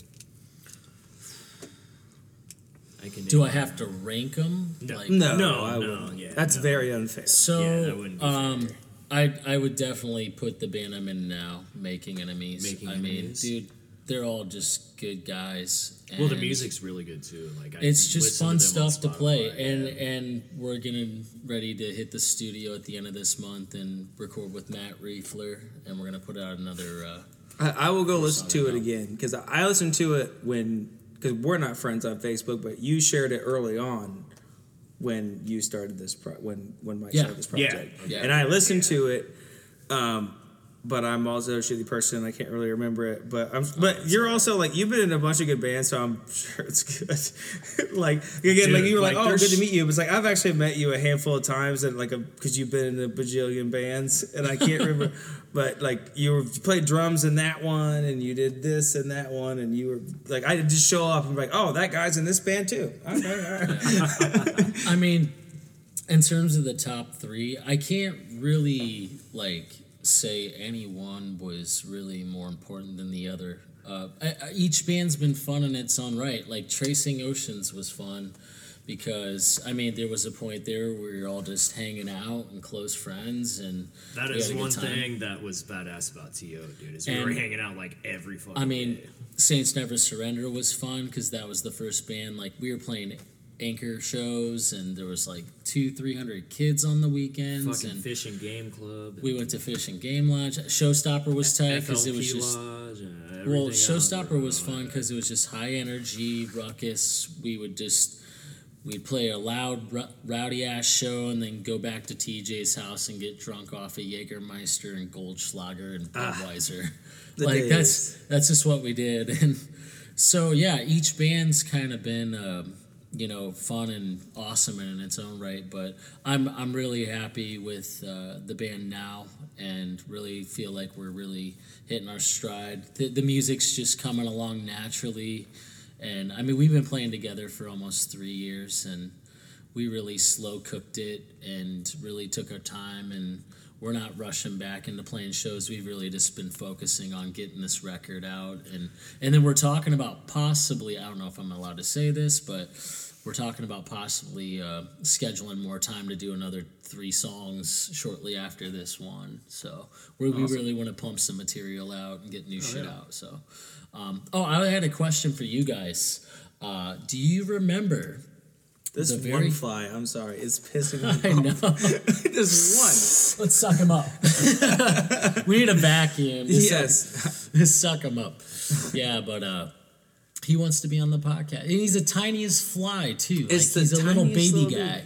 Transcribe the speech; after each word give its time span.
I 3.05 3.09
can. 3.09 3.25
Do 3.25 3.45
I 3.45 3.49
have 3.49 3.77
to 3.77 3.87
rank 3.87 4.35
them? 4.35 4.75
No. 4.81 4.97
Like, 4.97 5.11
No, 5.11 5.37
No, 5.37 5.65
I 5.65 5.73
no, 5.73 5.79
wouldn't. 5.79 6.19
yeah, 6.19 6.33
That's 6.35 6.57
no. 6.57 6.63
very 6.63 6.93
unfair. 6.93 7.27
So, 7.27 7.61
Yeah, 7.61 7.81
that 7.83 7.97
wouldn't 7.97 8.21
be 8.21 8.27
um, 8.27 8.67
fair. 8.69 8.77
I 9.11 9.35
I 9.47 9.57
would 9.59 9.77
definitely 9.77 10.31
put 10.31 10.59
the 10.61 10.67
band 10.67 10.95
I'm 10.95 11.09
in 11.09 11.29
now, 11.29 11.65
Making 11.75 12.21
Enemies. 12.21 12.63
Making 12.65 12.89
I 12.89 12.93
Enemies. 12.95 13.45
mean, 13.45 13.61
dude, 13.63 13.71
they're 14.07 14.25
all 14.25 14.45
just 14.45 14.97
good 14.97 15.25
guys. 15.25 16.03
Well, 16.19 16.29
the 16.29 16.37
music's 16.37 16.83
really 16.83 17.05
good 17.05 17.23
too. 17.23 17.51
Like 17.63 17.77
I 17.77 17.81
It's 17.83 18.09
just 18.09 18.41
fun 18.41 18.59
to 18.59 18.65
stuff 18.65 19.01
to 19.03 19.09
play, 19.09 19.51
and 19.51 19.85
yeah. 19.85 20.05
and 20.09 20.43
we're 20.57 20.79
getting 20.79 21.25
ready 21.45 21.75
to 21.75 21.85
hit 21.95 22.11
the 22.11 22.19
studio 22.19 22.75
at 22.75 22.85
the 22.85 22.97
end 22.97 23.07
of 23.07 23.15
this 23.15 23.39
month 23.39 23.75
and 23.75 24.09
record 24.19 24.53
with 24.53 24.71
Matt 24.71 25.01
Riefler, 25.01 25.61
and 25.87 25.99
we're 26.01 26.07
gonna 26.07 26.19
put 26.19 26.37
out 26.37 26.59
another. 26.59 27.05
Uh, 27.07 27.19
I, 27.61 27.87
I 27.87 27.91
will 27.91 28.05
go 28.05 28.19
listen 28.19 28.49
to 28.49 28.67
it 28.67 28.73
know. 28.73 28.77
again 28.81 29.07
because 29.15 29.35
I, 29.35 29.43
I 29.47 29.67
listened 29.67 29.95
to 29.95 30.15
it 30.15 30.33
when 30.43 30.96
because 31.21 31.33
we're 31.33 31.59
not 31.59 31.77
friends 31.77 32.05
on 32.05 32.21
Facebook, 32.21 32.63
but 32.63 32.79
you 32.79 33.01
shared 33.01 33.33
it 33.33 33.41
early 33.45 33.77
on 33.79 34.25
when 34.99 35.43
you 35.45 35.61
started 35.61 35.99
this 35.99 36.15
pro- 36.15 36.35
when 36.35 36.75
when 36.83 37.01
Mike 37.01 37.13
Yeah. 37.15 37.23
started 37.23 37.39
this 37.39 37.49
Yeah. 37.55 37.71
project, 37.71 38.01
Yeah. 38.09 38.23
and 38.23 38.33
I 38.33 38.45
listened 38.45 38.83
to 38.85 39.07
it. 39.09 39.35
Um, 39.91 40.35
but 40.89 41.05
I'm 41.05 41.27
also 41.27 41.57
a 41.57 41.59
shitty 41.59 41.87
person. 41.87 42.25
I 42.25 42.31
can't 42.31 42.51
really 42.51 42.71
remember 42.71 43.07
it. 43.07 43.29
But 43.29 43.55
I'm. 43.55 43.65
But 43.79 43.99
oh, 44.01 44.05
you're 44.07 44.29
also 44.29 44.57
like 44.57 44.77
you've 44.77 44.89
been 44.89 45.01
in 45.01 45.13
a 45.13 45.19
bunch 45.19 45.41
of 45.41 45.47
good 45.47 45.61
bands, 45.61 45.89
so 45.89 46.03
I'm 46.03 46.21
sure 46.31 46.65
it's 46.65 46.83
good. 47.75 47.93
like 47.93 48.23
again, 48.45 48.73
like 48.73 48.85
you 48.85 48.97
were 48.97 49.01
like, 49.01 49.17
like, 49.17 49.27
oh, 49.27 49.37
good 49.37 49.51
to 49.51 49.59
meet 49.59 49.73
you. 49.73 49.85
But 49.85 49.89
it's 49.91 49.99
like 49.99 50.11
I've 50.11 50.27
actually 50.27 50.53
met 50.53 50.77
you 50.77 50.93
a 50.93 50.99
handful 50.99 51.37
of 51.37 51.43
times, 51.43 51.83
and 51.83 51.99
like 51.99 52.11
because 52.11 52.59
you've 52.59 52.71
been 52.71 52.99
in 52.99 53.05
a 53.05 53.09
bajillion 53.09 53.71
bands, 53.71 54.35
and 54.35 54.47
I 54.47 54.57
can't 54.57 54.83
remember. 54.83 55.13
But 55.55 55.81
like 55.81 56.11
you 56.15 56.33
were 56.33 56.43
you 56.43 56.61
played 56.61 56.85
drums 56.85 57.25
in 57.25 57.37
that 57.37 57.63
one, 57.63 58.05
and 58.05 58.23
you 58.23 58.35
did 58.35 58.63
this 58.63 58.95
and 58.95 59.11
that 59.11 59.31
one, 59.31 59.59
and 59.59 59.75
you 59.75 59.89
were 59.89 60.01
like 60.29 60.45
I 60.45 60.61
just 60.61 60.87
show 60.87 61.07
up 61.07 61.25
and 61.25 61.35
be 61.35 61.41
like, 61.41 61.51
oh, 61.55 61.73
that 61.73 61.91
guy's 61.91 62.19
in 62.19 62.27
this 62.27 62.41
band 62.41 62.69
too. 62.69 62.93
Okay, 63.09 63.33
all 63.33 63.61
right. 63.61 64.73
I 64.87 64.97
mean, 64.97 65.33
in 66.11 66.21
terms 66.21 66.57
of 66.57 66.65
the 66.65 66.75
top 66.75 67.15
three, 67.15 67.57
I 67.67 67.79
can't 67.79 68.19
really 68.39 69.13
like 69.33 69.73
say 70.07 70.51
any 70.53 70.87
one 70.87 71.39
was 71.39 71.85
really 71.87 72.23
more 72.25 72.49
important 72.49 72.97
than 72.97 73.11
the 73.11 73.29
other. 73.29 73.61
Uh, 73.87 74.09
each 74.55 74.87
band's 74.87 75.17
been 75.17 75.35
fun 75.35 75.63
in 75.63 75.77
its 75.77 75.99
own 75.99 76.17
right. 76.19 76.49
Like 76.49 76.69
Tracing 76.69 77.23
Oceans 77.23 77.73
was 77.73 77.91
fun 77.91 78.35
because 78.87 79.61
I 79.67 79.73
mean 79.73 79.95
there 79.95 80.09
was 80.09 80.25
a 80.27 80.31
point 80.33 80.65
there 80.65 80.93
where 80.93 81.11
you're 81.11 81.29
all 81.29 81.43
just 81.43 81.77
hanging 81.77 82.09
out 82.09 82.47
and 82.53 82.63
close 82.63 82.95
friends 82.95 83.59
and 83.59 83.89
That 84.15 84.31
is 84.31 84.47
had 84.49 84.53
a 84.53 84.55
good 84.55 84.61
one 84.61 84.71
thing 84.71 85.19
that 85.21 85.43
was 85.43 85.63
badass 85.63 86.13
about 86.15 86.35
To, 86.35 86.47
dude. 86.47 86.95
Is 86.95 87.07
we 87.07 87.15
And- 87.15 87.25
were 87.25 87.33
hanging 87.33 87.61
out 87.61 87.77
like 87.77 87.97
every 88.05 88.39
fucking. 88.39 88.61
I 88.61 88.65
mean, 88.65 88.97
day. 88.97 89.09
Saints 89.37 89.77
Never 89.77 89.97
Surrender 89.99 90.49
was 90.51 90.73
fun 90.73 91.07
because 91.07 91.31
that 91.31 91.47
was 91.49 91.63
the 91.63 91.71
first 91.71 92.09
band. 92.09 92.37
Like 92.37 92.53
we 92.61 92.73
were 92.73 92.79
playing 92.79 93.19
anchor 93.61 94.01
shows, 94.01 94.73
and 94.73 94.97
there 94.97 95.07
was 95.07 95.27
like 95.27 95.45
two, 95.65 95.91
three 95.91 96.17
hundred 96.17 96.51
kids 96.51 96.85
on 96.85 97.01
the 97.01 97.09
weekends, 97.09 97.67
fucking 97.67 97.97
and 97.97 98.03
fish 98.03 98.27
and 98.27 98.41
game 98.41 98.71
club. 98.71 99.19
we 99.23 99.35
went 99.35 99.51
to 99.51 99.59
Fish 99.59 99.89
and 99.89 100.01
Game 100.01 100.29
Lodge. 100.29 100.59
Showstopper 100.59 101.35
was 101.35 101.57
tight 101.57 101.81
because 101.81 102.07
it 102.07 102.15
was 102.15 102.33
just. 102.33 102.59
Lodge 102.59 103.01
and 103.01 103.47
Well, 103.47 103.69
Showstopper 103.69 104.41
was 104.41 104.61
fun 104.61 104.87
because 104.87 105.11
it 105.11 105.15
was 105.15 105.29
just 105.29 105.51
high 105.51 105.75
energy, 105.75 106.47
ruckus. 106.47 107.29
We 107.43 107.57
would 107.57 107.77
just 107.77 108.21
we'd 108.85 109.05
play 109.05 109.31
a 109.31 109.39
loud, 109.39 109.93
rowdy 110.25 110.65
ass 110.65 110.87
show, 110.87 111.29
and 111.29 111.43
then 111.43 111.63
go 111.63 111.77
back 111.77 112.07
to 112.07 112.15
TJ's 112.15 112.77
house 112.77 113.09
and 113.09 113.21
get 113.21 113.41
drunk 113.41 113.73
off 113.73 113.99
of 113.99 114.05
Jägermeister 114.05 114.97
and 114.97 115.11
Goldschlager 115.11 115.97
and 115.97 116.07
Budweiser. 116.13 116.91
the 117.37 117.47
like 117.47 117.55
days. 117.55 117.69
that's 117.69 118.27
that's 118.29 118.49
just 118.49 118.65
what 118.65 118.83
we 118.83 118.93
did, 118.93 119.29
and 119.43 119.57
so 120.15 120.53
yeah, 120.53 120.81
each 120.81 121.19
band's 121.19 121.63
kind 121.63 121.93
of 121.93 122.03
been. 122.03 122.35
Um, 122.35 122.75
you 123.17 123.29
know, 123.29 123.51
fun 123.51 123.89
and 123.91 124.21
awesome 124.37 124.79
in 124.79 125.01
its 125.01 125.19
own 125.19 125.39
right, 125.39 125.69
but 125.71 125.97
I'm 126.25 126.49
I'm 126.49 126.73
really 126.73 127.07
happy 127.07 127.57
with 127.57 128.05
uh, 128.07 128.35
the 128.45 128.55
band 128.55 128.91
now, 128.91 129.27
and 129.59 130.03
really 130.07 130.45
feel 130.45 130.71
like 130.71 130.91
we're 130.97 131.11
really 131.11 131.57
hitting 131.87 132.09
our 132.09 132.19
stride. 132.19 132.95
The, 132.97 133.09
the 133.09 133.23
music's 133.23 133.75
just 133.75 134.03
coming 134.03 134.27
along 134.27 134.67
naturally, 134.67 135.49
and 135.99 136.31
I 136.33 136.43
mean 136.43 136.59
we've 136.59 136.73
been 136.73 136.85
playing 136.85 137.11
together 137.11 137.49
for 137.49 137.69
almost 137.69 138.13
three 138.13 138.33
years, 138.33 138.85
and 138.85 139.13
we 139.73 139.89
really 139.89 140.19
slow 140.19 140.59
cooked 140.59 140.99
it 140.99 141.23
and 141.47 141.91
really 142.03 142.29
took 142.29 142.53
our 142.53 142.59
time, 142.59 143.13
and 143.13 143.43
we're 143.81 143.93
not 143.93 144.19
rushing 144.19 144.59
back 144.59 144.89
into 144.89 145.03
playing 145.03 145.33
shows. 145.33 145.69
We've 145.69 145.87
really 145.87 146.09
just 146.11 146.35
been 146.35 146.51
focusing 146.51 147.13
on 147.13 147.33
getting 147.33 147.61
this 147.61 147.83
record 147.83 148.25
out, 148.25 148.59
and 148.73 148.91
and 149.23 149.33
then 149.33 149.43
we're 149.43 149.55
talking 149.55 149.95
about 149.95 150.27
possibly 150.27 150.99
I 150.99 151.05
don't 151.05 151.19
know 151.19 151.29
if 151.29 151.39
I'm 151.39 151.53
allowed 151.53 151.79
to 151.79 151.85
say 151.85 152.11
this, 152.11 152.41
but 152.41 152.69
we're 153.27 153.33
talking 153.33 153.65
about 153.65 153.87
possibly 153.87 154.63
uh, 154.63 154.83
scheduling 155.03 155.59
more 155.59 155.81
time 155.81 156.09
to 156.09 156.15
do 156.15 156.33
another 156.33 156.65
three 156.83 157.11
songs 157.11 157.91
shortly 157.93 158.37
after 158.37 158.71
this 158.71 159.01
one. 159.01 159.41
So 159.49 159.89
we 160.19 160.31
we 160.31 160.45
really 160.45 160.73
want 160.73 160.87
to 160.89 160.95
pump 160.95 161.19
some 161.19 161.37
material 161.37 161.93
out 161.93 162.21
and 162.21 162.31
get 162.31 162.47
new 162.47 162.63
shit 162.63 162.87
out. 162.87 163.13
So, 163.13 163.41
um, 163.93 164.23
oh, 164.33 164.45
I 164.45 164.69
had 164.69 164.85
a 164.85 164.89
question 164.89 165.33
for 165.33 165.43
you 165.43 165.65
guys. 165.65 166.25
Uh, 166.63 166.97
do 167.09 167.19
you 167.19 167.45
remember? 167.45 168.21
This 168.95 169.11
the 169.11 169.31
one 169.31 169.51
fly, 169.51 169.85
I'm 169.93 170.07
sorry, 170.07 170.39
it's 170.39 170.59
pissing 170.59 171.03
me 171.03 171.09
off. 171.11 171.25
I 171.25 171.33
know. 171.33 171.53
one. 171.61 171.75
Let's 172.35 173.55
suck 173.55 173.77
him 173.77 173.91
up. 173.91 174.07
we 175.47 175.59
need 175.59 175.69
a 175.69 175.75
vacuum. 175.75 176.47
Yes. 176.49 177.51
Just 177.55 177.81
suck 177.81 178.03
him 178.03 178.17
up. 178.17 178.41
Yeah, 178.95 179.21
but 179.21 179.43
uh, 179.43 179.69
he 180.47 180.57
wants 180.57 180.81
to 180.81 180.89
be 180.89 181.01
on 181.01 181.11
the 181.11 181.19
podcast. 181.19 181.63
And 181.63 181.71
he's 181.71 181.95
the 181.95 182.01
tiniest 182.01 182.65
fly 182.73 183.15
too. 183.19 183.47
It's 183.51 183.75
like, 183.75 183.75
the 183.75 183.81
he's 183.81 183.93
a 183.93 184.05
little 184.05 184.25
baby 184.25 184.51
little 184.53 184.79
guy. 184.79 185.03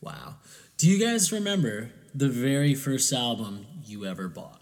Wow. 0.00 0.36
Do 0.78 0.88
you 0.88 1.04
guys 1.04 1.32
remember 1.32 1.90
the 2.14 2.28
very 2.28 2.74
first 2.74 3.12
album 3.12 3.66
you 3.84 4.06
ever 4.06 4.28
bought? 4.28 4.58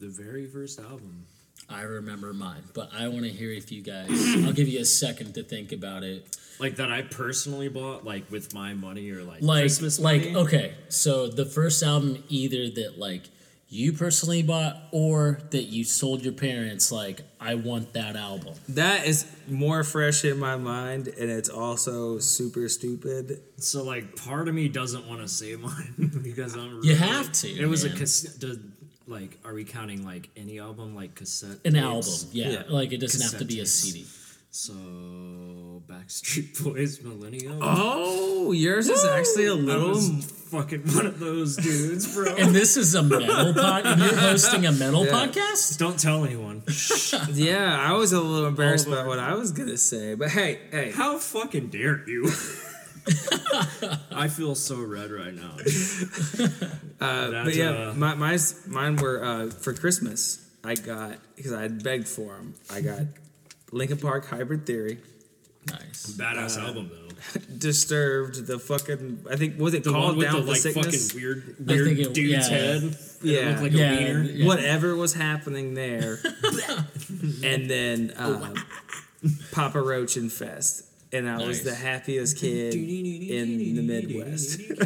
the 0.00 0.08
very 0.08 0.46
first 0.46 0.78
album. 0.78 1.26
I 1.68 1.82
remember 1.82 2.32
mine, 2.32 2.62
but 2.72 2.88
I 2.96 3.08
want 3.08 3.24
to 3.24 3.30
hear 3.30 3.50
if 3.50 3.72
you 3.72 3.82
guys. 3.82 4.08
I'll 4.44 4.52
give 4.52 4.68
you 4.68 4.80
a 4.80 4.84
second 4.84 5.34
to 5.34 5.42
think 5.42 5.72
about 5.72 6.02
it. 6.02 6.36
Like 6.58 6.76
that 6.76 6.90
I 6.90 7.02
personally 7.02 7.68
bought, 7.68 8.04
like 8.04 8.30
with 8.30 8.54
my 8.54 8.74
money 8.74 9.10
or 9.10 9.22
like, 9.22 9.42
Like, 9.42 9.62
Christmas 9.62 9.98
like 9.98 10.26
okay, 10.34 10.74
so 10.88 11.28
the 11.28 11.44
first 11.44 11.82
album 11.82 12.22
either 12.28 12.70
that 12.70 12.98
like 12.98 13.24
you 13.70 13.92
personally 13.92 14.42
bought 14.42 14.76
or 14.92 15.40
that 15.50 15.64
you 15.64 15.84
sold 15.84 16.24
your 16.24 16.32
parents. 16.32 16.90
Like, 16.90 17.20
I 17.38 17.54
want 17.54 17.92
that 17.92 18.16
album. 18.16 18.54
That 18.70 19.06
is 19.06 19.26
more 19.46 19.84
fresh 19.84 20.24
in 20.24 20.38
my 20.38 20.56
mind, 20.56 21.08
and 21.08 21.30
it's 21.30 21.50
also 21.50 22.18
super 22.18 22.68
stupid. 22.68 23.42
So 23.58 23.84
like, 23.84 24.16
part 24.16 24.48
of 24.48 24.54
me 24.54 24.68
doesn't 24.68 25.06
want 25.06 25.20
to 25.20 25.28
say 25.28 25.54
mine 25.68 26.20
because 26.22 26.56
I'm. 26.56 26.80
You 26.82 26.94
have 26.96 27.30
to, 27.32 27.48
It 27.48 27.66
was 27.66 27.84
a 27.84 27.90
cassette. 27.90 28.58
Like, 29.06 29.38
are 29.44 29.54
we 29.54 29.64
counting 29.64 30.04
like 30.04 30.28
any 30.36 30.58
album 30.60 30.94
like 30.94 31.14
cassette? 31.14 31.58
An 31.64 31.72
tapes? 31.74 32.24
album, 32.24 32.28
yeah. 32.32 32.48
Yeah. 32.50 32.62
Like 32.68 32.92
it 32.92 32.98
doesn't 32.98 33.20
have 33.20 33.30
to 33.32 33.36
Cassette 33.38 33.48
be 33.48 33.60
a. 33.60 33.66
CD. 33.66 34.06
So 34.50 34.72
Backstreet 35.86 36.62
Boys, 36.64 37.02
Millennium. 37.02 37.58
Oh, 37.60 38.52
yours 38.52 38.88
is 38.88 39.04
actually 39.04 39.46
a 39.46 39.54
little. 39.54 39.94
fucking 40.00 40.80
one 40.94 41.04
of 41.06 41.18
those 41.18 41.56
dudes, 41.56 42.14
bro. 42.14 42.34
And 42.38 42.54
this 42.54 42.78
is 42.78 42.94
a 42.94 43.02
metal 43.02 43.26
podcast. 43.52 43.98
You're 43.98 44.16
hosting 44.18 44.66
a 44.66 44.72
metal 44.72 45.04
Yeah. 45.04 45.12
podcast. 45.12 45.76
Don't 45.78 45.98
tell 46.00 46.24
anyone. 46.24 46.62
Yeah, 47.34 47.78
I 47.78 47.92
was 47.92 48.12
a 48.12 48.20
little 48.20 48.46
embarrassed 48.48 48.86
about 48.86 49.06
what 49.06 49.18
I 49.18 49.34
was 49.34 49.52
gonna 49.52 49.76
say, 49.76 50.14
but 50.14 50.30
hey, 50.30 50.60
hey, 50.70 50.92
How 50.92 51.18
fucking 51.18 51.68
dare 51.68 52.08
you? 52.08 52.30
I 54.10 54.28
feel 54.28 54.54
so 54.54 54.80
red 54.82 55.10
right 55.10 55.34
now. 55.34 55.56
uh, 57.00 57.44
but 57.44 57.54
yeah, 57.54 57.70
uh, 57.90 57.94
my, 57.94 58.14
mine's, 58.14 58.66
mine 58.66 58.96
were 58.96 59.22
uh, 59.24 59.50
for 59.50 59.72
Christmas. 59.74 60.44
I 60.64 60.74
got 60.74 61.16
because 61.36 61.52
I 61.52 61.62
had 61.62 61.82
begged 61.84 62.08
for 62.08 62.34
them. 62.34 62.54
I 62.70 62.80
got 62.80 63.00
Linkin 63.72 63.98
Park 63.98 64.26
Hybrid 64.26 64.66
Theory, 64.66 64.98
Nice. 65.70 66.14
Badass 66.16 66.58
album 66.58 66.90
though. 66.90 67.04
Disturbed, 67.58 68.46
the 68.46 68.58
fucking 68.58 69.26
I 69.30 69.36
think 69.36 69.58
was 69.58 69.74
it 69.74 69.84
The 69.84 69.92
one 69.92 70.00
called 70.02 70.16
with 70.16 70.26
Down 70.26 70.34
the 70.36 70.40
with 70.40 70.48
like 70.48 70.58
Sickness? 70.58 71.08
fucking 71.12 71.20
weird, 71.22 71.56
weird 71.66 71.98
it- 71.98 72.14
dude's 72.14 72.48
yeah. 72.50 72.56
head. 72.56 72.82
and 72.82 72.92
it 72.92 72.98
Yeah. 73.22 73.60
like 73.60 73.72
Yeah, 73.72 73.92
a 73.92 73.96
wiener. 73.96 74.22
yeah. 74.22 74.46
Whatever 74.46 74.94
was 74.96 75.14
happening 75.14 75.74
there, 75.74 76.20
and 77.44 77.68
then 77.68 78.12
uh, 78.16 78.54
Papa 79.52 79.82
Roach 79.82 80.16
Infest, 80.16 80.84
and 81.12 81.28
I 81.28 81.44
was 81.44 81.64
the 81.64 81.74
happiest 81.74 82.38
kid 82.38 82.74
in 82.74 83.58
the 83.76 83.82
Midwest. 83.82 84.60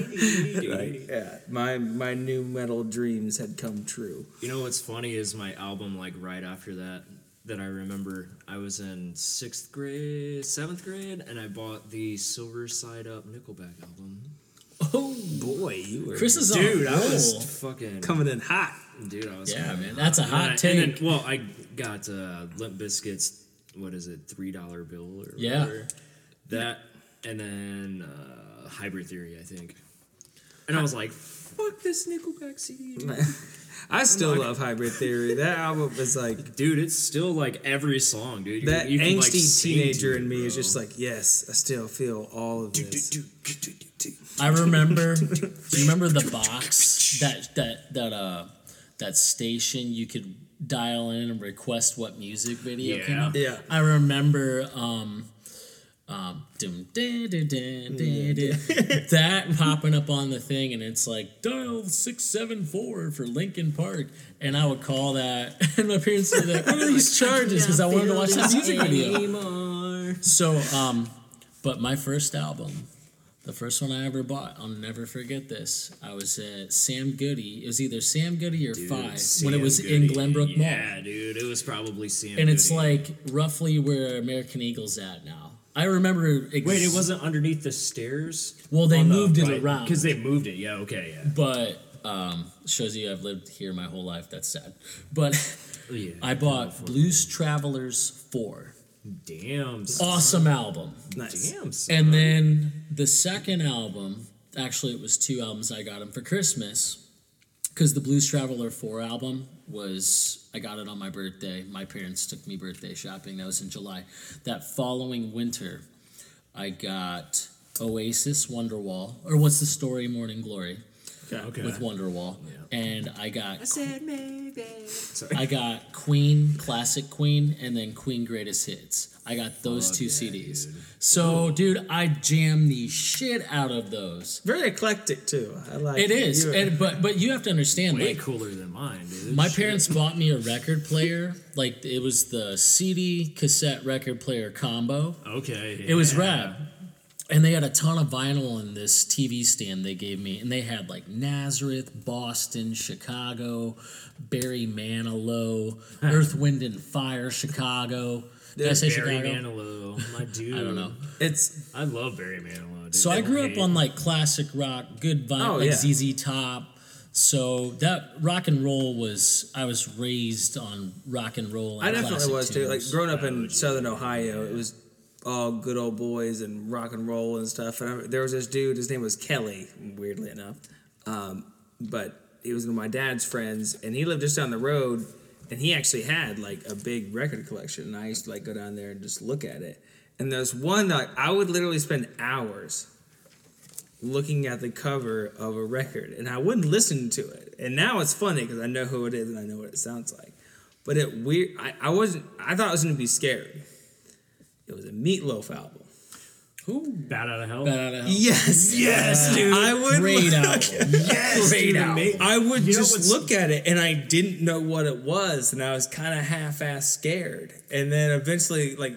like, 0.69 1.09
yeah, 1.09 1.39
my 1.49 1.77
my 1.79 2.15
new 2.15 2.43
metal 2.43 2.83
dreams 2.83 3.37
had 3.39 3.57
come 3.59 3.85
true. 3.85 4.25
You 4.41 4.49
know 4.49 4.63
what's 4.63 4.81
funny 4.81 5.15
is 5.15 5.35
my 5.35 5.53
album 5.55 5.99
like 5.99 6.15
right 6.19 6.43
after 6.43 6.75
that 6.77 7.03
that 7.45 7.59
I 7.61 7.65
remember 7.65 8.29
I 8.47 8.57
was 8.59 8.81
in 8.81 9.15
sixth 9.17 9.73
grade, 9.73 10.45
seventh 10.45 10.85
grade, 10.85 11.25
and 11.27 11.41
I 11.41 11.49
bought 11.49 11.91
the 11.91 12.17
Silver 12.17 12.69
Side 12.69 13.07
Up 13.07 13.27
Nickelback 13.27 13.83
album. 13.83 14.23
Oh, 14.95 15.15
Boy, 15.41 15.75
you 15.75 16.07
were 16.07 16.17
Chris 16.17 16.37
is 16.37 16.51
Dude, 16.51 16.87
on 16.87 16.93
I 16.95 16.97
a 16.97 17.01
roll. 17.01 17.11
was 17.11 17.61
fucking 17.61 18.01
coming 18.01 18.27
in 18.29 18.41
hot. 18.41 18.75
Dude, 19.09 19.29
I 19.29 19.39
was 19.39 19.53
Yeah, 19.53 19.65
kinda 19.69 19.77
man, 19.83 19.95
that's 19.97 20.19
a 20.19 20.23
And 20.23 20.31
hot 20.31 20.41
then 20.43 20.53
I- 20.53 20.57
take. 20.57 20.79
and 20.85 20.97
then- 20.97 21.05
well, 21.05 21.21
I 21.27 21.37
got 21.77 22.09
uh, 22.09 22.47
Limp 22.57 22.79
Bizkit's. 22.79 23.45
What 23.75 23.95
is 23.95 24.07
it? 24.07 24.21
Three 24.29 24.51
dollar 24.53 24.85
bill 24.85 25.21
or 25.23 25.35
Yeah. 25.37 25.61
whatever. 25.61 25.89
That 26.51 26.79
and 27.25 27.39
then 27.41 28.03
uh, 28.03 28.69
Hybrid 28.69 29.07
Theory, 29.07 29.39
I 29.39 29.43
think. 29.45 29.77
And 30.69 30.77
I 30.77 30.83
was 30.83 30.93
like, 30.95 31.11
"Fuck 31.13 31.81
this 31.83 32.07
Nickelback 32.09 32.59
CD." 32.61 32.99
I 33.91 34.05
still 34.05 34.37
love 34.37 34.59
Hybrid 34.59 34.93
Theory. 34.93 35.35
That 35.35 35.59
album 35.59 35.93
is 35.99 36.17
like 36.17 36.57
Dude, 36.57 36.79
it's 36.79 36.99
still 36.99 37.33
like 37.33 37.61
every 37.65 38.01
song, 38.01 38.43
dude. 38.45 38.63
You- 38.63 38.71
that 38.71 38.89
you 38.89 38.99
can, 38.99 39.17
like, 39.19 39.27
angsty 39.31 39.63
teenager 39.63 40.13
to 40.13 40.17
in 40.19 40.25
it, 40.25 40.29
me 40.29 40.47
is 40.47 40.55
just 40.55 40.75
like, 40.77 40.99
yes, 40.99 41.45
I 41.49 41.53
still 41.53 41.89
feel 41.89 42.29
all 42.33 42.65
of 42.67 42.73
this. 42.73 43.19
I 44.41 44.49
remember. 44.49 45.15
do 45.17 45.27
you 45.73 45.83
remember 45.83 46.09
the 46.09 46.29
box 46.31 47.19
that 47.21 47.55
that 47.57 47.93
that 47.95 48.13
uh 48.13 48.47
that 48.99 49.17
station 49.17 49.93
you 49.93 50.07
could 50.07 50.35
dial 50.67 51.11
in 51.11 51.31
and 51.31 51.41
request 51.41 51.99
what 51.99 52.19
music 52.19 52.59
video 52.59 53.05
came 53.05 53.17
Yeah. 53.17 53.27
up? 53.27 53.35
Yeah. 53.35 53.59
I 53.71 53.79
remember. 53.79 54.69
um 54.75 55.29
um, 56.09 56.47
dum, 56.59 56.87
that 59.11 59.55
popping 59.59 59.95
up 59.95 60.11
on 60.11 60.31
the 60.31 60.41
thing, 60.41 60.73
and 60.73 60.83
it's 60.83 61.07
like 61.07 61.43
dial 61.43 61.85
six 61.85 62.25
seven 62.25 62.65
four 62.65 63.11
for 63.11 63.27
Linkin 63.27 63.73
Park, 63.73 64.09
and 64.41 64.57
I 64.57 64.67
would 64.67 64.83
call 64.83 65.15
that, 65.15 65.55
and 65.79 65.89
my 65.89 65.99
parents 65.99 66.35
would 66.35 66.47
be 66.47 66.55
like, 66.55 66.67
"What 66.67 66.77
are 66.77 66.87
these 66.87 67.19
charges?" 67.21 67.63
Because 67.65 67.81
I 67.81 67.87
wanted 67.87 68.09
to 68.09 68.15
watch 68.15 68.31
that 68.31 68.53
music 68.53 68.81
video. 68.81 70.15
So, 70.21 70.61
um, 70.77 71.09
but 71.63 71.81
my 71.81 71.97
first 71.97 72.35
album, 72.35 72.89
the 73.45 73.53
first 73.53 73.81
one 73.81 73.93
I 73.93 74.05
ever 74.05 74.23
bought, 74.23 74.57
I'll 74.59 74.69
never 74.69 75.07
forget 75.07 75.49
this. 75.49 75.97
I 76.03 76.15
was 76.15 76.39
at 76.39 76.73
Sam 76.73 77.13
Goody. 77.13 77.65
It 77.65 77.69
was 77.69 77.81
either 77.81 78.01
Sam 78.01 78.37
Goody 78.37 78.69
or 78.69 78.75
FYE 78.75 79.17
when 79.45 79.55
it 79.55 79.61
was 79.61 79.79
in 79.81 80.09
Glenbrook 80.09 80.57
Mall. 80.57 80.67
Yeah, 80.67 81.01
dude, 81.01 81.37
it 81.37 81.45
was 81.45 81.63
probably 81.63 82.09
Sam. 82.09 82.39
And 82.39 82.51
it's 82.51 82.71
like 82.71 83.15
roughly 83.31 83.79
where 83.79 84.19
American 84.19 84.61
Eagle's 84.61 84.99
at 84.99 85.25
now. 85.25 85.52
I 85.75 85.85
remember. 85.85 86.49
Ex- 86.55 86.67
wait, 86.67 86.83
it 86.83 86.93
wasn't 86.95 87.23
underneath 87.23 87.63
the 87.63 87.73
stairs. 87.73 88.61
Well, 88.71 88.89
they 88.89 89.01
On 89.01 89.09
the 89.09 89.15
moved 89.15 89.39
it 89.39 89.63
around. 89.63 89.85
because 89.85 90.03
they 90.03 90.15
moved 90.15 90.47
it. 90.47 90.57
Yeah, 90.57 90.75
okay, 90.85 91.15
yeah. 91.17 91.31
but 91.35 91.81
um, 92.05 92.51
shows 92.67 92.97
you 92.97 93.11
I've 93.11 93.23
lived 93.23 93.49
here 93.49 93.73
my 93.73 93.85
whole 93.85 94.05
life. 94.05 94.29
That's 94.31 94.49
sad. 94.49 94.75
But 95.13 95.35
Yeah, 95.91 96.13
I 96.23 96.35
bought 96.35 96.85
Blues 96.87 97.27
Traveler's 97.27 98.11
4. 98.33 98.75
Damn. 99.27 99.87
son. 99.87 100.09
Awesome 100.09 100.47
album. 100.47 100.95
Nice. 101.17 101.51
Damn. 101.53 101.73
son. 101.73 101.95
And 101.97 102.15
then 102.15 102.73
the 102.91 103.07
second 103.07 103.61
album, 103.63 104.27
actually, 104.57 104.93
it 104.95 105.01
was 105.01 105.17
two 105.19 105.41
albums 105.41 105.73
I 105.73 105.83
got 105.83 106.01
him 106.01 106.13
for 106.13 106.21
Christmas 106.23 107.09
because 107.75 107.95
the 107.95 108.01
Blues 108.01 108.29
Traveler 108.31 108.71
4 108.71 109.01
album 109.01 109.49
was, 109.69 110.49
I 110.55 110.59
got 110.59 110.79
it 110.79 110.89
on 110.89 110.99
my 110.99 111.11
birthday. 111.11 111.63
My 111.63 111.85
parents 111.85 112.27
took 112.27 112.47
me 112.47 112.57
birthday 112.57 112.95
shopping. 112.95 113.37
That 113.39 113.47
was 113.47 113.61
in 113.61 113.71
July. 113.71 114.05
That 114.45 114.65
following 114.65 115.33
winter, 115.33 115.83
I 116.55 116.71
got 116.71 117.49
Oasis 117.81 118.47
Wonderwall, 118.47 119.15
or 119.25 119.37
What's 119.37 119.61
the 119.61 119.67
Story 119.67 120.09
Morning 120.09 120.43
Glory 120.43 120.79
Okay. 121.33 121.63
with 121.63 121.81
Wonderwall. 121.81 122.37
And 122.71 123.13
I 123.19 123.29
got 123.29 123.69
said 123.69 124.03
maybe. 124.03 124.65
I 125.37 125.45
got 125.47 125.93
Queen, 125.93 126.55
Classic 126.57 127.09
Queen, 127.11 127.55
and 127.61 127.77
then 127.77 127.93
Queen 127.95 128.25
Greatest 128.25 128.67
Hits. 128.67 129.09
I 129.27 129.37
got 129.37 129.63
those 129.63 129.91
two 129.97 130.07
CDs. 130.07 130.67
So, 130.99 131.51
dude, 131.51 131.87
I 131.89 132.07
jammed 132.09 132.71
the 132.71 132.89
shit 132.89 133.47
out 133.51 133.71
of 133.71 133.91
those. 133.91 134.41
Very 134.45 134.69
eclectic 134.69 135.27
too. 135.27 135.55
I 135.71 135.77
like 135.77 135.99
It 135.99 136.11
is, 136.11 136.45
You- 136.45 136.53
and 136.55 136.79
but 136.79 137.03
but 137.03 137.19
you 137.19 137.31
have 137.33 137.43
to 137.45 137.51
understand, 137.51 137.99
Way 137.99 138.15
like 138.15 138.19
cooler 138.19 138.49
than 138.49 138.73
mine, 138.73 139.07
dude. 139.09 139.37
my 139.37 139.49
Shit. 139.49 139.57
parents 139.59 139.87
bought 139.87 140.17
me 140.19 140.31
a 140.31 140.39
record 140.39 140.85
player, 140.87 141.35
like 141.55 141.85
it 141.85 142.01
was 142.01 142.31
the 142.31 142.57
CD 142.59 143.29
cassette 143.29 143.85
record 143.85 144.21
player 144.21 144.51
combo. 144.51 145.15
Okay. 145.27 145.85
It 145.87 145.95
was 145.95 146.15
yeah. 146.15 146.21
rad. 146.21 146.57
And 147.31 147.45
they 147.45 147.53
had 147.53 147.65
a 147.65 147.71
ton 147.71 147.99
of 147.99 148.09
vinyl 148.09 148.61
in 148.61 148.75
this 148.75 149.05
TV 149.05 149.45
stand 149.45 149.85
they 149.85 149.95
gave 149.95 150.19
me. 150.21 150.39
And 150.41 150.51
they 150.53 150.61
had 150.63 150.91
like 150.91 151.09
Nazareth, 151.09 151.91
Boston, 152.05 152.75
Chicago, 152.75 153.77
Barry 154.19 154.67
Manilow, 154.67 155.79
Earth, 156.03 156.35
Wind, 156.35 156.63
and 156.63 156.79
Fire, 156.81 157.31
Chicago. 157.31 158.25
Did 158.57 158.69
I 158.69 158.73
say 158.75 158.89
Barry 158.95 159.19
Chicago? 159.23 159.49
Manilow, 159.51 160.19
my 160.19 160.25
dude. 160.27 160.55
I 160.59 160.59
don't 160.59 160.75
know. 160.75 160.93
It's 161.21 161.71
I 161.75 161.85
love 161.85 162.19
Barry 162.19 162.41
Manilow. 162.41 162.85
Dude. 162.85 162.95
So 162.97 163.11
I 163.11 163.23
grew 163.23 163.45
up 163.45 163.57
on 163.57 163.73
like 163.73 163.97
classic 163.97 164.49
rock, 164.53 164.87
good 165.01 165.27
vibe, 165.29 165.49
Oh, 165.49 165.57
like 165.57 165.71
yeah. 165.71 165.73
ZZ 165.93 166.23
Top. 166.23 166.65
So 167.15 167.71
that 167.73 168.11
rock 168.21 168.49
and 168.49 168.65
roll 168.65 168.95
was 168.99 169.51
I 169.55 169.65
was 169.67 169.99
raised 169.99 170.59
on 170.59 170.93
rock 171.07 171.39
and 171.39 171.51
roll. 171.53 171.81
And 171.81 171.89
I 171.89 171.93
definitely 171.93 172.27
classic 172.29 172.33
was 172.35 172.51
too. 172.51 172.69
Like 172.69 172.81
growing 172.91 173.11
up 173.11 173.23
in 173.23 173.49
Southern 173.49 173.87
Ohio, 173.87 174.45
it 174.45 174.53
was 174.53 174.73
all 175.25 175.53
good 175.53 175.77
old 175.77 175.97
boys 175.97 176.41
and 176.41 176.71
rock 176.71 176.93
and 176.93 177.09
roll 177.09 177.37
and 177.37 177.49
stuff. 177.49 177.81
And 177.81 178.03
I, 178.03 178.07
there 178.07 178.23
was 178.23 178.33
this 178.33 178.47
dude. 178.47 178.77
His 178.77 178.91
name 178.91 179.01
was 179.01 179.17
Kelly. 179.17 179.69
Weirdly 179.81 180.31
enough, 180.31 180.57
um, 181.07 181.53
but 181.81 182.21
he 182.43 182.53
was 182.53 182.67
one 182.67 182.71
of 182.71 182.77
my 182.77 182.89
dad's 182.89 183.25
friends, 183.25 183.75
and 183.83 183.95
he 183.95 184.05
lived 184.05 184.21
just 184.21 184.37
down 184.37 184.51
the 184.51 184.59
road. 184.59 185.07
And 185.51 185.61
he 185.61 185.75
actually 185.75 186.05
had 186.05 186.39
like 186.39 186.63
a 186.67 186.75
big 186.75 187.15
record 187.15 187.47
collection, 187.47 187.85
and 187.85 187.97
I 187.97 188.09
used 188.09 188.25
to 188.25 188.31
like 188.31 188.43
go 188.43 188.55
down 188.55 188.75
there 188.75 188.91
and 188.91 189.03
just 189.03 189.21
look 189.21 189.45
at 189.45 189.61
it. 189.61 189.85
And 190.19 190.33
there's 190.33 190.55
one 190.55 190.89
that 190.89 191.11
I 191.17 191.31
would 191.31 191.51
literally 191.51 191.79
spend 191.79 192.09
hours 192.19 192.87
looking 194.01 194.47
at 194.47 194.61
the 194.61 194.71
cover 194.71 195.27
of 195.39 195.57
a 195.57 195.65
record, 195.65 196.11
and 196.11 196.29
I 196.29 196.39
wouldn't 196.39 196.67
listen 196.67 197.11
to 197.11 197.29
it. 197.29 197.55
And 197.59 197.77
now 197.77 198.01
it's 198.01 198.15
funny 198.15 198.43
because 198.43 198.61
I 198.61 198.67
know 198.67 198.85
who 198.85 199.07
it 199.07 199.15
is 199.15 199.29
and 199.29 199.39
I 199.39 199.43
know 199.43 199.59
what 199.59 199.69
it 199.69 199.79
sounds 199.79 200.13
like. 200.17 200.33
But 200.85 200.97
it 200.97 201.19
weird. 201.19 201.51
I, 201.61 201.75
I 201.81 201.91
wasn't. 201.91 202.25
I 202.41 202.57
thought 202.57 202.69
it 202.69 202.73
was 202.73 202.83
gonna 202.83 202.97
be 202.97 203.07
scary. 203.07 203.63
It 204.67 204.77
was 204.77 204.85
a 204.87 204.93
Meat 204.93 205.25
Loaf 205.25 205.51
album. 205.51 205.83
Bat 206.69 207.29
out 207.29 207.41
of 207.43 207.49
hell. 207.49 207.65
Bat 207.65 207.79
out 207.79 207.95
of 207.95 208.05
hell. 208.05 208.13
Yes, 208.13 208.79
yes, 208.79 209.35
dude. 209.35 209.53
I 209.53 209.75
would 209.75 210.01
Great 210.01 210.33
album. 210.33 210.61
Yes, 210.93 211.49
Great 211.51 211.73
dude, 211.73 211.77
album. 211.77 212.09
I 212.21 212.39
would 212.39 212.63
You 212.63 212.73
just 212.73 213.11
look 213.11 213.33
at 213.33 213.51
it 213.51 213.67
and 213.67 213.81
I 213.81 213.95
didn't 213.95 214.41
know 214.45 214.61
what 214.61 214.87
it 214.87 215.03
was, 215.03 215.53
and 215.53 215.61
I 215.63 215.73
was 215.73 215.89
kind 215.89 216.17
of 216.17 216.25
half-ass 216.25 216.89
scared. 216.89 217.53
And 217.73 217.91
then 217.91 218.13
eventually, 218.13 218.77
like, 218.77 218.97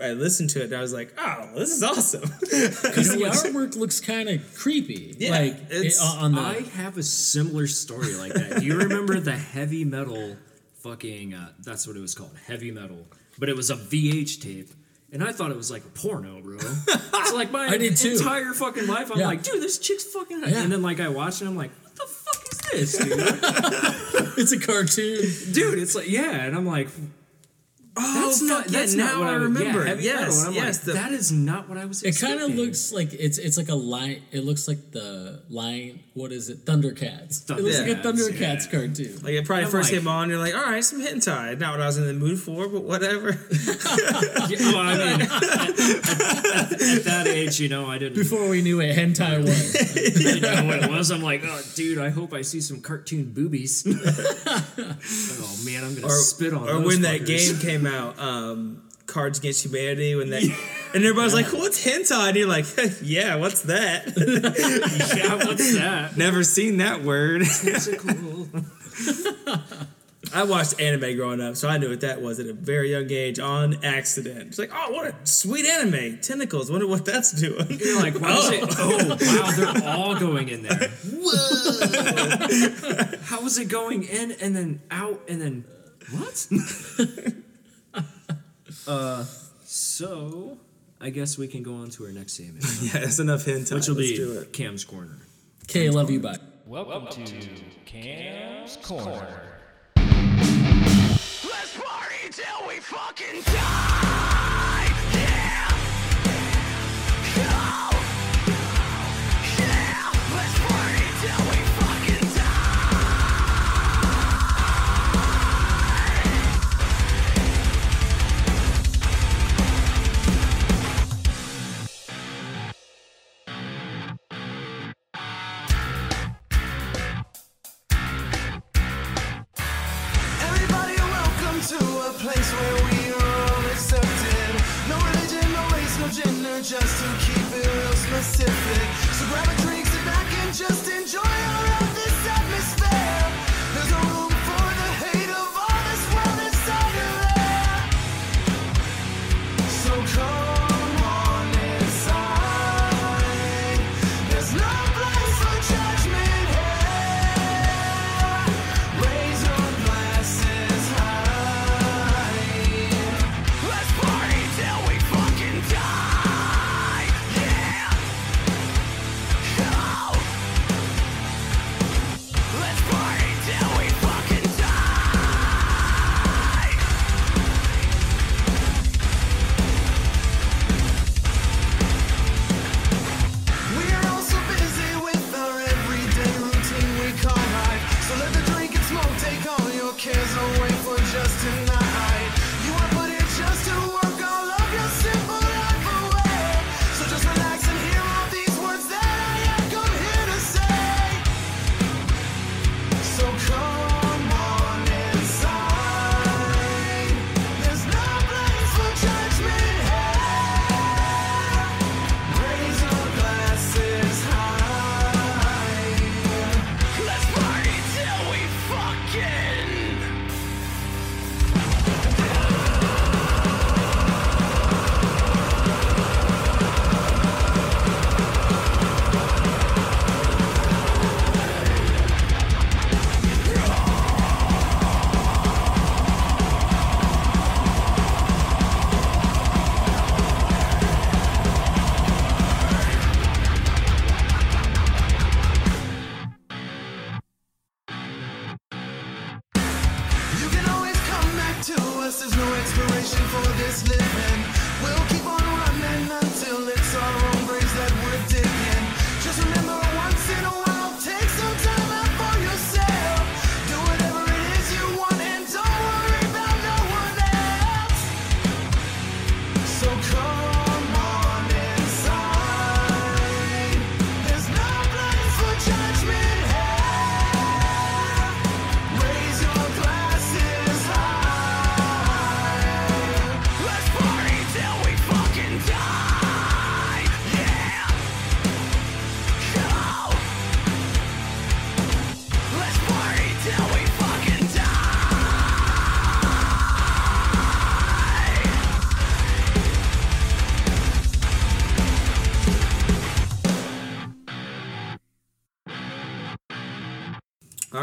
I 0.00 0.12
listened 0.12 0.48
to 0.50 0.60
it 0.62 0.64
and 0.64 0.74
I 0.74 0.80
was 0.80 0.94
like, 0.94 1.12
"Oh, 1.18 1.50
this 1.54 1.70
is 1.70 1.82
awesome." 1.82 2.22
Because 2.40 3.10
the 3.14 3.24
artwork 3.28 3.76
looks 3.76 4.00
kind 4.00 4.30
of 4.30 4.54
creepy. 4.56 5.14
Yeah, 5.18 5.32
like 5.32 5.52
it's- 5.70 6.02
it, 6.02 6.18
on 6.22 6.32
the. 6.34 6.40
I 6.40 6.60
have 6.62 6.96
a 6.96 7.02
similar 7.02 7.66
story 7.66 8.14
like 8.14 8.32
that. 8.32 8.60
Do 8.60 8.64
you 8.64 8.78
remember 8.78 9.20
the 9.20 9.36
heavy 9.36 9.84
metal 9.84 10.38
fucking 10.82 11.34
uh, 11.34 11.52
that's 11.62 11.86
what 11.86 11.96
it 11.96 12.00
was 12.00 12.14
called, 12.14 12.34
heavy 12.46 12.70
metal. 12.70 13.06
But 13.40 13.48
it 13.48 13.56
was 13.56 13.70
a 13.70 13.76
VH 13.76 14.40
tape. 14.42 14.68
And 15.12 15.24
I 15.24 15.32
thought 15.32 15.50
it 15.50 15.56
was 15.56 15.72
like 15.72 15.82
a 15.84 15.88
porno, 15.88 16.40
bro. 16.40 16.58
so 17.24 17.34
like 17.34 17.50
my 17.50 17.66
I 17.66 17.78
did 17.78 17.96
too. 17.96 18.12
entire 18.12 18.52
fucking 18.54 18.86
life, 18.86 19.10
I'm 19.10 19.18
Yeah. 19.18 19.26
like, 19.26 19.42
dude, 19.42 19.60
this 19.60 19.78
chick's 19.78 20.04
fucking. 20.04 20.40
Yeah. 20.46 20.62
And 20.62 20.70
then 20.70 20.82
like 20.82 21.00
I 21.00 21.08
watched 21.08 21.42
it, 21.42 21.46
I'm 21.46 21.56
like, 21.56 21.72
what 21.82 21.96
the 21.96 22.06
fuck 22.06 22.72
is 22.76 22.92
this, 22.92 22.98
dude? 22.98 23.18
it's 24.38 24.52
a 24.52 24.60
cartoon. 24.60 25.22
dude, 25.52 25.78
it's 25.80 25.96
like 25.96 26.08
yeah, 26.08 26.44
and 26.44 26.54
I'm 26.54 26.64
like, 26.66 26.88
oh, 28.00 28.24
that's 28.26 28.42
not. 28.42 28.64
fuck 28.64 28.72
yeah, 28.72 28.80
That's 28.80 28.94
not 28.94 29.14
now 29.14 29.20
what 29.20 29.28
I 29.28 29.34
remember. 29.34 29.86
Yeah, 29.86 29.94
yes, 29.94 30.38
metal. 30.40 30.54
Yes. 30.54 30.76
like, 30.78 30.84
the- 30.86 30.92
that 30.94 31.12
is 31.12 31.30
not 31.32 31.68
what 31.68 31.78
I 31.78 31.84
was. 31.84 32.02
It 32.02 32.18
kind 32.18 32.40
of 32.40 32.54
looks 32.54 32.92
like 32.92 33.12
it's 33.12 33.38
it's 33.38 33.56
like 33.56 33.68
a 33.68 33.74
line. 33.74 34.22
It 34.32 34.44
looks 34.44 34.66
like 34.68 34.90
the 34.92 35.42
line. 35.48 36.00
What 36.14 36.32
is 36.32 36.48
it? 36.50 36.64
Thundercats. 36.66 37.48
it 37.50 37.60
looks 37.62 37.78
like 37.80 37.88
a 37.90 37.94
Thundercats, 37.96 38.64
yeah. 38.66 38.78
cartoon. 38.78 39.20
like 39.22 39.34
it 39.34 39.44
probably 39.46 39.64
I'm 39.64 39.70
first 39.70 39.92
like- 39.92 40.00
came 40.00 40.08
on, 40.08 40.28
you're 40.28 40.38
like, 40.38 40.54
"All 40.54 40.62
right, 40.62 40.82
some 40.84 41.00
hentai." 41.00 41.58
Not 41.58 41.72
what 41.72 41.80
I 41.80 41.86
was 41.86 41.98
in 41.98 42.06
the 42.06 42.14
mood 42.14 42.38
for, 42.40 42.68
but 42.68 42.82
whatever. 42.82 43.38
Yeah, 44.50 44.72
well, 44.72 44.78
I 44.78 44.96
mean, 44.96 45.20
at, 45.22 45.32
at- 45.32 46.72
at 46.72 47.04
that 47.04 47.26
age, 47.26 47.60
you 47.60 47.68
know, 47.68 47.86
I 47.86 47.98
didn't. 47.98 48.16
Before 48.16 48.48
we 48.48 48.62
knew 48.62 48.78
what 48.78 48.86
hentai 48.86 49.42
was. 49.44 50.24
you 50.34 50.40
know 50.40 50.64
what 50.64 50.82
it 50.84 50.90
was. 50.90 51.10
I'm 51.10 51.20
like, 51.22 51.42
oh, 51.44 51.60
dude, 51.74 51.98
I 51.98 52.08
hope 52.10 52.32
I 52.32 52.42
see 52.42 52.60
some 52.60 52.80
cartoon 52.80 53.32
boobies. 53.32 53.84
oh 53.86 55.56
man, 55.64 55.84
I'm 55.84 55.94
gonna 55.94 56.06
or, 56.06 56.10
spit 56.10 56.52
on. 56.52 56.68
or 56.68 56.80
when 56.80 57.02
that 57.02 57.26
game 57.26 57.58
came 57.58 57.86
out, 57.86 57.89
um, 57.96 58.82
Cards 59.10 59.38
Against 59.38 59.64
Humanity, 59.64 60.14
when 60.14 60.30
that, 60.30 60.42
and 60.94 61.04
everybody's 61.04 61.34
like, 61.34 61.52
"What's 61.52 61.84
hentai?" 61.84 62.28
And 62.28 62.36
you're 62.36 62.48
like, 62.48 62.66
"Yeah, 63.02 63.36
what's 63.36 63.62
that?" 63.62 64.06
yeah, 65.16 65.34
what's 65.34 65.74
that? 65.74 66.16
Never 66.16 66.44
seen 66.44 66.78
that 66.78 67.02
word. 67.02 67.42
I 70.32 70.44
watched 70.44 70.80
anime 70.80 71.16
growing 71.16 71.40
up, 71.40 71.56
so 71.56 71.68
I 71.68 71.78
knew 71.78 71.88
what 71.88 72.02
that 72.02 72.22
was 72.22 72.38
at 72.38 72.46
a 72.46 72.52
very 72.52 72.92
young 72.92 73.10
age 73.10 73.40
on 73.40 73.84
accident. 73.84 74.48
It's 74.48 74.60
like, 74.60 74.70
oh, 74.72 74.92
what 74.92 75.08
a 75.08 75.14
sweet 75.24 75.66
anime! 75.66 76.20
Tentacles. 76.20 76.70
Wonder 76.70 76.86
what 76.86 77.04
that's 77.04 77.32
doing. 77.32 77.66
You're 77.68 78.00
like, 78.00 78.14
is 78.14 78.22
it? 78.22 78.74
Oh 78.78 79.08
wow, 79.08 79.72
they're 79.72 79.96
all 79.96 80.14
going 80.14 80.48
in 80.50 80.62
there. 80.62 80.88
Whoa! 81.12 81.86
How 83.24 83.44
is 83.44 83.58
it 83.58 83.68
going 83.68 84.04
in 84.04 84.30
and 84.32 84.54
then 84.54 84.82
out 84.92 85.20
and 85.28 85.42
then 85.42 85.64
what? 86.12 86.46
Uh, 88.86 89.24
so 89.64 90.58
I 91.00 91.10
guess 91.10 91.38
we 91.38 91.48
can 91.48 91.62
go 91.62 91.74
on 91.76 91.90
to 91.90 92.04
our 92.06 92.12
next 92.12 92.34
segment, 92.34 92.64
yeah, 92.82 93.00
that's 93.00 93.18
enough 93.18 93.44
hentai. 93.44 93.74
which 93.74 93.88
will 93.88 93.96
Let's 93.96 94.10
be 94.10 94.16
do 94.16 94.38
it. 94.40 94.52
Cam's 94.52 94.84
corner. 94.84 95.18
Okay, 95.64 95.90
love 95.90 96.10
you. 96.10 96.20
Bye. 96.20 96.36
Welcome, 96.66 97.06
to 97.08 97.24
Cam's 97.84 98.76
Corner. 98.76 99.42
Let's 99.96 101.76
party 101.76 102.28
till 102.30 102.68
we 102.68 102.76
fucking 102.76 103.42
die. 103.42 103.89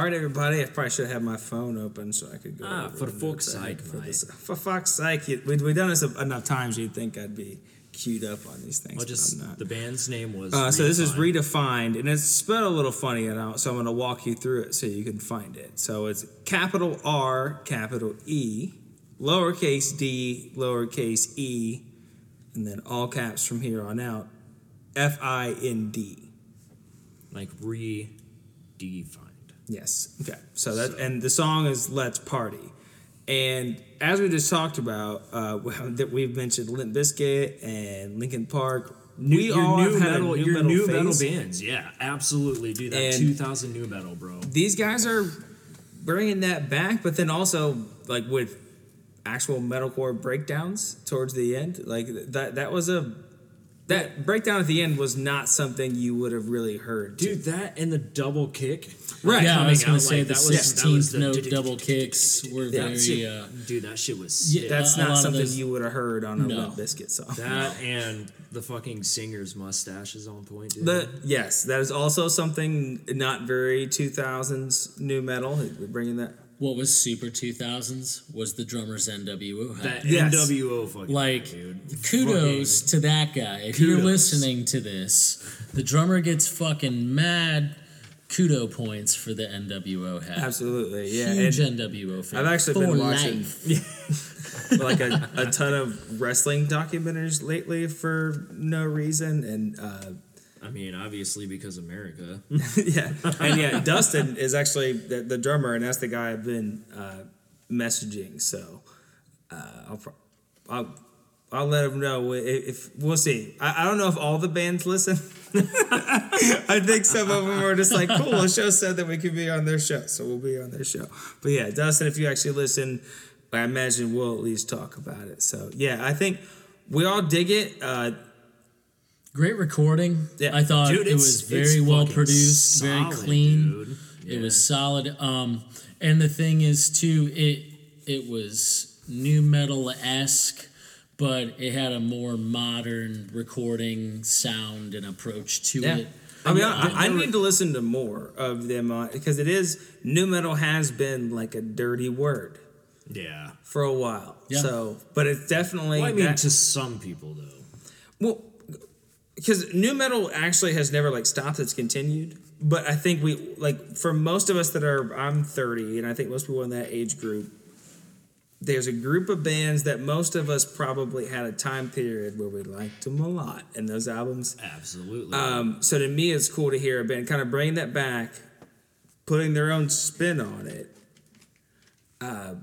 Right, 0.07 0.15
everybody. 0.15 0.61
I 0.61 0.65
probably 0.65 0.89
should 0.89 1.09
have 1.09 1.21
my 1.23 1.37
phone 1.37 1.77
open 1.77 2.13
so 2.13 2.27
I 2.33 2.37
could 2.37 2.57
go. 2.57 2.65
Ah, 2.67 2.89
for 2.89 3.07
fuck's 3.07 3.53
I 3.55 3.69
sake, 3.69 3.81
for 3.81 3.97
this- 3.97 4.23
For 4.23 4.55
fuck's 4.55 4.91
sake, 4.91 5.27
you- 5.27 5.41
we've, 5.45 5.61
we've 5.61 5.75
done 5.75 5.89
this 5.89 6.01
enough 6.03 6.43
times. 6.43 6.77
You'd 6.77 6.93
think 6.93 7.17
I'd 7.17 7.35
be 7.35 7.59
queued 7.91 8.23
up 8.23 8.45
on 8.47 8.61
these 8.61 8.79
things. 8.79 8.97
Well, 8.97 9.05
just 9.05 9.41
I'm 9.41 9.47
not. 9.49 9.57
the 9.59 9.65
band's 9.65 10.07
name 10.07 10.37
was. 10.37 10.53
Uh, 10.53 10.71
so 10.71 10.83
this 10.83 10.99
is 10.99 11.13
Redefined. 11.13 11.93
redefined, 11.95 11.99
and 11.99 12.09
it's 12.09 12.23
spelled 12.23 12.63
a 12.71 12.75
little 12.75 12.91
funny, 12.91 13.27
and 13.27 13.39
I'll, 13.39 13.57
so 13.57 13.71
I'm 13.71 13.75
going 13.77 13.85
to 13.87 13.91
walk 13.91 14.25
you 14.25 14.35
through 14.35 14.63
it 14.63 14.75
so 14.75 14.85
you 14.87 15.03
can 15.03 15.19
find 15.19 15.55
it. 15.57 15.79
So 15.79 16.05
it's 16.05 16.25
capital 16.45 16.99
R, 17.03 17.61
capital 17.65 18.15
E, 18.25 18.73
lowercase 19.19 19.97
d, 19.97 20.51
lowercase 20.55 21.33
e, 21.37 21.81
and 22.53 22.67
then 22.67 22.81
all 22.85 23.07
caps 23.07 23.45
from 23.47 23.61
here 23.61 23.81
on 23.83 23.99
out, 23.99 24.27
F 24.95 25.17
I 25.21 25.55
N 25.61 25.89
D. 25.91 26.29
like 27.31 27.49
redefined. 27.59 29.26
Yes. 29.67 30.15
Okay. 30.21 30.37
So 30.53 30.75
that 30.75 30.97
and 30.99 31.21
the 31.21 31.29
song 31.29 31.65
is 31.67 31.89
"Let's 31.89 32.19
Party," 32.19 32.71
and 33.27 33.81
as 33.99 34.21
we 34.21 34.29
just 34.29 34.49
talked 34.49 34.77
about, 34.77 35.23
uh, 35.33 35.57
that 35.97 36.11
we've 36.11 36.35
mentioned 36.35 36.69
Limp 36.69 36.93
Bizkit 36.95 37.63
and 37.63 38.19
Linkin 38.19 38.45
Park. 38.45 38.95
we 39.19 39.47
your 39.47 39.59
all 39.61 39.77
new 39.77 39.99
metal, 39.99 40.35
new 40.35 40.45
your 40.45 40.53
metal 40.63 40.69
new 40.69 40.87
metal 40.87 41.13
bands, 41.19 41.61
yeah, 41.61 41.89
absolutely, 41.99 42.73
dude. 42.73 42.93
That 42.93 43.15
And- 43.15 43.27
2000 43.37 43.73
new 43.73 43.87
metal, 43.87 44.15
bro. 44.15 44.39
these 44.41 44.75
guys 44.75 45.05
are 45.05 45.25
bringing 46.03 46.39
that 46.41 46.69
back, 46.69 47.03
but 47.03 47.17
then 47.17 47.29
also 47.29 47.75
like 48.07 48.25
with 48.29 48.57
actual 49.25 49.59
metalcore 49.59 50.19
breakdowns 50.21 50.95
towards 51.05 51.33
the 51.33 51.57
end, 51.57 51.81
like 51.85 52.07
that 52.31 52.55
that 52.55 52.71
was 52.71 52.87
a 52.87 53.11
that 53.87 54.25
breakdown 54.25 54.59
at 54.59 54.67
the 54.67 54.81
end 54.81 54.97
was 54.97 55.15
not 55.17 55.47
something 55.49 55.95
you 55.95 56.13
would 56.15 56.31
have 56.33 56.49
really 56.49 56.77
heard. 56.77 57.17
Dude, 57.17 57.43
that 57.45 57.77
and 57.79 57.91
the 57.91 57.97
double 57.97 58.47
kick. 58.47 58.89
Right. 59.23 59.43
Yeah, 59.43 59.61
I 59.63 59.67
was 59.69 59.83
gonna 59.83 59.99
say 59.99 60.19
like, 60.19 60.27
the 60.27 60.33
that 60.33 60.39
was- 60.39 60.47
that 60.47 60.51
was 60.53 60.69
sixteenth 60.69 61.11
the- 61.11 61.19
note 61.19 61.49
double 61.49 61.77
kicks 61.77 62.43
were 62.51 62.65
Yeah, 62.65 62.89
very. 62.89 63.25
Uh, 63.25 63.45
Dude, 63.65 63.83
that 63.83 63.97
shit 63.97 64.17
was 64.19 64.53
Yeah. 64.53 64.69
That's 64.69 64.97
a- 64.97 65.01
a 65.01 65.07
not 65.07 65.17
something 65.17 65.41
those- 65.41 65.57
you 65.57 65.67
would 65.69 65.81
have 65.81 65.93
heard 65.93 66.23
on 66.25 66.41
a 66.41 66.47
No. 66.47 66.55
Limp 66.57 66.75
Bizkit 66.75 67.09
song. 67.09 67.33
That 67.37 67.75
and 67.81 68.31
the 68.51 68.61
fucking 68.61 69.03
singer's 69.03 69.55
mustache 69.55 70.15
is 70.15 70.27
on 70.27 70.43
point, 70.45 70.73
dude. 70.73 70.85
The, 70.85 71.09
yes, 71.23 71.63
that 71.63 71.79
is 71.81 71.91
also 71.91 72.27
something 72.27 72.99
not 73.09 73.43
very 73.47 73.87
2000s 73.87 74.99
new 74.99 75.21
metal. 75.21 75.55
We're 75.79 75.87
bringing 75.87 76.17
that. 76.17 76.33
What 76.59 76.75
was 76.75 76.99
super 76.99 77.29
two 77.29 77.53
thousands 77.53 78.23
was 78.33 78.55
the 78.55 78.65
drummers 78.65 79.07
NWO 79.07 79.75
had. 79.75 79.83
that 79.83 80.05
Yes. 80.05 80.33
NWO 80.33 80.87
fucking 80.89 81.13
like 81.13 81.49
dude. 81.49 81.79
kudos 82.03 82.81
to 82.91 82.99
that 83.01 83.33
guy. 83.33 83.59
If 83.63 83.79
you're 83.79 84.01
listening 84.01 84.65
to 84.65 84.79
this, 84.79 85.37
the 85.73 85.83
drummer 85.83 86.19
gets 86.21 86.47
fucking 86.47 87.13
mad 87.13 87.75
kudo 88.29 88.69
points 88.71 89.15
for 89.15 89.33
the 89.33 89.43
NWO 89.43 90.21
hat. 90.27 90.39
Absolutely, 90.39 91.09
yeah. 91.11 91.33
Huge 91.33 91.59
and 91.59 91.79
NWO 91.79 92.25
fan. 92.25 92.39
I've 92.45 92.53
actually 92.53 92.85
been 92.85 92.99
watching 92.99 93.45
like 94.79 94.99
a, 94.99 95.29
a 95.37 95.45
ton 95.51 95.73
of 95.73 96.19
wrestling 96.19 96.67
documentaries 96.67 97.41
lately 97.41 97.87
for 97.87 98.47
no 98.51 98.83
reason, 98.83 99.43
and 99.43 99.79
uh, 99.79 100.05
I 100.63 100.69
mean, 100.69 100.95
obviously 100.95 101.45
because 101.45 101.77
America. 101.77 102.41
yeah, 102.49 103.13
and 103.39 103.59
yeah, 103.59 103.79
Dustin 103.79 104.37
is 104.37 104.53
actually 104.53 104.93
the, 104.93 105.21
the 105.21 105.37
drummer, 105.37 105.73
and 105.73 105.83
that's 105.83 105.97
the 105.97 106.07
guy 106.07 106.31
I've 106.31 106.43
been 106.43 106.83
uh, 106.95 107.23
messaging. 107.71 108.41
So 108.41 108.81
uh, 109.51 109.85
I'll, 109.89 109.97
pro- 109.97 110.15
I'll 110.69 110.95
I'll 111.51 111.67
let 111.67 111.85
him 111.85 111.99
know 111.99 112.33
if, 112.33 112.67
if 112.67 112.95
we'll 112.97 113.15
see. 113.15 113.55
I, 113.59 113.83
I 113.83 113.85
don't 113.85 113.97
know 113.97 114.09
if 114.09 114.17
all 114.17 114.37
the 114.37 114.49
bands 114.49 114.85
listen. 114.85 115.15
I 115.55 116.81
think 116.83 117.05
some 117.05 117.31
of 117.31 117.45
them 117.45 117.63
are 117.63 117.73
just 117.73 117.93
like, 117.93 118.09
cool. 118.09 118.41
The 118.41 118.49
show 118.49 118.69
said 118.69 118.97
that 118.97 119.07
we 119.07 119.17
could 119.17 119.33
be 119.33 119.49
on 119.49 119.63
their 119.63 119.79
show, 119.79 120.07
so 120.07 120.25
we'll 120.25 120.39
be 120.39 120.59
on 120.59 120.71
their 120.71 120.83
show. 120.83 121.07
But 121.41 121.49
yeah, 121.51 121.69
Dustin, 121.69 122.07
if 122.07 122.17
you 122.17 122.27
actually 122.27 122.51
listen, 122.51 123.01
I 123.53 123.61
imagine 123.61 124.13
we'll 124.13 124.33
at 124.33 124.41
least 124.41 124.67
talk 124.67 124.97
about 124.97 125.27
it. 125.29 125.41
So 125.41 125.71
yeah, 125.73 126.05
I 126.05 126.13
think 126.13 126.39
we 126.89 127.05
all 127.05 127.21
dig 127.21 127.49
it. 127.49 127.81
Uh, 127.81 128.11
Great 129.37 129.55
recording. 129.55 130.29
Yeah. 130.39 130.55
I 130.57 130.63
thought 130.63 130.87
Dude, 130.89 131.05
it 131.05 131.13
was 131.13 131.41
very 131.43 131.79
well 131.79 131.99
fucking 132.07 132.13
produced, 132.15 132.81
very 132.81 133.11
clean. 133.11 133.61
dude. 133.71 133.97
It 134.33 134.41
was 134.41 134.65
solid. 134.65 135.15
Um, 135.19 135.63
and 136.01 136.19
the 136.19 136.27
thing 136.27 136.61
is 136.61 136.89
too, 136.89 137.31
it 137.35 137.63
it 138.07 138.27
was 138.27 138.99
new 139.07 139.43
metal 139.43 139.91
esque, 139.91 140.67
but 141.17 141.53
it 141.59 141.71
had 141.73 141.91
a 141.91 141.99
more 141.99 142.35
modern 142.35 143.29
recording 143.31 144.23
sound 144.23 144.95
and 144.95 145.05
approach 145.05 145.61
to 145.71 145.81
Yeah. 145.81 145.97
it. 145.97 146.07
I 146.43 146.53
mean, 146.53 146.63
I, 146.63 147.05
I 147.05 147.07
need 147.09 147.31
to 147.33 147.37
listen 147.37 147.73
to 147.73 147.81
more 147.83 148.31
of 148.37 148.67
them 148.67 148.91
on 148.91 149.09
because 149.13 149.37
it 149.37 149.47
is 149.47 149.79
new 150.03 150.25
metal 150.25 150.55
has 150.55 150.89
been 150.89 151.29
like 151.29 151.53
a 151.53 151.61
dirty 151.61 152.09
word 152.09 152.57
Yeah. 153.07 153.51
for 153.61 153.83
a 153.83 153.93
while. 153.93 154.35
Yeah. 154.49 154.61
So, 154.61 154.97
but 155.13 155.27
it's 155.27 155.47
definitely 155.47 155.99
Well, 156.01 156.09
I 156.09 156.13
mean, 156.13 156.25
that- 156.25 156.37
to 156.37 156.49
some 156.49 156.97
people 156.99 157.35
though. 157.35 157.53
well 158.19 158.43
because 159.37 159.71
new 159.71 159.93
metal 159.93 160.31
actually 160.33 160.73
has 160.73 160.91
never 160.91 161.11
like 161.11 161.25
stopped; 161.25 161.59
it's 161.59 161.73
continued. 161.73 162.37
But 162.59 162.87
I 162.87 162.95
think 162.95 163.23
we 163.23 163.35
like 163.57 163.95
for 163.95 164.11
most 164.11 164.49
of 164.49 164.57
us 164.57 164.71
that 164.71 164.83
are 164.83 165.15
I'm 165.15 165.43
30, 165.43 165.99
and 165.99 166.07
I 166.07 166.13
think 166.13 166.29
most 166.29 166.47
people 166.47 166.63
in 166.63 166.71
that 166.71 166.89
age 166.91 167.17
group. 167.19 167.53
There's 168.59 168.87
a 168.87 168.91
group 168.91 169.29
of 169.29 169.43
bands 169.43 169.83
that 169.83 169.99
most 169.99 170.35
of 170.35 170.49
us 170.49 170.65
probably 170.65 171.27
had 171.27 171.45
a 171.45 171.51
time 171.51 171.91
period 171.91 172.39
where 172.39 172.49
we 172.49 172.63
liked 172.63 173.03
them 173.03 173.21
a 173.21 173.27
lot, 173.27 173.61
and 173.75 173.87
those 173.87 174.07
albums 174.07 174.57
Absolutely. 174.59 175.37
Um, 175.37 175.83
so 175.83 175.99
to 175.99 176.07
me, 176.07 176.31
it's 176.31 176.49
cool 176.49 176.71
to 176.71 176.79
hear 176.79 176.99
a 176.99 177.05
band 177.05 177.27
kind 177.27 177.39
of 177.39 177.51
bring 177.51 177.75
that 177.75 177.93
back, 177.93 178.33
putting 179.27 179.53
their 179.53 179.71
own 179.71 179.91
spin 179.91 180.41
on 180.41 180.65
it. 180.65 180.97
Uh, 182.19 182.55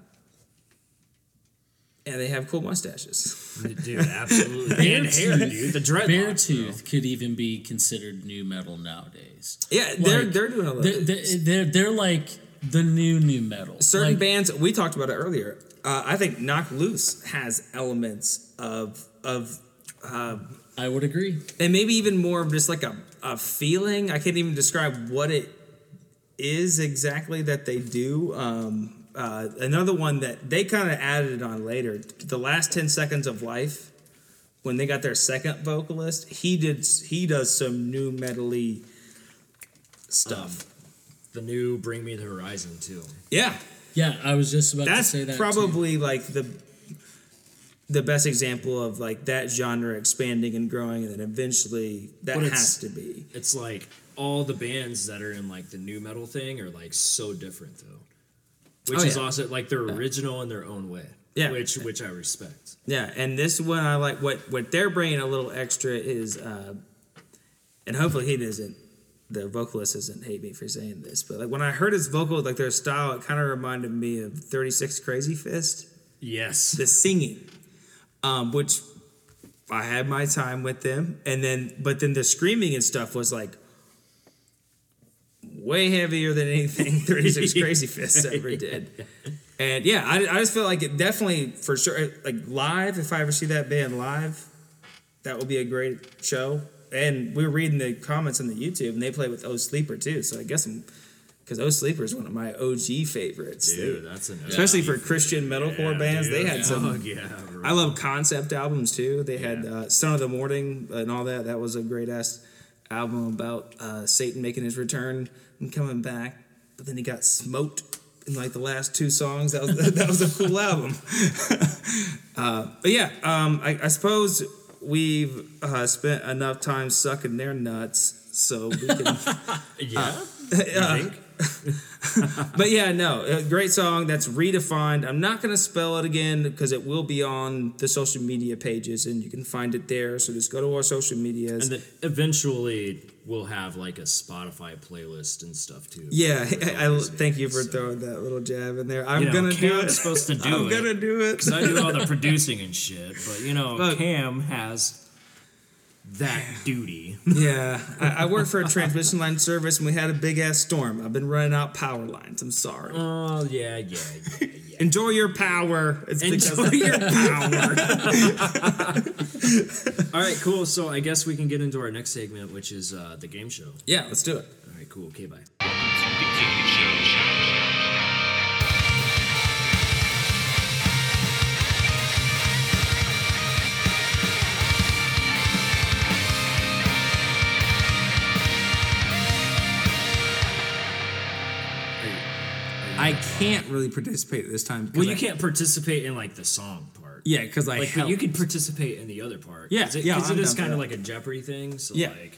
and 2.07 2.20
they 2.20 2.28
have 2.28 2.48
cool 2.48 2.61
mustaches. 2.61 3.59
dude, 3.84 4.00
absolutely. 4.07 4.94
and 4.94 5.07
hair, 5.07 5.38
dude. 5.38 5.72
The 5.72 5.80
dreadlocks. 5.80 6.09
Beartooth 6.09 6.90
could 6.90 7.05
even 7.05 7.34
be 7.34 7.61
considered 7.61 8.24
new 8.24 8.44
metal 8.44 8.76
nowadays. 8.76 9.59
Yeah, 9.70 9.94
they're 9.98 10.24
they're 10.24 10.48
doing 10.48 10.66
a 10.66 10.72
little. 10.72 10.82
They're, 10.82 11.00
they're, 11.00 11.38
they're, 11.38 11.64
they're 11.64 11.90
like 11.90 12.28
the 12.62 12.82
new 12.82 13.20
new 13.20 13.40
metal. 13.42 13.80
certain 13.80 14.11
Like, 14.11 14.18
bands 14.18 14.52
we 14.52 14.72
talked 14.72 14.96
about 14.96 15.11
it 15.11 15.14
earlier. 15.14 15.59
Uh, 15.84 16.02
I 16.07 16.16
think 16.16 16.38
Knocked 16.38 16.72
Loose 16.72 17.24
has 17.30 17.68
elements 17.74 18.52
of 18.59 19.05
of 19.22 19.61
I 20.76 20.88
would 20.88 21.05
agree. 21.05 21.40
and 21.61 21.72
maybe 21.72 21.94
even 21.94 22.16
more 22.16 22.40
of 22.40 22.50
just 22.50 22.68
like 22.68 22.82
a, 22.82 22.96
a 23.22 23.36
feeling. 23.36 24.11
I 24.11 24.18
can't 24.18 24.36
even 24.36 24.55
describe 24.55 25.09
what 25.09 25.30
it 25.30 25.48
is 26.38 26.78
exactly 26.78 27.42
that 27.42 27.64
they 27.66 27.78
do. 27.78 28.34
Um, 28.34 29.03
uh, 29.14 29.48
another 29.60 29.94
one 29.94 30.20
that 30.20 30.50
they 30.50 30.64
kind 30.64 30.90
of 30.90 30.98
added 30.98 31.42
on 31.42 31.64
later, 31.64 31.98
the 32.18 32.38
last 32.38 32.72
ten 32.72 32.88
seconds 32.88 33.26
of 33.26 33.42
life, 33.42 33.90
when 34.62 34.76
they 34.76 34.86
got 34.86 35.02
their 35.02 35.14
second 35.14 35.64
vocalist, 35.64 36.28
he 36.28 36.56
did 36.56 36.86
he 37.06 37.26
does 37.26 37.56
some 37.56 37.90
new 37.90 38.10
metally 38.12 38.82
stuff. 40.08 40.64
The 41.32 41.42
new 41.42 41.78
Bring 41.78 42.04
Me 42.04 42.14
the 42.16 42.22
Horizon 42.24 42.78
too. 42.80 43.02
yeah, 43.30 43.54
Yeah, 43.94 44.16
I 44.22 44.34
was 44.34 44.50
just 44.50 44.72
about 44.74 44.86
that's 44.86 45.10
to 45.12 45.18
say 45.18 45.24
that. 45.24 45.32
too. 45.32 45.38
probably 45.38 45.96
like 45.96 46.24
the 46.26 46.46
the 47.90 48.02
best 48.02 48.24
example 48.26 48.82
of 48.82 48.98
like 48.98 49.26
that 49.26 49.50
genre 49.50 49.94
expanding 49.96 50.54
and 50.56 50.70
growing, 50.70 51.04
and 51.04 51.12
then 51.14 51.20
eventually 51.20 52.08
that 52.22 52.36
But 52.36 52.44
it's- 52.44 52.58
has 52.60 52.78
to 52.78 52.88
be. 52.88 53.26
It's 53.34 53.54
like 53.54 53.88
all 54.16 54.44
the 54.44 54.54
bands 54.54 55.06
that 55.06 55.20
are 55.22 55.32
in 55.32 55.48
like 55.48 55.70
the 55.70 55.78
new 55.78 56.00
metal 56.00 56.26
thing 56.26 56.60
are 56.60 56.70
like 56.70 56.94
so 56.94 57.34
different 57.34 57.78
though. 57.78 57.98
Which 58.89 59.01
Oh, 59.01 59.05
is 59.05 59.16
yeah. 59.16 59.22
also 59.22 59.49
like 59.49 59.68
they're 59.68 59.80
original 59.82 60.43
in 60.43 60.49
their 60.49 60.64
own 60.64 60.89
way. 60.91 61.07
Yeah. 61.35 61.51
Which 61.51 61.76
which 61.78 62.01
I 62.03 62.09
respect. 62.09 62.76
Yeah, 62.87 63.11
and 63.16 63.39
this 63.39 63.61
one 63.61 63.80
I 63.85 63.97
like. 63.97 64.20
What 64.22 64.39
what 64.53 64.70
they're 64.70 64.91
bringing 64.91 65.20
a 65.20 65.26
little 65.26 65.51
extra 65.51 65.93
is, 65.93 66.37
uh, 66.37 66.74
and 67.87 67.97
hopefully 67.97 68.26
he 68.26 68.37
doesn't. 68.37 68.76
The 69.30 69.49
vocalist 69.49 69.95
doesn't 69.95 70.24
hate 70.24 70.43
me 70.43 70.53
for 70.53 70.68
saying 70.68 71.03
this, 71.03 71.22
but 71.22 71.39
like 71.41 71.49
when 71.49 71.62
I 71.62 71.70
heard 71.72 71.93
his 71.93 72.07
vocal, 72.09 72.41
like 72.43 72.57
their 72.57 72.70
style, 72.70 73.12
it 73.12 73.22
kind 73.22 73.41
of 73.41 73.49
reminded 73.49 73.91
me 73.91 74.20
of 74.22 74.35
Thirty 74.39 74.70
Six 74.70 75.01
Crazy 75.01 75.35
Fist, 75.35 75.87
Yes. 76.20 76.72
the 76.72 76.87
singing, 76.87 77.49
um, 78.22 78.53
which 78.53 78.80
I 79.70 79.82
had 79.82 80.09
my 80.09 80.26
time 80.26 80.62
with 80.62 80.82
them, 80.82 81.20
and 81.26 81.43
then 81.43 81.74
but 81.82 82.01
then 82.01 82.12
the 82.12 82.22
screaming 82.22 82.74
and 82.74 82.85
stuff 82.85 83.14
was 83.14 83.32
like 83.32 83.57
way 85.64 85.90
heavier 85.90 86.32
than 86.34 86.48
anything 86.48 87.00
36 87.06 87.54
Crazy 87.54 87.86
Fists 87.86 88.24
ever 88.24 88.54
did. 88.56 89.06
And 89.58 89.84
yeah, 89.84 90.04
I, 90.06 90.18
I 90.26 90.38
just 90.40 90.52
feel 90.52 90.64
like 90.64 90.82
it 90.82 90.96
definitely 90.96 91.50
for 91.50 91.76
sure 91.76 92.08
like 92.24 92.36
live. 92.46 92.98
If 92.98 93.12
I 93.12 93.20
ever 93.20 93.32
see 93.32 93.46
that 93.46 93.68
band 93.68 93.98
live, 93.98 94.44
that 95.22 95.38
will 95.38 95.46
be 95.46 95.58
a 95.58 95.64
great 95.64 96.24
show. 96.24 96.62
And 96.92 97.34
we 97.34 97.44
were 97.44 97.52
reading 97.52 97.78
the 97.78 97.94
comments 97.94 98.40
on 98.40 98.46
the 98.46 98.54
YouTube, 98.54 98.90
and 98.90 99.02
they 99.02 99.10
play 99.10 99.28
with 99.28 99.44
O 99.44 99.56
Sleeper 99.56 99.96
too. 99.96 100.22
So 100.22 100.38
I 100.38 100.44
guess 100.44 100.66
I'm 100.66 100.84
because 101.44 101.60
O 101.60 101.70
Sleeper 101.70 102.04
is 102.04 102.14
one 102.14 102.26
of 102.26 102.32
my 102.32 102.52
OG 102.54 103.06
favorites. 103.06 103.74
Dude, 103.74 104.06
that's 104.06 104.28
an 104.30 104.40
especially 104.48 104.82
for 104.82 104.96
Christian 104.98 105.48
metalcore 105.48 105.98
bands, 105.98 106.30
they 106.30 106.44
had 106.44 106.64
some. 106.64 106.84
Oh, 106.84 106.94
yeah. 107.02 107.28
bro. 107.50 107.62
I 107.64 107.72
love 107.72 107.96
concept 107.96 108.52
albums 108.52 108.94
too. 108.96 109.22
They 109.22 109.38
had 109.38 109.64
uh, 109.64 109.88
Son 109.88 110.14
of 110.14 110.20
the 110.20 110.28
Morning 110.28 110.88
and 110.92 111.10
all 111.10 111.24
that. 111.24 111.46
That 111.46 111.60
was 111.60 111.76
a 111.76 111.82
great 111.82 112.08
ass 112.08 112.44
album 112.91 113.28
about 113.28 113.74
uh, 113.80 114.07
Satan 114.07 114.43
making 114.43 114.64
his 114.64 114.76
return 114.76 115.28
and 115.61 115.72
coming 115.72 116.03
back. 116.03 116.37
but 116.76 116.87
then 116.87 116.97
he 116.97 117.03
got 117.03 117.24
smoked 117.24 117.99
in 118.26 118.35
like 118.35 118.53
the 118.53 118.59
last 118.59 118.95
two 118.95 119.11
songs. 119.11 119.53
That 119.53 119.62
was 119.62 119.76
that 119.95 120.09
was 120.09 120.22
a 120.22 120.45
cool 120.45 120.59
album. 120.59 120.95
uh, 122.37 122.68
but 122.82 122.91
yeah, 122.91 123.11
um, 123.22 123.61
I, 123.62 123.78
I 123.82 123.89
suppose 123.89 124.45
we've 124.80 125.49
uh, 125.62 125.87
spent 125.87 126.24
enough 126.24 126.61
time 126.61 126.91
sucking 126.91 127.37
their 127.37 127.55
nuts, 127.55 128.28
so 128.32 128.68
we 128.68 128.87
can. 128.87 129.16
Yeah. 129.78 130.20
Uh, 130.76 131.11
but 132.57 132.70
yeah, 132.70 132.92
no, 132.92 133.22
a 133.24 133.42
great 133.42 133.72
song 133.72 134.07
that's 134.07 134.28
redefined. 134.28 135.07
I'm 135.07 135.20
not 135.20 135.40
gonna 135.42 135.57
spell 135.57 135.96
it 135.98 136.05
again 136.05 136.42
because 136.42 136.72
it 136.72 136.86
will 136.86 137.02
be 137.02 137.22
on 137.22 137.74
the 137.78 137.88
social 137.88 138.22
media 138.22 138.57
pages 138.57 139.07
and 139.07 139.22
you 139.22 139.30
can 139.30 139.44
find 139.44 139.74
it 139.74 139.88
there. 139.88 140.18
So 140.18 140.32
just 140.32 140.52
go 140.52 140.61
to 140.61 140.74
our 140.76 140.82
social 140.82 141.16
medias. 141.18 141.68
and 141.70 141.82
eventually 142.02 143.00
we'll 143.26 143.46
have 143.46 143.76
like 143.76 143.98
a 143.98 144.02
Spotify 144.02 144.76
playlist 144.76 145.42
and 145.42 145.57
stuff 145.57 145.88
too. 145.88 146.07
yeah, 146.11 146.44
I, 146.78 146.86
I 146.94 146.98
thank 147.00 147.38
you 147.38 147.48
for 147.48 147.62
so- 147.62 147.70
throwing 147.70 147.98
that 148.00 148.22
little 148.22 148.40
jab 148.40 148.78
in 148.78 148.88
there. 148.88 149.09
I'm 149.09 149.22
You 149.22 149.28
know, 149.28 149.34
gonna 149.34 149.52
do 149.55 149.80
it. 149.80 149.90
supposed 149.90 150.26
to 150.28 150.34
do 150.34 150.48
I'm 150.55 150.66
it. 150.66 150.70
gonna 150.70 150.94
do 150.94 151.20
it. 151.22 151.32
Because 151.32 151.52
I 151.52 151.61
do 151.62 151.80
all 151.82 151.92
the 151.92 152.07
producing 152.14 152.61
and 152.61 152.74
shit, 152.74 153.14
but 153.26 153.40
you 153.42 153.55
know, 153.55 153.76
Look. 153.76 153.98
Cam 153.98 154.40
has 154.40 155.09
that 156.12 156.42
duty. 156.64 157.16
Yeah, 157.26 157.80
I, 158.00 158.09
I 158.09 158.24
work 158.26 158.46
for 158.46 158.61
a 158.61 158.64
transmission 158.68 159.18
line 159.18 159.38
service 159.38 159.78
and 159.78 159.86
we 159.86 159.92
had 159.94 160.11
a 160.11 160.14
big 160.14 160.38
ass 160.38 160.59
storm. 160.59 161.05
I've 161.05 161.12
been 161.12 161.26
running 161.28 161.55
out 161.55 161.74
power 161.74 162.05
lines. 162.05 162.42
I'm 162.42 162.50
sorry. 162.50 162.92
Oh 162.94 163.44
yeah, 163.44 163.78
yeah, 163.78 163.98
yeah, 164.40 164.48
yeah. 164.68 164.76
Enjoy 164.80 165.09
your 165.11 165.34
power. 165.34 166.05
It's 166.09 166.22
Enjoy 166.22 166.70
your 166.70 166.98
power. 166.98 167.74
all 170.14 170.20
right, 170.20 170.38
cool. 170.42 170.66
So 170.66 170.88
I 170.88 171.00
guess 171.00 171.26
we 171.26 171.36
can 171.36 171.48
get 171.48 171.61
into 171.61 171.80
our 171.80 171.90
next 171.90 172.11
segment, 172.11 172.52
which 172.52 172.70
is 172.72 172.92
uh, 172.92 173.16
the 173.18 173.26
game 173.28 173.48
show. 173.48 173.72
yeah, 173.86 174.05
let's 174.07 174.22
do 174.22 174.36
it. 174.38 174.46
All 174.68 174.74
right, 174.78 174.88
cool. 174.88 175.07
Okay, 175.09 175.26
bye. 175.26 175.74
I 193.05 193.12
can't 193.38 193.66
really 193.68 193.90
participate 193.90 194.50
this 194.50 194.64
time. 194.64 194.90
well, 194.94 195.05
you 195.05 195.12
I- 195.12 195.14
can't 195.16 195.38
participate 195.38 196.05
in 196.05 196.14
like 196.16 196.34
the 196.34 196.44
song 196.44 196.88
part. 197.00 197.22
Yeah, 197.26 197.42
because 197.42 197.68
I 197.68 197.78
like, 197.78 197.88
but 197.88 197.88
helped. 197.88 198.11
you 198.11 198.16
could 198.16 198.34
participate 198.34 198.98
in 198.98 199.07
the 199.09 199.20
other 199.22 199.38
part. 199.38 199.70
Yeah, 199.72 199.84
Cause 199.84 199.96
it, 199.96 200.05
yeah, 200.05 200.14
'cause 200.14 200.30
I'm 200.30 200.38
it 200.38 200.42
is 200.42 200.55
kind 200.55 200.72
of 200.72 200.78
like 200.78 200.92
a 200.92 200.96
Jeopardy 200.96 201.40
thing. 201.42 201.78
So 201.78 201.94
Yeah. 201.94 202.09
like, 202.11 202.36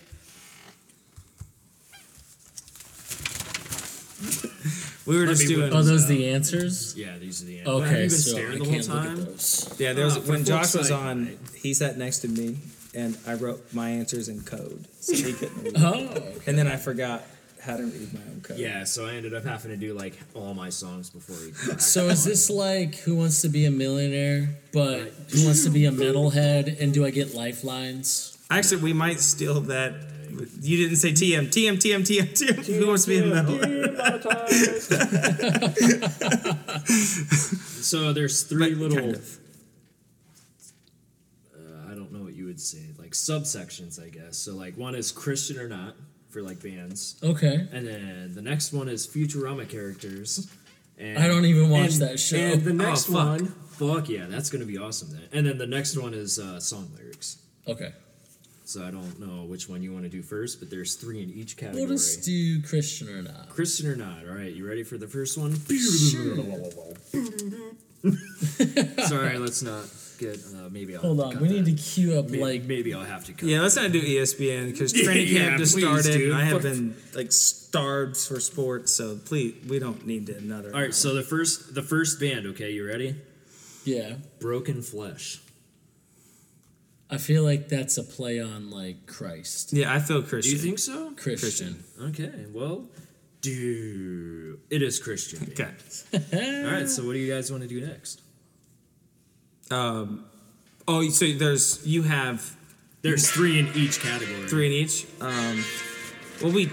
we 5.07 5.17
were 5.17 5.27
Let 5.27 5.37
just 5.37 5.47
doing. 5.49 5.61
whip 5.63 5.73
oh, 5.73 5.79
Are 5.79 5.83
those 5.83 6.09
the 6.09 6.29
answers? 6.31 6.95
yeah, 6.97 7.17
these 7.19 7.43
are 7.43 7.47
the 7.47 7.59
answers. 7.61 7.67
Have 7.75 7.81
you 7.81 7.85
Okay, 7.87 8.01
been 8.03 8.11
so 8.11 8.31
staring 8.31 8.53
I 8.63 8.65
the 8.65 8.71
can't 8.71 8.89
look 8.89 9.03
time? 9.05 9.21
at 9.21 9.27
those. 9.27 9.75
Yeah, 9.79 9.93
there 9.93 10.05
was 10.05 10.17
Oh, 10.17 10.21
for 10.23 10.31
when 10.33 10.45
Josh 10.45 10.75
was 10.75 10.89
sake, 10.89 10.97
on. 10.97 11.25
mate. 11.27 11.39
He 11.55 11.75
sat 11.75 11.97
next 11.99 12.19
to 12.21 12.29
me, 12.29 12.57
and 12.95 13.17
I 13.27 13.35
wrote 13.35 13.65
my 13.73 13.91
answers 13.91 14.29
in 14.29 14.41
code, 14.43 14.87
so 15.01 15.15
he 15.15 15.33
couldn't 15.33 15.63
read. 15.63 15.75
Oh, 15.77 16.33
And 16.47 16.59
then 16.59 16.67
I 16.67 16.77
forgot 16.77 17.25
how 17.67 17.77
to 17.77 17.83
read 17.85 18.15
my 18.15 18.21
own 18.21 18.41
code. 18.43 18.59
Yeah, 18.59 18.85
so 18.85 19.07
I 19.07 19.15
ended 19.15 19.35
up 19.35 19.45
having 19.45 19.71
to 19.73 19.77
do 19.77 19.93
like 19.95 20.17
all 20.35 20.55
my 20.55 20.71
songs 20.71 21.11
before 21.11 21.37
he. 21.45 21.53
so 21.79 22.07
is 22.09 22.25
this 22.25 22.49
like 22.49 22.95
Who 23.01 23.17
Wants 23.17 23.43
to 23.43 23.49
Be 23.49 23.65
a 23.67 23.71
Millionaire, 23.71 24.49
but 24.73 25.01
Who 25.35 25.45
Wants 25.45 25.65
to 25.65 25.71
Be 25.71 25.85
a 25.87 25.91
Metalhead, 25.91 26.81
and 26.81 26.95
do 26.95 27.05
I 27.05 27.11
get 27.11 27.35
lifelines? 27.35 28.39
Actually, 28.51 28.83
we 28.83 28.93
might 28.93 29.21
steal 29.21 29.61
that. 29.63 29.95
You 30.61 30.77
didn't 30.77 30.97
say 30.97 31.13
TM, 31.13 31.49
TM, 31.49 31.75
TM, 31.79 32.01
TM, 32.03 32.29
TM. 32.39 32.79
Who 32.79 32.87
wants 32.89 33.05
to 33.05 33.11
be 33.11 33.19
in 33.19 33.31
metal? 33.31 33.59
So 37.83 38.13
there's 38.13 38.43
three 38.43 38.75
But 38.75 38.79
little. 38.81 38.99
kind 38.99 39.15
of. 39.15 39.39
uh, 41.55 41.91
I 41.91 41.95
don't 41.95 42.13
know 42.13 42.23
what 42.25 42.35
you 42.35 42.47
would 42.47 42.61
say, 42.61 42.83
like 42.99 43.13
subsections, 43.13 44.03
I 44.05 44.09
guess. 44.09 44.37
So 44.37 44.55
like 44.57 44.77
one 44.77 44.95
is 44.95 45.13
Christian 45.13 45.59
or 45.59 45.69
not 45.69 45.95
for 46.37 46.43
like 46.43 46.63
bands, 46.63 47.17
Okay. 47.23 47.67
and 47.73 47.87
then 47.87 48.35
the 48.35 48.43
next 48.43 48.71
one 48.75 48.91
is 48.91 49.07
Futurama 49.07 49.67
characters. 49.67 50.47
And, 50.99 51.19
I 51.19 51.27
don't 51.29 51.47
even 51.47 51.71
watch 51.71 51.93
and- 51.95 52.03
that 52.03 52.21
show. 52.21 52.37
And 52.37 52.63
the 52.63 52.73
Oh, 52.73 52.75
next 52.75 53.05
fuck. 53.07 53.15
one, 53.15 53.47
fuck 53.71 54.09
yeah, 54.11 54.27
that's 54.27 54.51
gonna 54.51 54.67
be 54.67 54.77
awesome. 54.77 55.13
Then, 55.13 55.23
and 55.33 55.47
then 55.47 55.57
the 55.57 55.67
next 55.67 55.97
one 55.97 56.13
is 56.13 56.39
uh, 56.39 56.61
song 56.61 56.91
lyrics. 56.95 57.39
Okay. 57.67 57.93
So 58.67 58.85
I 58.85 58.91
don't 58.91 59.19
know 59.19 59.45
which 59.45 59.67
one 59.69 59.83
you 59.83 59.93
want 59.95 60.05
to 60.05 60.11
do 60.11 60.21
first, 60.23 60.59
but 60.61 60.69
there's 60.69 60.95
three 60.97 61.23
in 61.23 61.31
each 61.31 61.57
category. 61.57 61.87
We'll 61.87 61.97
just 61.97 62.23
do 62.25 62.61
Christian 62.63 63.09
or 63.09 63.23
not. 63.23 63.49
Christian 63.49 63.87
or 63.87 63.97
not? 63.97 64.29
All 64.29 64.35
right, 64.35 64.53
you 64.53 64.67
ready 64.69 64.83
for 64.83 64.99
the 64.99 65.09
first 65.09 65.39
one? 65.39 65.57
Sorry, 69.07 69.39
let's 69.39 69.63
not 69.63 69.85
get. 70.19 70.39
Uh, 70.55 70.69
maybe 70.71 70.95
I'll 70.97 71.03
Hold 71.03 71.21
on, 71.21 71.33
cut 71.35 71.43
we 71.43 71.49
need 71.49 71.65
that. 71.65 71.77
to 71.77 71.83
queue 71.83 72.19
up 72.19 72.27
Maybe, 72.27 72.43
like 72.43 72.63
maybe 72.65 72.95
I'll 72.95 73.05
have 73.05 73.25
to 73.27 73.33
cut. 73.33 73.45
Yeah, 73.49 73.61
let's 73.61 73.77
not 73.77 73.93
do 73.93 74.01
ESPN 74.03 74.71
because 74.73 74.93
training 75.05 75.29
yeah, 75.29 75.47
camp 75.49 75.59
just 75.59 75.75
please, 75.75 75.83
started. 75.85 76.13
dude. 76.13 76.31
and 76.31 76.41
I 76.41 76.45
have 76.45 76.63
Fuck. 76.63 76.63
been 76.63 76.97
like 77.15 77.33
starved 77.33 78.17
for 78.17 78.41
sports, 78.41 78.93
so 78.93 79.17
please, 79.25 79.55
we 79.69 79.79
don't 79.79 80.07
need 80.07 80.29
another. 80.29 80.75
All 80.75 80.81
right, 80.81 80.95
so 80.95 81.15
the 81.15 81.23
first 81.23 81.75
the 81.75 81.83
first 81.83 82.19
band. 82.21 82.47
Okay, 82.47 82.71
you 82.73 82.87
ready? 82.87 83.17
yeah. 83.85 84.15
Broken 84.41 84.83
Flesh. 84.83 85.41
I 87.09 87.19
feel 87.19 87.45
like 87.45 87.69
that's 87.69 87.99
a 87.99 88.03
play 88.03 88.41
on 88.41 88.69
like 88.71 89.07
Christ. 89.07 89.73
yeah, 89.73 89.95
I 89.95 90.01
feel 90.01 90.23
Christian. 90.23 90.59
Do 90.59 90.71
Christian. 90.73 90.95
you 90.97 91.13
think 91.13 91.19
so? 91.19 91.37
Christian. 91.39 91.85
Okay, 92.09 92.47
well, 92.53 92.87
do 93.43 94.59
it 94.71 94.83
is 94.83 94.99
Christian. 94.99 95.49
Okay. 95.53 95.71
All 96.67 96.73
right, 96.73 96.89
so 96.89 97.07
what 97.07 97.13
do 97.13 97.19
you 97.21 97.33
guys 97.33 97.51
want 97.51 97.63
to 97.63 97.69
do 97.69 97.81
next? 97.87 98.23
Um, 99.71 100.25
oh, 100.87 101.09
so 101.11 101.27
there's 101.33 101.85
you 101.87 102.03
have 102.03 102.57
There's 103.03 103.31
three 103.31 103.59
in 103.59 103.69
each 103.75 104.01
category. 104.01 104.49
three 104.49 104.67
in 104.67 104.73
each. 104.73 105.07
Um, 105.21 105.65
well, 106.43 106.53
we 106.53 106.71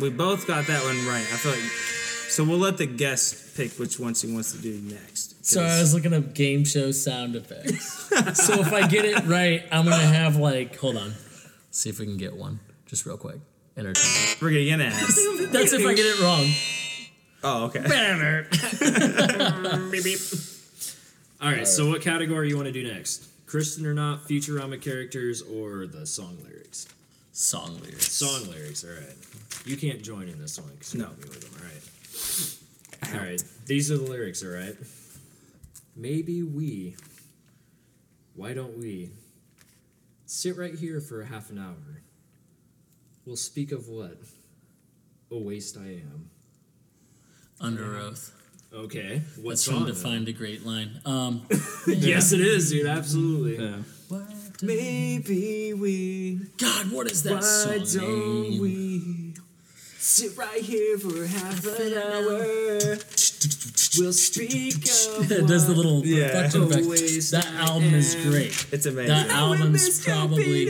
we 0.00 0.10
both 0.10 0.46
got 0.46 0.66
that 0.66 0.82
one 0.84 1.06
right. 1.06 1.20
I 1.22 1.36
feel 1.36 1.52
like 1.52 1.60
so 2.30 2.42
we'll 2.44 2.58
let 2.58 2.78
the 2.78 2.86
guest 2.86 3.56
pick 3.56 3.72
which 3.78 4.00
ones 4.00 4.20
he 4.22 4.32
wants 4.32 4.52
to 4.52 4.58
do 4.58 4.80
next. 4.82 5.44
So 5.46 5.62
I 5.62 5.68
'cause- 5.68 5.80
was 5.80 5.94
looking 5.94 6.12
up 6.14 6.34
game 6.34 6.64
show 6.64 6.90
sound 6.90 7.36
effects. 7.36 8.08
so 8.44 8.60
if 8.60 8.72
I 8.72 8.88
get 8.88 9.04
it 9.04 9.24
right, 9.26 9.62
I'm 9.70 9.84
gonna 9.84 9.96
have 10.02 10.36
like 10.36 10.76
hold 10.76 10.96
on. 10.96 11.14
See 11.70 11.90
if 11.90 11.98
we 12.00 12.06
can 12.06 12.16
get 12.16 12.34
one. 12.34 12.58
Just 12.86 13.04
real 13.06 13.16
quick. 13.18 13.36
Entertainment. 13.76 14.36
we're 14.40 14.50
gonna 14.50 14.64
get 14.64 14.74
an 14.74 14.80
ass. 14.82 15.18
That's 15.50 15.72
if 15.72 15.84
I 15.86 15.94
get 15.94 16.06
it 16.06 16.20
wrong. 16.20 16.46
oh, 17.42 17.64
okay. 17.66 17.80
Beep, 19.90 20.04
beep. 20.04 20.18
All 21.40 21.50
right, 21.50 21.66
so 21.66 21.88
what 21.88 22.00
category 22.00 22.48
you 22.48 22.56
want 22.56 22.66
to 22.66 22.72
do 22.72 22.82
next? 22.90 23.28
Christian 23.46 23.86
or 23.86 23.94
not, 23.94 24.26
Futurama 24.26 24.80
characters, 24.80 25.42
or 25.42 25.86
the 25.86 26.06
song 26.06 26.38
lyrics? 26.44 26.86
Song 27.32 27.78
lyrics. 27.82 28.12
Song 28.12 28.48
lyrics, 28.50 28.84
all 28.84 28.90
right. 28.90 29.16
You 29.66 29.76
can't 29.76 30.02
join 30.02 30.28
in 30.28 30.40
this 30.40 30.58
one 30.58 30.70
because 30.72 30.94
No. 30.94 31.08
me 31.08 31.14
with 31.20 31.40
them, 31.40 31.50
all 31.60 33.12
right. 33.12 33.20
All 33.20 33.26
right, 33.26 33.42
these 33.66 33.90
are 33.90 33.98
the 33.98 34.04
lyrics, 34.04 34.42
all 34.42 34.50
right. 34.50 34.76
Maybe 35.96 36.42
we. 36.42 36.96
Why 38.34 38.54
don't 38.54 38.78
we 38.78 39.10
sit 40.26 40.56
right 40.56 40.74
here 40.74 41.00
for 41.00 41.20
a 41.20 41.26
half 41.26 41.50
an 41.50 41.58
hour? 41.58 42.02
We'll 43.26 43.36
speak 43.36 43.72
of 43.72 43.88
what? 43.88 44.18
A 45.30 45.36
waste 45.38 45.76
I 45.76 45.86
am. 46.02 46.30
Underoath. 47.60 48.30
Okay, 48.74 49.22
what 49.40 49.50
That's 49.52 49.62
song? 49.64 49.74
from 49.74 49.84
though? 49.84 49.92
Define 49.92 50.24
the 50.24 50.32
Great 50.32 50.66
Line. 50.66 51.00
Um 51.06 51.46
Yes, 51.86 52.32
it 52.32 52.40
is, 52.40 52.70
dude. 52.70 52.86
Absolutely. 52.86 53.64
Yeah. 53.64 53.76
Maybe 54.62 55.74
we. 55.74 56.40
God, 56.58 56.90
what 56.92 57.10
is 57.10 57.22
that 57.24 57.34
Why 57.34 57.40
song 57.40 58.00
don't 58.02 58.50
name? 58.50 58.60
we 58.60 59.34
sit 59.98 60.36
right 60.38 60.60
here 60.62 60.96
for 60.98 61.26
half 61.26 61.64
an 61.66 61.92
hour? 61.94 62.96
We'll 63.98 64.12
speak 64.12 64.74
of 65.18 65.30
it 65.30 65.46
does 65.46 65.66
the 65.66 65.74
little 65.74 66.04
Yeah. 66.04 66.26
reflection 66.42 66.62
effect. 66.64 67.30
That 67.32 67.46
album 67.68 67.94
is 67.94 68.14
great. 68.16 68.66
It's 68.72 68.86
amazing. 68.86 69.08
That 69.08 69.30
album's 69.30 70.04
probably 70.04 70.66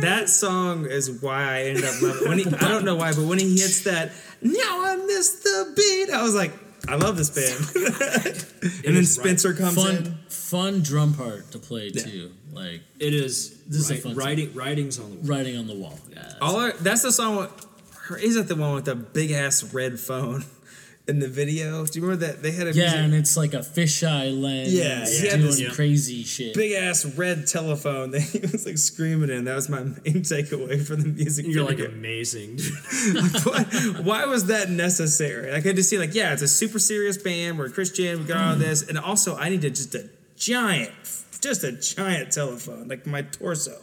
That 0.00 0.28
song 0.28 0.86
is 0.86 1.10
why 1.22 1.42
I 1.56 1.60
ended 1.64 1.84
up 1.84 2.02
loving. 2.02 2.28
When 2.28 2.38
he, 2.38 2.46
I 2.46 2.68
don't 2.68 2.84
know 2.84 2.96
why, 2.96 3.12
but 3.12 3.24
when 3.24 3.38
he 3.38 3.56
hits 3.58 3.82
that, 3.84 4.12
now 4.42 4.84
I 4.84 4.96
miss 4.96 5.40
the 5.40 5.72
beat. 5.76 6.10
I 6.12 6.22
was 6.22 6.34
like, 6.34 6.52
I 6.88 6.96
love 6.96 7.16
this 7.16 7.30
band. 7.30 7.56
and 8.62 8.84
then 8.84 8.96
is 8.96 9.18
right. 9.18 9.24
Spencer 9.24 9.54
comes 9.54 9.76
in. 9.76 10.04
fun 10.04 10.18
fun 10.28 10.82
drum 10.82 11.14
part 11.14 11.50
to 11.52 11.58
play 11.58 11.90
too. 11.90 12.32
Like 12.52 12.80
It 12.98 13.14
is. 13.14 13.62
This 13.64 13.80
is 13.82 13.90
a 13.90 13.94
Write- 13.94 14.02
fun 14.02 14.12
song. 14.12 14.18
writing, 14.24 14.54
writings 14.54 14.98
on 14.98 15.10
the 15.10 15.16
wall. 15.16 15.24
writing 15.26 15.56
on 15.58 15.66
the 15.66 15.74
wall. 15.74 15.98
Yeah. 16.12 16.32
All 16.40 16.56
our, 16.56 16.72
that's 16.72 17.02
the 17.02 17.12
song. 17.12 17.36
With, 17.36 17.66
her, 18.08 18.16
is 18.18 18.34
that 18.34 18.48
the 18.48 18.56
one 18.56 18.74
with 18.74 18.86
the 18.86 18.96
big 18.96 19.30
ass 19.30 19.62
red 19.72 19.98
phone? 20.00 20.44
in 21.08 21.18
the 21.18 21.28
video. 21.28 21.84
Do 21.84 21.98
you 21.98 22.06
remember 22.06 22.26
that 22.26 22.42
they 22.42 22.52
had 22.52 22.68
a 22.68 22.72
Yeah, 22.72 22.84
music- 22.84 23.00
and 23.00 23.14
it's 23.14 23.36
like 23.36 23.54
a 23.54 23.58
fisheye 23.58 24.40
lens. 24.40 24.72
Yeah, 24.72 25.02
it's 25.02 25.18
he 25.18 25.26
had 25.26 25.40
doing 25.40 25.50
this- 25.50 25.74
crazy 25.74 26.22
shit. 26.22 26.54
big 26.54 26.72
ass 26.72 27.04
red 27.04 27.46
telephone 27.46 28.12
that 28.12 28.20
he 28.32 28.38
was 28.38 28.66
like 28.66 28.78
screaming 28.78 29.30
in. 29.30 29.44
That 29.44 29.56
was 29.56 29.68
my 29.68 29.82
main 29.82 29.94
takeaway 30.22 30.84
from 30.84 31.00
the 31.00 31.08
music. 31.08 31.46
Video. 31.46 31.62
You're 31.62 31.70
like 31.70 31.80
amazing, 31.80 32.56
dude. 32.56 32.72
why, 33.44 33.64
why 34.02 34.24
was 34.26 34.46
that 34.46 34.70
necessary? 34.70 35.52
I 35.54 35.60
could 35.60 35.76
just 35.76 35.90
see 35.90 35.98
like, 35.98 36.14
yeah, 36.14 36.32
it's 36.32 36.42
a 36.42 36.48
super 36.48 36.78
serious 36.78 37.16
band. 37.18 37.58
We're 37.58 37.70
Christian. 37.70 38.20
We 38.20 38.24
got 38.26 38.36
all 38.36 38.56
mm. 38.56 38.60
this, 38.60 38.88
and 38.88 38.98
also 38.98 39.36
I 39.36 39.48
needed 39.48 39.74
just 39.74 39.94
a 39.94 40.08
giant, 40.36 40.92
just 41.40 41.64
a 41.64 41.72
giant 41.72 42.32
telephone, 42.32 42.88
like 42.88 43.06
my 43.06 43.22
torso. 43.22 43.76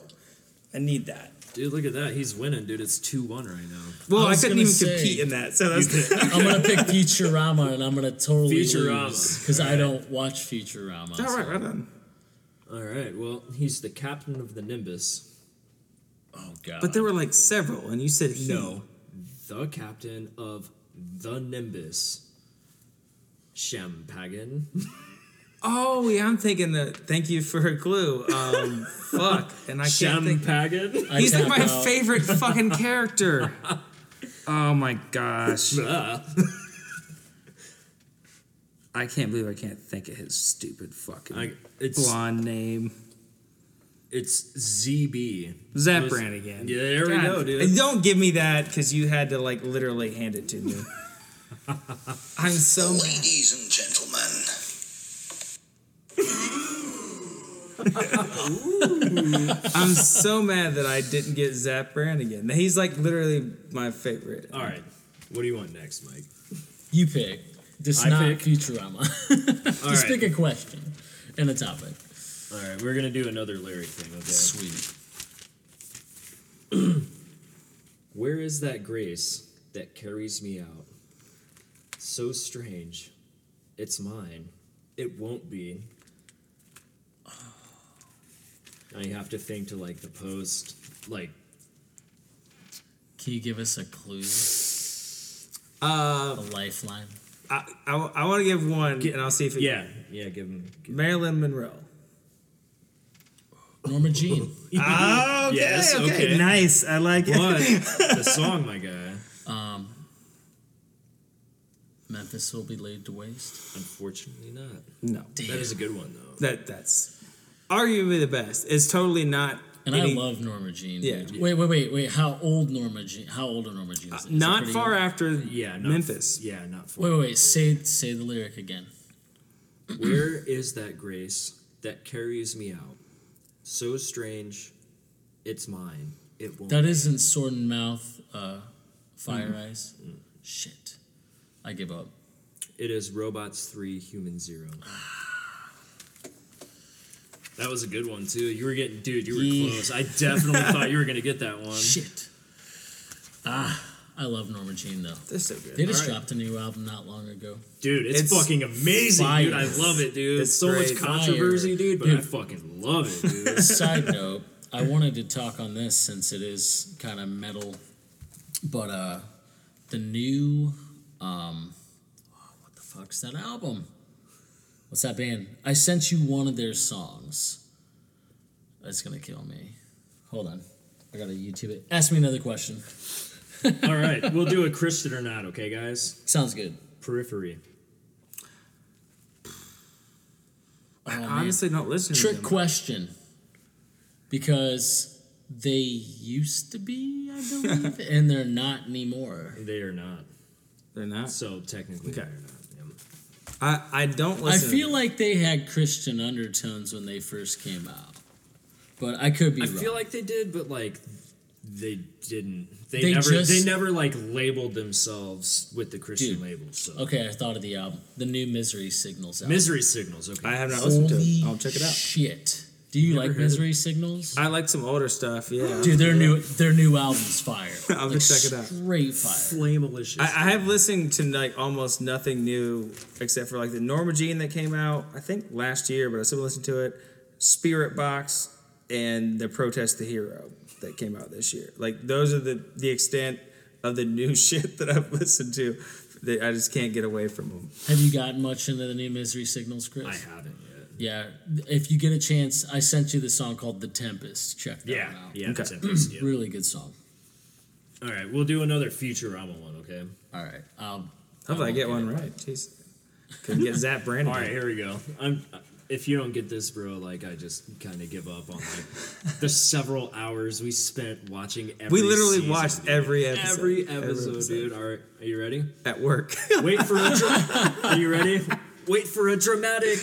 I 0.73 0.79
need 0.79 1.07
that. 1.07 1.31
Dude, 1.57 1.73
look 1.73 1.85
at 1.85 1.93
that. 1.93 2.13
He's 2.13 2.35
winning, 2.35 2.65
dude. 2.65 2.81
It's 2.81 2.99
2 2.99 3.23
1 3.23 3.45
right 3.45 3.55
now. 3.71 3.81
Well, 4.09 4.27
I 4.27 4.33
I, 4.33 4.35
couldn't 4.35 4.59
even 4.59 4.71
say- 4.71 4.93
compete 4.95 5.19
in 5.21 5.29
that, 5.29 5.55
so 5.57 5.69
that's 5.69 6.11
I'm 6.11 6.43
gonna 6.43 6.59
pick 6.61 6.77
Futurama, 6.79 7.73
and 7.73 7.83
I'm 7.83 7.95
gonna 7.95 8.11
totally 8.11 8.57
Futurama. 8.57 9.39
because 9.41 9.59
I 9.59 9.75
don't 9.75 10.07
watch 10.11 10.41
Futurama. 10.45 11.09
all 11.09 11.15
so- 11.15 11.23
right. 11.35 11.47
Right 11.47 11.55
on. 11.63 11.87
All 12.71 12.81
right, 12.81 13.17
well, 13.17 13.41
he's 13.55 13.81
the 13.81 13.89
captain 13.89 14.39
of 14.39 14.53
the 14.53 14.61
Nimbus. 14.61 15.33
Oh 16.35 16.53
god. 16.61 16.79
But 16.81 16.93
there 16.93 17.01
were 17.01 17.13
like 17.13 17.33
several, 17.33 17.89
and 17.89 18.01
you 18.01 18.09
said 18.09 18.31
he. 18.31 18.47
No, 18.47 18.83
the 19.47 19.65
captain 19.65 20.29
of 20.37 20.69
the 21.17 21.39
Nimbus. 21.39 22.21
Shampagan. 23.55 24.65
Oh 25.69 26.07
yeah, 26.07 26.25
I'm 26.25 26.37
thinking 26.37 26.71
that. 26.73 26.95
Thank 26.95 27.29
you 27.29 27.41
for 27.41 27.67
a 27.67 27.75
clue. 27.77 28.25
Um, 28.33 28.85
fuck, 29.11 29.51
and 29.67 29.81
I 29.81 29.89
can't 29.89 30.23
think. 30.23 30.41
Shampagan. 30.43 31.11
I 31.11 31.19
He's 31.19 31.33
like 31.33 31.43
tap 31.47 31.57
my 31.57 31.63
out. 31.65 31.83
favorite 31.83 32.21
fucking 32.41 32.71
character. 32.71 33.51
Oh 34.47 34.73
my 34.73 34.93
gosh. 35.11 35.77
I 38.95 39.05
can't 39.05 39.29
believe 39.31 39.47
I 39.47 39.53
can't 39.53 39.77
think 39.77 40.07
of 40.07 40.15
his 40.17 40.35
stupid 40.35 40.93
fucking 40.95 41.37
I, 41.37 41.51
it's 41.79 42.01
blonde 42.03 42.43
name. 42.43 42.91
it's 44.11 44.41
ZB. 44.57 45.53
Zap 45.77 46.03
Was- 46.03 46.13
Brannigan. 46.13 46.67
Yeah, 46.67 46.77
there 46.77 47.07
we 47.07 47.15
God, 47.17 47.23
go, 47.25 47.43
dude. 47.43 47.61
and 47.61 47.75
Don't 47.75 48.01
give 48.01 48.17
me 48.17 48.31
that 48.31 48.65
because 48.65 48.93
you 48.93 49.07
had 49.07 49.29
to 49.29 49.37
like 49.37 49.63
literally 49.63 50.13
hand 50.15 50.35
it 50.35 50.47
to 50.49 50.55
me. 50.57 50.75
I'm 51.67 52.51
so 52.51 52.93
mad. 52.93 53.01
Ladies 53.03 53.53
and 53.61 53.69
gentlemen, 53.69 54.19
I'm 59.75 59.93
so 59.93 60.41
mad 60.41 60.75
that 60.75 60.85
I 60.85 61.01
didn't 61.01 61.35
get 61.35 61.53
Zapp 61.53 61.93
Brannigan. 61.93 62.49
He's 62.49 62.77
like 62.77 62.97
literally 62.97 63.51
my 63.71 63.91
favorite. 63.91 64.49
All 64.53 64.61
right, 64.61 64.83
what 65.31 65.41
do 65.41 65.47
you 65.47 65.55
want 65.55 65.73
next, 65.73 66.05
Mike? 66.05 66.23
You 66.91 67.07
pick. 67.07 67.41
Just 67.81 68.05
I 68.05 68.09
not 68.09 68.23
pick? 68.23 68.39
Futurama. 68.39 69.03
Just 69.65 69.83
right, 69.85 70.05
pick 70.07 70.23
a 70.23 70.33
question 70.33 70.81
and 71.37 71.49
a 71.49 71.53
topic. 71.53 71.93
all 72.51 72.59
right, 72.59 72.81
we're 72.81 72.95
gonna 72.95 73.09
do 73.11 73.27
another 73.27 73.57
lyric 73.57 73.87
thing. 73.87 74.13
Okay. 74.13 74.23
Sweet. 74.23 74.93
Where 78.13 78.39
is 78.39 78.61
that 78.61 78.83
grace 78.83 79.47
that 79.73 79.93
carries 79.93 80.41
me 80.41 80.59
out? 80.59 80.85
So 81.99 82.31
strange. 82.31 83.11
It's 83.77 83.99
mine. 83.99 84.49
It 84.97 85.19
won't 85.19 85.49
be. 85.51 85.83
Now 88.97 89.03
you 89.03 89.13
have 89.13 89.29
to 89.29 89.37
think 89.37 89.67
to 89.67 89.75
like 89.75 89.97
the 89.97 90.07
post, 90.07 90.75
like 91.07 91.29
Can 93.19 93.33
you 93.33 93.39
give 93.39 93.59
us 93.59 93.77
a 93.77 93.85
clue? 93.85 94.23
Uh, 95.81 96.35
A 96.39 96.41
lifeline? 96.51 97.05
I, 97.49 97.63
I, 97.85 98.25
want 98.25 98.39
to 98.39 98.43
give 98.43 98.67
one, 98.67 98.93
and 98.93 99.21
I'll 99.21 99.31
see 99.31 99.45
if 99.45 99.55
it. 99.55 99.61
yeah, 99.61 99.85
yeah. 100.11 100.29
Give 100.29 100.47
him. 100.47 100.65
Marilyn 100.87 101.39
Monroe. 101.39 101.71
Norma 103.85 104.09
Jean. 104.09 104.51
Oh, 104.79 105.47
okay, 105.49 105.55
Yes, 105.55 105.95
okay, 105.95 106.13
okay. 106.13 106.37
nice. 106.37 106.83
I 106.85 106.97
like 106.97 107.25
it. 107.27 107.37
But 107.37 107.59
the 108.17 108.23
song, 108.23 108.65
my 108.65 108.79
guy. 108.79 109.13
Um, 109.45 109.87
Memphis 112.09 112.53
will 112.53 112.63
be 112.63 112.75
laid 112.75 113.05
to 113.05 113.11
waste. 113.13 113.75
Unfortunately, 113.77 114.51
not. 114.51 114.81
No, 115.01 115.23
That 115.35 115.59
is 115.59 115.71
a 115.71 115.75
good 115.75 115.95
one 115.95 116.13
though. 116.13 116.45
that 116.47 116.67
that's 116.67 117.16
arguably 117.69 118.19
the 118.19 118.27
best. 118.27 118.65
It's 118.69 118.87
totally 118.87 119.25
not. 119.25 119.59
And 119.85 119.95
any- 119.95 120.11
I 120.11 120.15
love 120.15 120.41
Norma 120.41 120.71
Jean. 120.71 121.01
Yeah. 121.01 121.21
dude. 121.23 121.39
Wait, 121.39 121.53
wait, 121.53 121.69
wait, 121.69 121.93
wait. 121.93 122.11
How 122.11 122.37
old 122.41 122.69
Norma 122.69 123.03
Jean? 123.05 123.27
How 123.27 123.45
old 123.47 123.67
are 123.67 123.71
Norma 123.73 123.93
Jean? 123.95 124.13
Is 124.13 124.25
it 124.25 124.31
not 124.31 124.67
far 124.67 124.93
old? 124.93 125.01
after 125.01 125.31
Yeah, 125.31 125.77
not, 125.77 125.83
Memphis. 125.91 126.41
Yeah, 126.41 126.65
not 126.65 126.89
far. 126.89 127.05
Wait, 127.05 127.11
wait, 127.11 127.19
wait. 127.19 127.37
Say 127.37 127.75
say 127.83 128.11
the 128.13 128.23
lyric 128.23 128.57
again. 128.57 128.87
Where 129.99 130.35
is 130.43 130.73
that 130.73 130.97
grace 130.97 131.61
that 131.81 132.03
carries 132.03 132.57
me 132.57 132.73
out? 132.73 132.97
So 133.63 133.95
strange, 133.95 134.73
it's 135.45 135.67
mine. 135.69 136.13
It 136.39 136.59
won't. 136.59 136.69
That 136.69 136.83
isn't 136.83 137.19
Sword 137.19 137.53
in 137.53 137.67
Mouth, 137.69 138.19
uh, 138.33 138.59
Fire 139.15 139.49
Mm. 139.53 139.69
Eyes. 139.69 139.93
Shit. 140.43 140.97
I 141.63 141.71
give 141.73 141.91
up. 141.91 142.09
It 142.77 142.91
is 142.91 143.09
Robots 143.11 143.65
3 143.67 143.99
Human 143.99 144.37
0. 144.39 144.67
That 147.57 147.69
was 147.69 147.83
a 147.83 147.87
good 147.87 148.05
one 148.07 148.27
too. 148.27 148.45
You 148.45 148.65
were 148.65 148.73
getting 148.75 149.01
dude, 149.01 149.27
you 149.27 149.35
were 149.35 149.41
Yeah. 149.41 149.71
close. 149.71 149.91
I 149.91 150.03
definitely 150.03 150.61
thought 150.71 150.91
you 150.91 150.97
were 150.97 151.05
gonna 151.05 151.21
get 151.21 151.39
that 151.39 151.59
one. 151.59 151.75
Shit. 151.75 152.29
Ah, 153.45 153.81
I 154.17 154.25
love 154.25 154.49
Norma 154.51 154.73
Jean 154.73 155.03
though. 155.03 155.13
They're 155.29 155.39
so 155.39 155.55
good. 155.55 155.75
They 155.77 155.85
just 155.85 156.01
Alright. 156.03 156.15
dropped 156.19 156.31
a 156.31 156.35
new 156.35 156.57
album 156.57 156.85
not 156.85 157.07
long 157.07 157.29
ago. 157.29 157.57
Dude, 157.81 158.05
it's, 158.05 158.21
It's 158.21 158.35
fucking 158.37 158.63
amazing, 158.63 159.25
dude. 159.25 159.53
I 159.53 159.63
love 159.63 159.99
it, 159.99 160.13
dude. 160.13 160.41
It's 160.41 160.55
so 160.55 160.67
much 160.67 160.87
great. 160.87 160.97
controversy, 160.99 161.75
dude, 161.75 161.99
but 161.99 162.09
I 162.09 162.17
fucking 162.17 162.81
love 162.81 163.07
it, 163.23 163.27
dude. 163.29 163.59
Side 163.63 164.05
note, 164.05 164.41
I 164.73 164.81
wanted 164.83 165.15
to 165.15 165.23
talk 165.23 165.59
on 165.59 165.73
this 165.73 165.95
since 165.95 166.31
it 166.33 166.41
is 166.41 166.95
kind 166.99 167.19
of 167.19 167.29
metal, 167.29 167.75
but 168.63 168.89
uh, 168.89 169.19
the 169.89 169.97
new 169.99 170.73
um, 171.21 171.73
oh, 172.35 172.49
what 172.61 172.75
the 172.75 172.81
fuck's 172.81 173.21
that 173.21 173.33
album? 173.35 173.87
What's 174.89 175.01
that 175.01 175.17
band? 175.17 175.47
I 175.65 175.73
sent 175.73 176.11
you 176.11 176.17
one 176.19 176.47
of 176.47 176.55
their 176.55 176.73
songs. 176.73 177.65
That's 178.81 179.01
gonna 179.01 179.19
kill 179.19 179.43
me. 179.43 179.71
Hold 180.31 180.47
on, 180.47 180.61
I 181.13 181.17
gotta 181.17 181.31
YouTube 181.31 181.69
it. 181.71 181.85
Ask 181.91 182.11
me 182.11 182.17
another 182.19 182.39
question. 182.39 182.81
All 183.83 183.95
right, 183.95 184.31
we'll 184.33 184.45
do 184.45 184.65
a 184.65 184.69
Christian 184.69 185.13
or 185.13 185.21
not, 185.21 185.45
okay, 185.45 185.69
guys? 185.69 186.21
Sounds 186.25 186.53
good. 186.53 186.77
Periphery. 187.01 187.57
I 191.05 191.17
Oh, 191.17 191.23
honestly 191.23 191.69
don't 191.69 191.87
listen 191.89 192.15
to 192.15 192.21
Trick 192.21 192.35
them. 192.35 192.43
question. 192.43 193.09
Because 194.29 195.21
they 195.49 195.77
used 195.77 196.73
to 196.73 196.79
be, 196.79 197.31
I 197.33 197.41
believe, 197.49 197.99
and 198.11 198.29
they're 198.29 198.43
not 198.43 198.87
anymore. 198.87 199.55
They 199.57 199.79
are 199.79 199.93
not. 199.93 200.25
They're 200.93 201.05
not. 201.05 201.31
So 201.31 201.61
technically, 201.61 202.11
Okay. 202.11 202.27
They're 203.59 203.69
not. 203.71 203.81
yeah. 203.83 203.87
I, 203.91 204.03
I 204.03 204.05
don't 204.05 204.41
listen. 204.41 204.69
I 204.69 204.71
feel 204.71 204.91
like 204.91 205.17
they 205.17 205.35
had 205.35 205.69
Christian 205.69 206.19
undertones 206.19 206.93
when 206.93 207.05
they 207.05 207.19
first 207.19 207.63
came 207.63 207.87
out, 207.87 208.15
but 208.99 209.19
I 209.21 209.31
could 209.31 209.55
be 209.55 209.61
wrong. 209.61 209.69
I 209.69 209.71
wrong. 209.73 209.81
feel 209.83 209.93
like 209.93 210.11
they 210.11 210.21
did, 210.21 210.51
but 210.53 210.69
like 210.69 210.99
they 211.69 211.99
didn't. 212.27 212.67
They, 212.89 213.01
They 213.01 213.13
never. 213.15 213.29
just- 213.31 213.49
they 213.51 213.63
never 213.63 213.91
like 213.91 214.13
labeled 214.15 214.73
themselves 214.73 215.71
with 215.75 215.91
the 215.91 215.99
Christian 215.99 216.35
Dude. 216.35 216.41
label. 216.41 216.65
So 216.71 216.93
okay, 216.99 217.27
I 217.27 217.31
thought 217.33 217.55
of 217.57 217.61
the 217.61 217.75
album, 217.75 217.99
the 218.15 218.25
new 218.25 218.47
Misery 218.47 218.89
Signals 218.89 219.41
album. 219.41 219.53
misery 219.55 219.81
signals. 219.81 220.29
Okay. 220.29 220.47
I 220.47 220.55
have 220.55 220.69
not 220.69 220.83
listened 220.85 221.09
to 221.09 221.17
it. 221.17 221.43
I'll 221.45 221.57
check 221.57 221.75
it 221.75 221.81
out. 221.81 221.89
Shit, 221.91 222.63
do 222.91 223.01
you 223.01 223.15
Never 223.15 223.27
like 223.27 223.37
Misery 223.37 223.73
Signals? 223.73 224.37
I 224.37 224.47
like 224.47 224.69
some 224.69 224.85
older 224.85 225.09
stuff. 225.09 225.51
Yeah. 225.51 225.81
Dude, 225.81 225.99
their 225.99 226.13
new 226.13 226.39
their 226.39 226.71
new 226.71 226.95
album's 226.95 227.41
fire. 227.41 227.69
I'll 227.89 228.07
like, 228.07 228.21
check 228.21 228.45
it 228.45 228.53
out. 228.53 228.65
Straight 228.65 229.13
fire. 229.13 229.33
Flamelicious. 229.33 230.21
I, 230.21 230.25
I 230.25 230.51
have 230.51 230.65
listened 230.67 231.11
to 231.13 231.23
like 231.23 231.57
almost 231.59 231.99
nothing 231.99 232.45
new 232.45 232.93
except 233.19 233.49
for 233.49 233.57
like 233.57 233.71
the 233.71 233.81
Norma 233.81 234.13
Jean 234.13 234.37
that 234.37 234.51
came 234.51 234.73
out 234.73 235.05
I 235.13 235.19
think 235.19 235.47
last 235.51 235.89
year, 235.89 236.09
but 236.09 236.19
I 236.19 236.23
still 236.23 236.39
listened 236.39 236.65
to 236.65 236.85
it. 236.85 236.95
Spiritbox 237.39 238.55
and 238.89 239.37
the 239.37 239.49
Protest 239.49 239.99
the 239.99 240.05
Hero 240.05 240.49
that 240.79 240.95
came 240.97 241.15
out 241.17 241.29
this 241.29 241.53
year. 241.53 241.73
Like 241.77 242.07
those 242.07 242.33
are 242.33 242.39
the 242.39 242.63
the 242.77 242.89
extent 242.89 243.39
of 243.83 243.97
the 243.97 244.05
new 244.05 244.33
shit 244.47 244.77
that 244.77 244.89
I've 244.89 245.11
listened 245.11 245.53
to. 245.55 245.77
That 246.23 246.41
I 246.41 246.51
just 246.51 246.73
can't 246.73 246.93
get 246.93 247.03
away 247.03 247.27
from 247.27 247.49
them. 247.49 247.69
Have 247.87 247.99
you 247.99 248.11
gotten 248.11 248.41
much 248.41 248.69
into 248.69 248.87
the 248.87 248.95
new 248.95 249.09
Misery 249.11 249.45
Signals, 249.45 249.87
Chris? 249.87 250.07
I 250.07 250.35
haven't 250.35 250.55
yet. 250.56 250.56
Yeah, 250.97 251.25
if 251.67 251.91
you 251.91 251.99
get 251.99 252.11
a 252.11 252.19
chance, 252.19 252.65
I 252.71 252.79
sent 252.79 253.13
you 253.13 253.19
the 253.19 253.29
song 253.29 253.55
called 253.55 253.81
"The 253.81 253.87
Tempest." 253.87 254.57
Check 254.59 254.79
that 254.83 254.87
Yeah. 254.91 255.07
one 255.07 255.15
out. 255.15 255.35
Yeah. 255.35 255.49
Okay. 255.51 255.63
Tempest, 255.63 256.11
yeah. 256.13 256.19
Really 256.23 256.49
good 256.49 256.65
song. 256.65 256.93
All 258.01 258.09
right, 258.09 258.31
we'll 258.31 258.43
do 258.45 258.63
another 258.63 258.89
Futurama 258.89 259.57
one. 259.59 259.75
Okay. 259.81 260.03
All 260.33 260.43
right, 260.43 260.61
um, 260.77 261.11
Hopefully 261.47 261.57
I 261.57 261.59
won't 261.59 261.75
get 261.75 261.89
one 261.89 262.09
it. 262.09 262.13
right. 262.21 262.37
Jeez. 262.37 262.73
Couldn't 263.43 263.63
get 263.63 263.75
Zap 263.75 264.03
Brandon. 264.05 264.33
All 264.33 264.39
right, 264.39 264.49
here 264.49 264.65
we 264.65 264.75
go. 264.75 264.99
I'm. 265.19 265.43
if 265.89 266.07
you 266.07 266.17
don't 266.17 266.31
get 266.33 266.49
this, 266.49 266.69
bro, 266.69 266.93
like 266.93 267.23
I 267.25 267.35
just 267.35 267.79
kind 267.79 268.01
of 268.01 268.09
give 268.11 268.27
up 268.27 268.49
on 268.49 268.57
like 268.57 269.39
the 269.39 269.49
several 269.49 270.11
hours 270.13 270.61
we 270.61 270.71
spent 270.71 271.29
watching. 271.29 271.71
Every 271.79 272.01
We 272.01 272.07
literally 272.07 272.37
season, 272.37 272.49
watched 272.49 272.79
dude. 272.81 272.89
every 272.89 273.25
episode. 273.25 273.53
Every 273.59 273.87
Every 273.87 273.97
episode, 274.09 274.29
episode. 274.33 274.53
dude. 274.53 274.73
All 274.73 274.81
right, 274.83 274.99
are 275.19 275.25
you 275.25 275.39
ready? 275.39 275.65
at 275.85 275.99
work. 276.01 276.35
Wait 276.61 276.81
for 276.83 276.95
a. 276.97 277.15
Dra- 277.15 277.75
are 277.85 277.97
you 277.97 278.11
ready? 278.11 278.45
Wait 278.87 279.07
for 279.07 279.27
a 279.29 279.35
dramatic 279.37 279.99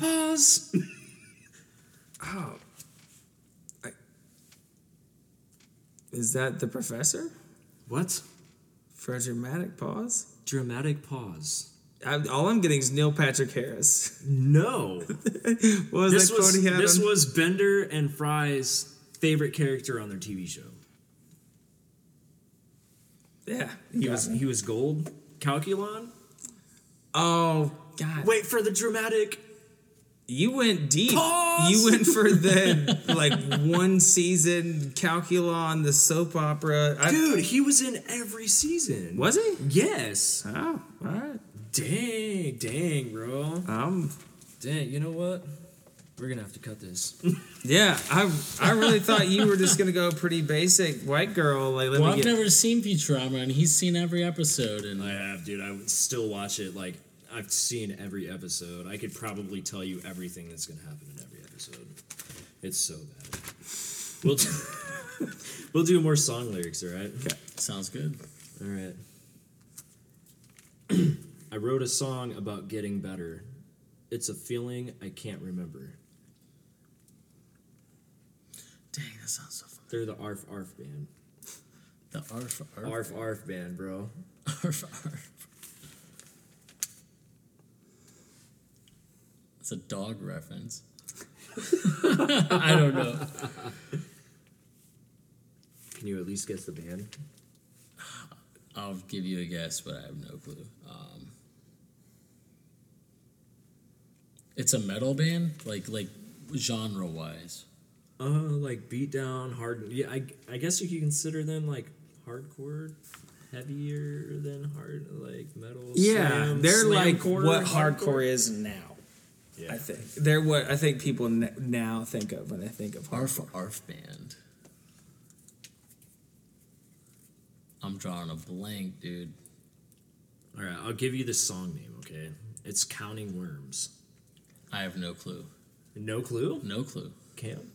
pause. 0.00 0.74
Oh, 2.24 2.54
Is 6.12 6.32
that 6.32 6.58
the 6.60 6.66
professor? 6.66 7.30
What? 7.88 8.22
For 8.94 9.14
a 9.14 9.20
dramatic 9.22 9.76
pause? 9.76 10.26
Dramatic 10.46 11.06
pause. 11.08 11.70
I, 12.06 12.14
all 12.30 12.48
I'm 12.48 12.60
getting 12.60 12.78
is 12.78 12.90
Neil 12.90 13.12
Patrick 13.12 13.52
Harris. 13.52 14.22
No. 14.26 15.02
What 15.90 15.92
was 15.92 16.12
this 16.12 16.30
was 16.30 16.62
this 16.62 16.98
on- 16.98 17.04
was 17.04 17.26
Bender 17.26 17.82
and 17.82 18.12
Fry's 18.12 18.94
favorite 19.20 19.52
character 19.52 20.00
on 20.00 20.08
their 20.08 20.18
TV 20.18 20.46
show. 20.48 20.60
yeah. 23.46 23.70
He 23.92 24.08
was 24.08 24.26
he 24.26 24.44
was 24.44 24.62
gold. 24.62 25.10
Calculon. 25.40 26.08
Oh 27.14 27.72
God! 27.96 28.26
Wait 28.26 28.44
for 28.46 28.60
the 28.62 28.70
dramatic. 28.70 29.40
You 30.30 30.50
went 30.52 30.90
deep. 30.90 31.14
Pause! 31.14 31.70
You 31.70 31.90
went 31.90 32.06
for 32.06 32.30
the 32.30 32.98
like 33.08 33.32
one 33.62 33.98
season 33.98 34.92
Calculon, 34.94 35.84
the 35.84 35.92
soap 35.92 36.36
opera. 36.36 36.96
I, 37.00 37.10
Dude, 37.10 37.40
he 37.40 37.62
was 37.62 37.80
in 37.80 38.02
every 38.10 38.46
season. 38.46 39.16
was 39.16 39.36
he? 39.36 39.56
Yes. 39.70 40.44
Oh, 40.46 40.80
all 41.04 41.10
right. 41.10 41.40
Dang, 41.72 42.56
dang, 42.58 43.12
bro. 43.12 43.62
Um, 43.68 44.10
Dang, 44.60 44.90
you 44.90 45.00
know 45.00 45.12
what? 45.12 45.44
We're 46.18 46.28
gonna 46.28 46.42
have 46.42 46.52
to 46.54 46.58
cut 46.58 46.80
this. 46.80 47.14
yeah. 47.64 47.96
I 48.10 48.30
I 48.60 48.72
really 48.72 48.98
thought 49.00 49.28
you 49.28 49.46
were 49.46 49.56
just 49.56 49.78
gonna 49.78 49.92
go 49.92 50.10
pretty 50.10 50.42
basic 50.42 51.02
white 51.02 51.32
girl. 51.32 51.70
Like 51.70 51.90
let 51.90 52.00
Well, 52.00 52.10
me 52.10 52.18
I've 52.18 52.24
get. 52.24 52.34
never 52.34 52.50
seen 52.50 52.82
Futurama, 52.82 53.40
and 53.40 53.50
he's 53.52 53.74
seen 53.74 53.94
every 53.96 54.24
episode, 54.24 54.84
and 54.84 55.02
I 55.02 55.10
have, 55.12 55.44
dude. 55.44 55.60
I 55.62 55.70
would 55.70 55.88
still 55.88 56.28
watch 56.28 56.58
it. 56.58 56.74
Like 56.74 56.94
I've 57.32 57.52
seen 57.52 57.96
every 58.00 58.30
episode. 58.30 58.86
I 58.86 58.96
could 58.96 59.14
probably 59.14 59.60
tell 59.60 59.84
you 59.84 60.00
everything 60.06 60.48
that's 60.48 60.66
gonna 60.66 60.80
happen 60.80 61.08
in 61.14 61.22
every 61.22 61.40
episode. 61.44 61.86
It's 62.62 62.78
so 62.78 62.94
bad. 62.96 64.24
We'll 64.24 64.36
do, 64.36 65.30
we'll 65.72 65.84
do 65.84 66.00
more 66.00 66.16
song 66.16 66.52
lyrics. 66.52 66.82
All 66.82 66.90
right. 66.90 67.10
Okay. 67.20 67.36
sounds 67.56 67.88
good. 67.88 68.18
All 68.60 68.68
right. 68.68 68.94
I 71.52 71.56
wrote 71.56 71.82
a 71.82 71.86
song 71.88 72.34
about 72.36 72.68
getting 72.68 73.00
better. 73.00 73.44
It's 74.10 74.28
a 74.28 74.34
feeling 74.34 74.92
I 75.02 75.10
can't 75.10 75.40
remember. 75.40 75.94
Dang, 78.92 79.04
that 79.20 79.28
sounds 79.28 79.54
so 79.54 79.66
fun. 79.66 79.84
They're 79.90 80.06
the 80.06 80.16
Arf 80.16 80.44
Arf 80.50 80.76
band. 80.76 81.06
The 82.10 82.20
arf 82.32 82.62
arf 82.76 82.86
Arf 82.90 83.12
Arf 83.16 83.46
band, 83.46 83.76
bro. 83.76 84.08
arf 84.64 84.82
arf. 85.04 85.30
It's 89.70 89.72
a 89.74 89.76
dog 89.76 90.22
reference. 90.22 90.80
I 92.50 92.70
don't 92.70 92.94
know. 92.94 93.18
Can 95.94 96.06
you 96.08 96.18
at 96.18 96.26
least 96.26 96.48
guess 96.48 96.64
the 96.64 96.72
band? 96.72 97.06
I'll 98.74 98.94
give 98.94 99.26
you 99.26 99.40
a 99.40 99.44
guess, 99.44 99.82
but 99.82 99.96
I 99.96 100.06
have 100.06 100.16
no 100.16 100.38
clue. 100.38 100.64
Um, 100.88 101.26
it's 104.56 104.72
a 104.72 104.78
metal 104.78 105.12
band, 105.12 105.52
like 105.66 105.86
like 105.90 106.08
genre 106.56 107.06
wise. 107.06 107.66
Uh, 108.18 108.24
like 108.24 108.88
beatdown, 108.88 109.54
hard. 109.54 109.88
Yeah, 109.90 110.06
I, 110.10 110.22
I 110.50 110.56
guess 110.56 110.80
you 110.80 110.88
could 110.88 111.00
consider 111.00 111.42
them 111.44 111.68
like 111.68 111.90
hardcore, 112.26 112.94
heavier 113.52 114.38
than 114.40 114.72
hard, 114.74 115.08
like 115.12 115.54
metal. 115.56 115.92
Yeah, 115.94 116.28
slam- 116.28 116.62
they're 116.62 116.86
like 116.86 117.16
slamcore, 117.16 117.44
what 117.44 117.66
hardcore 117.66 118.24
is 118.24 118.50
now. 118.50 118.87
Yeah. 119.68 119.74
I 119.74 119.78
think 119.78 120.14
they're 120.14 120.40
what 120.40 120.70
I 120.70 120.76
think 120.76 121.00
people 121.00 121.26
n- 121.26 121.54
now 121.58 122.04
think 122.04 122.32
of 122.32 122.50
when 122.50 122.60
they 122.60 122.68
think 122.68 122.94
of 122.96 123.12
Arf 123.12 123.38
arf 123.54 123.86
band. 123.86 124.36
I'm 127.82 127.96
drawing 127.96 128.30
a 128.30 128.34
blank, 128.34 129.00
dude. 129.00 129.32
All 130.56 130.64
right, 130.64 130.76
I'll 130.84 130.92
give 130.92 131.14
you 131.14 131.24
the 131.24 131.34
song 131.34 131.74
name. 131.74 131.94
Okay, 132.00 132.30
it's 132.64 132.84
Counting 132.84 133.38
Worms. 133.38 133.90
I 134.72 134.82
have 134.82 134.96
no 134.96 135.14
clue. 135.14 135.46
No 135.94 136.20
clue. 136.20 136.60
No 136.64 136.82
clue. 136.82 137.12
Cam. 137.36 137.70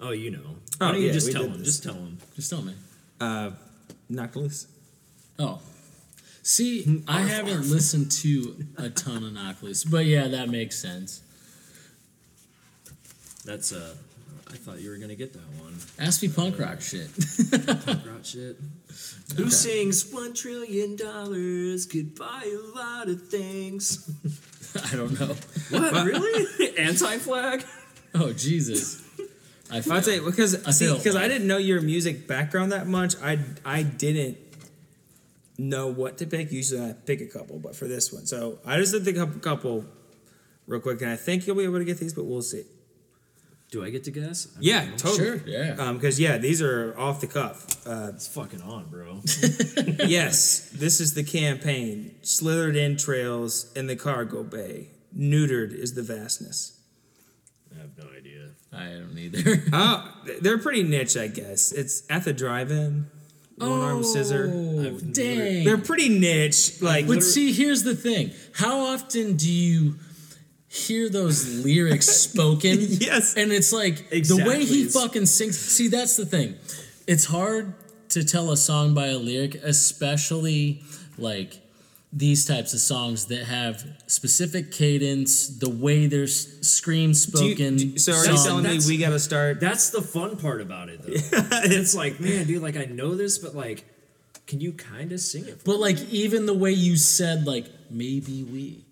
Oh, 0.00 0.10
you 0.10 0.30
know. 0.30 0.40
Oh, 0.80 0.86
Why 0.86 0.92
don't 0.92 1.02
you 1.02 1.12
just 1.12 1.30
tell 1.30 1.44
him? 1.44 1.58
this. 1.58 1.66
Just 1.66 1.82
tell 1.84 1.94
him. 1.94 2.18
Just 2.34 2.50
tell 2.50 2.62
me. 2.62 2.74
Uh, 3.20 3.50
Knocked 4.08 4.36
Loose. 4.36 4.66
Oh. 5.38 5.60
See, 6.42 7.02
I 7.08 7.20
haven't 7.20 7.70
listened 7.70 8.10
to 8.12 8.66
a 8.76 8.90
ton 8.90 9.22
of 9.24 9.32
Knocked 9.32 9.62
Loose, 9.62 9.84
but 9.84 10.04
yeah, 10.04 10.28
that 10.28 10.48
makes 10.48 10.78
sense. 10.78 11.22
That's 13.44 13.72
uh. 13.72 13.94
I 14.46 14.56
thought 14.56 14.80
you 14.80 14.90
were 14.90 14.98
gonna 14.98 15.16
get 15.16 15.32
that 15.32 15.62
one. 15.62 15.74
Ask 15.98 16.22
me 16.22 16.28
punk 16.28 16.58
rock 16.60 16.80
shit. 16.80 17.08
Punk 17.86 18.06
rock 18.06 18.24
shit. 18.24 18.56
Who 19.36 19.50
sings 19.50 20.12
one 20.12 20.32
trillion 20.34 20.94
dollars 20.96 21.86
could 21.86 22.14
buy 22.14 22.44
a 22.44 22.76
lot 22.78 23.08
of 23.08 23.26
things? 23.28 24.08
I 24.92 24.94
don't 24.96 25.18
know. 25.18 25.34
What 25.70 26.04
really? 26.06 26.76
Anti 26.78 27.18
flag? 27.18 27.64
Oh 28.14 28.32
Jesus. 28.32 29.02
I 29.72 29.80
feel. 29.80 29.94
I'll 29.94 30.02
tell 30.02 30.14
you 30.14 30.22
because 30.24 30.64
I 30.66 30.70
see 30.70 30.86
feel- 30.86 30.98
because 30.98 31.16
I 31.16 31.26
didn't 31.26 31.48
know 31.48 31.56
your 31.58 31.80
music 31.80 32.28
background 32.28 32.70
that 32.72 32.86
much. 32.86 33.16
I 33.22 33.38
I 33.64 33.82
didn't 33.82 34.36
know 35.58 35.88
what 35.88 36.18
to 36.18 36.26
pick. 36.26 36.52
Usually 36.52 36.80
I 36.80 36.92
pick 36.92 37.20
a 37.22 37.26
couple, 37.26 37.58
but 37.58 37.74
for 37.74 37.88
this 37.88 38.12
one, 38.12 38.26
so 38.26 38.58
I 38.64 38.76
just 38.76 38.92
did 38.92 39.04
the 39.04 39.14
couple, 39.14 39.40
couple 39.40 39.84
real 40.68 40.80
quick, 40.80 41.00
and 41.02 41.10
I 41.10 41.16
think 41.16 41.46
you'll 41.46 41.56
be 41.56 41.64
able 41.64 41.78
to 41.78 41.84
get 41.84 41.98
these, 41.98 42.12
but 42.12 42.24
we'll 42.24 42.42
see. 42.42 42.64
Do 43.74 43.82
I 43.84 43.90
get 43.90 44.04
to 44.04 44.12
guess? 44.12 44.46
I 44.54 44.58
Yeah, 44.60 44.84
know. 44.84 44.96
totally. 44.96 45.16
Sure, 45.40 45.48
yeah. 45.48 45.74
Um, 45.80 45.96
because 45.96 46.20
yeah, 46.20 46.38
these 46.38 46.62
are 46.62 46.96
off 46.96 47.20
the 47.20 47.26
cuff. 47.26 47.66
Uh, 47.84 48.12
It's 48.14 48.28
fucking 48.28 48.62
on, 48.62 48.84
bro. 48.88 49.20
yes, 50.06 50.70
this 50.72 51.00
is 51.00 51.14
the 51.14 51.24
campaign. 51.24 52.14
Slithered 52.22 52.76
entrails 52.76 53.72
in 53.74 53.88
the 53.88 53.96
cargo 53.96 54.44
bay. 54.44 54.90
Neutered 55.12 55.72
is 55.74 55.94
the 55.94 56.02
vastness. 56.04 56.78
I 57.74 57.80
have 57.80 57.98
no 57.98 58.04
idea. 58.16 58.50
I 58.72 58.90
don't 58.90 59.18
either. 59.18 59.64
Oh, 59.72 60.14
they're 60.40 60.58
pretty 60.58 60.84
niche, 60.84 61.16
I 61.16 61.26
guess. 61.26 61.72
It's 61.72 62.04
at 62.08 62.22
the 62.24 62.32
drive-in. 62.32 63.06
One 63.56 63.70
arm 63.72 64.04
scissor. 64.04 64.52
Oh, 64.54 64.98
dang. 65.00 65.64
They're 65.64 65.78
pretty 65.78 66.08
niche. 66.10 66.80
Like, 66.80 67.08
But 67.08 67.24
see, 67.24 67.52
here's 67.52 67.82
the 67.82 67.96
thing. 67.96 68.30
How 68.54 68.86
often 68.94 69.34
do 69.36 69.50
you 69.50 69.96
hear 70.74 71.08
those 71.08 71.64
lyrics 71.64 72.06
spoken? 72.26 72.76
Yes. 72.80 73.36
And 73.36 73.52
it's 73.52 73.72
like 73.72 74.10
the 74.10 74.42
way 74.46 74.64
he 74.64 74.84
fucking 74.84 75.26
sings. 75.26 75.58
See, 75.58 75.88
that's 75.88 76.16
the 76.16 76.26
thing. 76.26 76.56
It's 77.06 77.24
hard 77.26 77.74
to 78.10 78.24
tell 78.24 78.50
a 78.50 78.56
song 78.56 78.94
by 78.94 79.08
a 79.08 79.18
lyric, 79.18 79.54
especially 79.56 80.82
like 81.18 81.60
these 82.12 82.46
types 82.46 82.72
of 82.72 82.78
songs 82.80 83.26
that 83.26 83.44
have 83.44 83.84
specific 84.06 84.70
cadence, 84.70 85.48
the 85.48 85.68
way 85.68 86.06
they're 86.06 86.22
s- 86.24 86.46
scream 86.62 87.10
Do 87.10 87.14
spoken. 87.14 87.78
you, 87.78 87.86
do- 87.92 87.98
so 87.98 88.12
are 88.12 88.16
you 88.18 88.22
That's- 88.26 88.44
telling 88.44 88.64
me 88.64 88.78
we 88.86 88.98
got 88.98 89.10
to 89.10 89.18
start? 89.18 89.58
That's 89.60 89.90
the 89.90 90.00
fun 90.00 90.36
part 90.36 90.60
about 90.60 90.88
it, 90.90 91.02
though. 91.02 91.08
it's 91.64 91.94
like, 91.96 92.20
man, 92.20 92.46
dude, 92.46 92.62
like 92.62 92.76
I 92.76 92.84
know 92.84 93.16
this, 93.16 93.38
but 93.38 93.56
like, 93.56 93.84
can 94.46 94.60
you 94.60 94.72
kind 94.72 95.10
of 95.10 95.18
sing 95.20 95.46
it? 95.46 95.58
For 95.60 95.64
But 95.64 95.80
like 95.80 95.98
even 96.10 96.46
the 96.46 96.54
way 96.54 96.70
you 96.70 96.96
said, 96.96 97.46
like 97.48 97.66
maybe 97.90 98.44
we, 98.44 98.83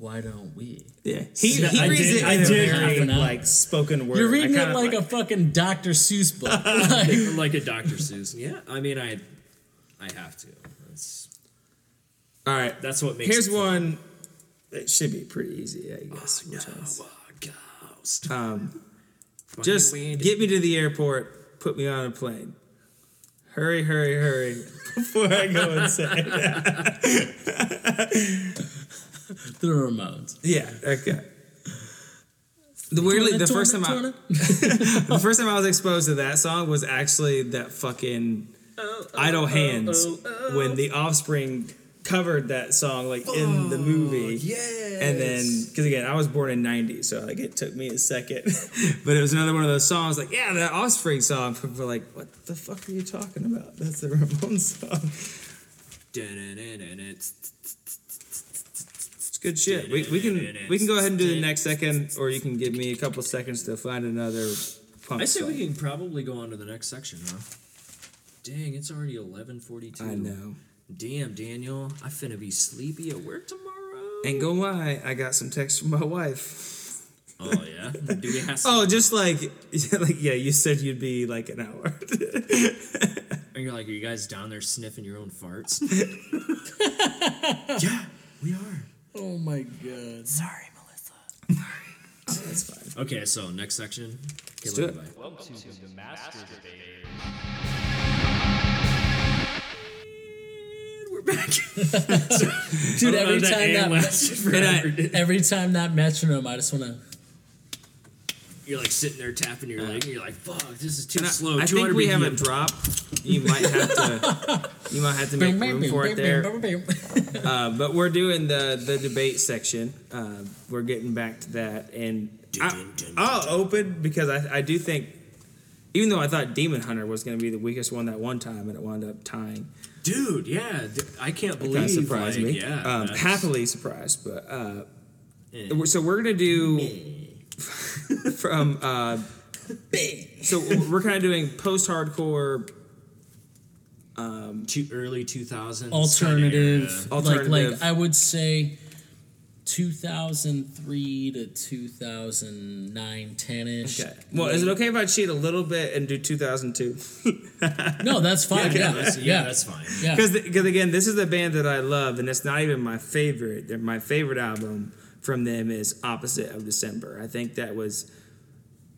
why 0.00 0.20
don't 0.22 0.56
we? 0.56 0.86
Yeah, 1.04 1.24
he, 1.36 1.60
Yeah, 1.60 1.68
he 1.68 1.80
I 1.80 1.86
reads 1.88 2.00
did- 2.02 2.16
it 2.16 2.24
I 2.24 2.36
did 2.38 2.68
half 2.70 2.80
very 2.80 3.04
like 3.06 3.46
spoken 3.46 4.08
word. 4.08 4.18
You're 4.18 4.28
reading 4.30 4.54
it 4.54 4.58
kinda 4.58 4.74
like, 4.74 4.94
a 4.94 5.02
fucking 5.02 5.50
Dr. 5.52 5.90
Seuss 5.90 6.32
book. 6.38 6.50
Like, 7.36 7.52
like 7.54 7.54
a 7.54 7.60
Dr. 7.64 7.96
Seuss. 7.96 8.34
Yeah, 8.36 8.60
I 8.66 8.80
mean, 8.80 8.98
I, 8.98 9.18
I 10.00 10.08
have 10.16 10.36
to. 10.38 10.46
That's 10.88 11.28
All 12.46 12.54
right, 12.54 12.80
that's 12.80 13.02
what 13.02 13.18
makes. 13.18 13.30
here's 13.30 13.46
it 13.48 13.52
fun. 13.52 13.58
one. 13.58 13.98
It 14.72 14.88
should 14.88 15.12
be 15.12 15.20
pretty 15.24 15.60
easy, 15.62 15.92
I 15.92 16.04
guess. 16.14 16.46
which 16.46 16.66
one's- 16.66 17.02
Ghost. 17.40 18.30
Um, 18.30 18.80
just 19.62 19.92
get 19.94 20.38
me 20.38 20.46
to 20.46 20.58
the 20.60 20.76
airport. 20.78 21.58
Put 21.60 21.76
me 21.76 21.86
on 21.86 22.06
a 22.06 22.10
plane. 22.10 22.54
Hurry, 23.52 23.82
hurry, 23.82 24.14
hurry! 24.14 24.64
Before 24.94 25.26
I 25.26 25.46
go 25.48 25.72
insane. 25.82 26.24
the 29.60 29.68
Ramones. 29.68 30.38
yeah. 30.42 30.70
Okay. 30.84 31.20
The 32.92 33.02
weirdly, 33.02 33.38
the 33.38 33.46
first 33.46 33.72
time 33.72 33.84
I, 33.84 34.12
the 34.28 35.20
first 35.22 35.38
time 35.38 35.48
I 35.48 35.54
was 35.54 35.64
exposed 35.66 36.08
to 36.08 36.16
that 36.16 36.38
song 36.40 36.68
was 36.68 36.82
actually 36.82 37.42
that 37.50 37.70
fucking 37.70 38.48
idle 39.14 39.46
hands 39.46 40.06
when 40.52 40.74
the 40.74 40.90
offspring 40.90 41.70
covered 42.02 42.48
that 42.48 42.74
song 42.74 43.08
like 43.08 43.28
in 43.28 43.70
the 43.70 43.78
movie. 43.78 44.34
Yeah. 44.34 44.56
And 45.00 45.20
then, 45.20 45.44
because 45.68 45.86
again, 45.86 46.04
I 46.04 46.14
was 46.14 46.26
born 46.26 46.50
in 46.50 46.62
'90, 46.62 47.04
so 47.04 47.20
like 47.20 47.38
it 47.38 47.56
took 47.56 47.74
me 47.74 47.88
a 47.88 47.98
second, 47.98 48.44
but 49.04 49.16
it 49.16 49.20
was 49.20 49.32
another 49.32 49.54
one 49.54 49.62
of 49.62 49.68
those 49.68 49.86
songs 49.86 50.18
like, 50.18 50.32
yeah, 50.32 50.52
that 50.54 50.72
Offspring 50.72 51.20
song. 51.20 51.54
People 51.54 51.70
were 51.70 51.84
like, 51.84 52.04
what 52.14 52.46
the 52.46 52.56
fuck 52.56 52.88
are 52.88 52.92
you 52.92 53.02
talking 53.02 53.44
about? 53.44 53.76
That's 53.76 54.00
the 54.00 54.08
Ramones 54.08 54.80
song. 54.80 55.10
Good 59.40 59.58
shit. 59.58 59.90
We, 59.90 60.06
we 60.10 60.20
can 60.20 60.34
we 60.68 60.76
can 60.78 60.86
go 60.86 60.98
ahead 60.98 61.10
and 61.12 61.18
do 61.18 61.26
the 61.26 61.40
next 61.40 61.62
second, 61.62 62.10
or 62.18 62.28
you 62.28 62.40
can 62.40 62.58
give 62.58 62.74
me 62.74 62.92
a 62.92 62.96
couple 62.96 63.22
seconds 63.22 63.62
to 63.64 63.76
find 63.76 64.04
another. 64.04 64.48
Punk 65.08 65.22
I 65.22 65.24
say 65.24 65.40
song. 65.40 65.48
we 65.48 65.64
can 65.66 65.74
probably 65.74 66.22
go 66.22 66.38
on 66.40 66.50
to 66.50 66.56
the 66.56 66.66
next 66.66 66.88
section, 66.88 67.20
huh? 67.26 67.38
Dang, 68.44 68.74
it's 68.74 68.90
already 68.90 69.16
eleven 69.16 69.58
forty-two. 69.60 70.04
I 70.04 70.14
know. 70.14 70.54
Damn, 70.94 71.34
Daniel, 71.34 71.90
I 72.04 72.08
finna 72.08 72.38
be 72.38 72.50
sleepy 72.50 73.10
at 73.10 73.18
work 73.20 73.46
tomorrow. 73.46 73.76
Ain't 74.26 74.40
gonna 74.40 74.60
lie, 74.60 75.00
I 75.04 75.14
got 75.14 75.34
some 75.34 75.48
texts 75.48 75.78
from 75.78 75.90
my 75.90 76.04
wife. 76.04 77.06
Oh 77.38 77.50
yeah. 77.64 77.90
Do 77.92 78.30
we 78.30 78.40
have? 78.40 78.60
Oh, 78.66 78.84
just 78.84 79.12
like, 79.12 79.40
like 80.00 80.20
yeah, 80.22 80.34
you 80.34 80.52
said 80.52 80.80
you'd 80.80 81.00
be 81.00 81.24
like 81.26 81.48
an 81.48 81.60
hour. 81.60 81.94
And 83.52 83.64
you're 83.64 83.74
like, 83.74 83.88
are 83.88 83.90
you 83.90 84.00
guys 84.00 84.26
down 84.26 84.48
there 84.48 84.60
sniffing 84.62 85.04
your 85.04 85.18
own 85.18 85.28
farts? 85.28 85.82
yeah, 87.82 88.04
we 88.42 88.54
are. 88.54 88.82
Oh 89.14 89.38
my 89.38 89.62
god. 89.62 90.26
Sorry, 90.26 90.66
Melissa. 90.76 91.12
Sorry. 91.48 92.46
That's 92.46 92.62
fine. 92.94 93.04
Okay, 93.04 93.24
so 93.24 93.50
next 93.50 93.74
section. 93.76 94.18
Okay, 94.60 94.70
do 94.74 94.84
it. 94.84 94.94
you, 94.94 95.00
bye. 95.00 95.06
Welcome 95.18 95.54
to 95.54 95.80
the 95.80 95.88
Master 95.94 96.38
Debater. 96.46 98.10
We're 101.10 101.22
back. 101.22 101.48
Dude, 102.98 103.14
every 103.14 103.40
time 103.40 103.72
that 103.74 104.44
And 104.54 104.64
I- 104.64 105.10
every 105.18 105.40
time 105.40 105.72
that 105.72 105.92
metronome, 105.94 106.46
I 106.46 106.56
just 106.56 106.72
wanna 106.72 106.98
You're 108.70 108.78
like 108.78 108.92
sitting 108.92 109.18
there 109.18 109.32
tapping 109.32 109.68
your 109.68 109.82
leg, 109.82 110.04
and 110.04 110.12
you're 110.12 110.22
like, 110.22 110.34
"Fuck, 110.34 110.62
this 110.78 110.96
is 111.00 111.06
too 111.06 111.18
And 111.18 111.26
I- 111.26 111.30
slow." 111.30 111.58
I, 111.58 111.66
think 111.66 111.92
we 111.92 112.06
have 112.06 112.22
a 112.22 112.30
BPM. 112.30 112.44
drop. 112.44 112.70
You 113.24 113.40
might 113.40 113.62
have 113.62 113.94
to. 113.96 114.70
You 114.92 115.02
might 115.02 115.14
have 115.16 115.30
to 115.30 115.36
make 115.36 115.54
room 115.60 115.82
for 115.88 116.06
it 116.06 116.16
there. 116.16 116.44
Uh, 117.44 117.70
but 117.70 117.94
we're 117.94 118.10
doing 118.10 118.46
the 118.46 118.80
the 118.84 118.96
debate 118.98 119.40
section. 119.40 119.92
Uh, 120.12 120.44
we're 120.68 120.82
getting 120.82 121.14
back 121.14 121.40
to 121.40 121.52
that, 121.52 121.92
and 121.92 122.28
I, 122.60 122.68
Dun, 122.68 122.70
dun, 122.70 122.92
dun, 122.96 123.14
I'll 123.16 123.48
open 123.48 124.00
because 124.02 124.28
I 124.28 124.58
I 124.58 124.60
do 124.60 124.78
think, 124.78 125.08
even 125.94 126.08
though 126.08 126.20
I 126.20 126.28
thought 126.28 126.54
Demon 126.54 126.80
Hunter 126.80 127.06
was 127.06 127.24
going 127.24 127.36
to 127.38 127.42
be 127.42 127.50
the 127.50 127.58
weakest 127.58 127.90
one 127.90 128.06
that 128.06 128.20
one 128.20 128.38
time, 128.38 128.68
and 128.68 128.74
it 128.76 128.82
wound 128.82 129.02
up 129.04 129.24
tying. 129.24 129.66
Dude, 130.04 130.46
yeah, 130.46 130.86
I 131.20 131.32
can't 131.32 131.58
Kind 131.58 131.72
believe. 131.72 131.84
of 131.84 131.90
surprised 131.90 132.36
like, 132.36 132.46
me. 132.46 132.60
Yeah, 132.60 132.82
um, 132.82 133.08
happily 133.08 133.66
surprised, 133.66 134.24
but 134.24 134.46
uh, 134.48 134.84
eh. 135.54 135.68
so 135.86 136.00
we're 136.00 136.16
gonna 136.22 136.34
do 136.34 136.78
from. 138.36 138.78
Uh, 138.82 139.18
so 140.42 140.58
we're 140.90 141.02
kind 141.02 141.14
of 141.16 141.22
doing 141.22 141.48
post-hardcore 141.48 142.68
Two, 144.66 144.86
early 144.92 145.24
2000s 145.24 145.92
Alternative, 145.92 147.06
like 147.10 147.12
Alternative. 147.26 147.70
like 147.80 147.82
I 147.82 147.90
would 147.92 148.14
say 148.14 148.78
2003 149.64 151.32
to 151.32 151.46
2009 151.46 153.34
10ish. 153.36 154.00
Okay. 154.04 154.12
Well, 154.34 154.48
is 154.48 154.62
it 154.62 154.68
okay 154.70 154.88
if 154.88 154.94
I 154.96 155.06
cheat 155.06 155.28
a 155.28 155.32
little 155.34 155.62
bit 155.62 155.94
and 155.94 156.06
do 156.08 156.18
2002? 156.18 156.96
No, 158.04 158.20
that's 158.20 158.44
fine. 158.46 158.72
Yeah, 158.72 158.78
Yeah, 158.78 158.92
that's, 158.92 159.18
yeah, 159.18 159.42
that's 159.44 159.64
fine. 159.64 159.84
yeah. 160.02 160.16
Because 160.16 160.64
again, 160.64 160.90
this 160.92 161.06
is 161.06 161.18
a 161.18 161.26
band 161.26 161.54
that 161.54 161.66
I 161.66 161.80
love, 161.80 162.18
and 162.18 162.28
it's 162.28 162.44
not 162.44 162.60
even 162.62 162.80
my 162.80 162.96
favorite. 162.98 163.68
They're- 163.68 163.76
My 163.78 163.98
favorite 163.98 164.38
album 164.38 164.92
from 165.20 165.44
them 165.44 165.70
is 165.70 166.00
Opposite 166.02 166.54
of 166.54 166.64
December. 166.64 167.20
I 167.22 167.26
think 167.26 167.54
that 167.54 167.76
was, 167.76 168.10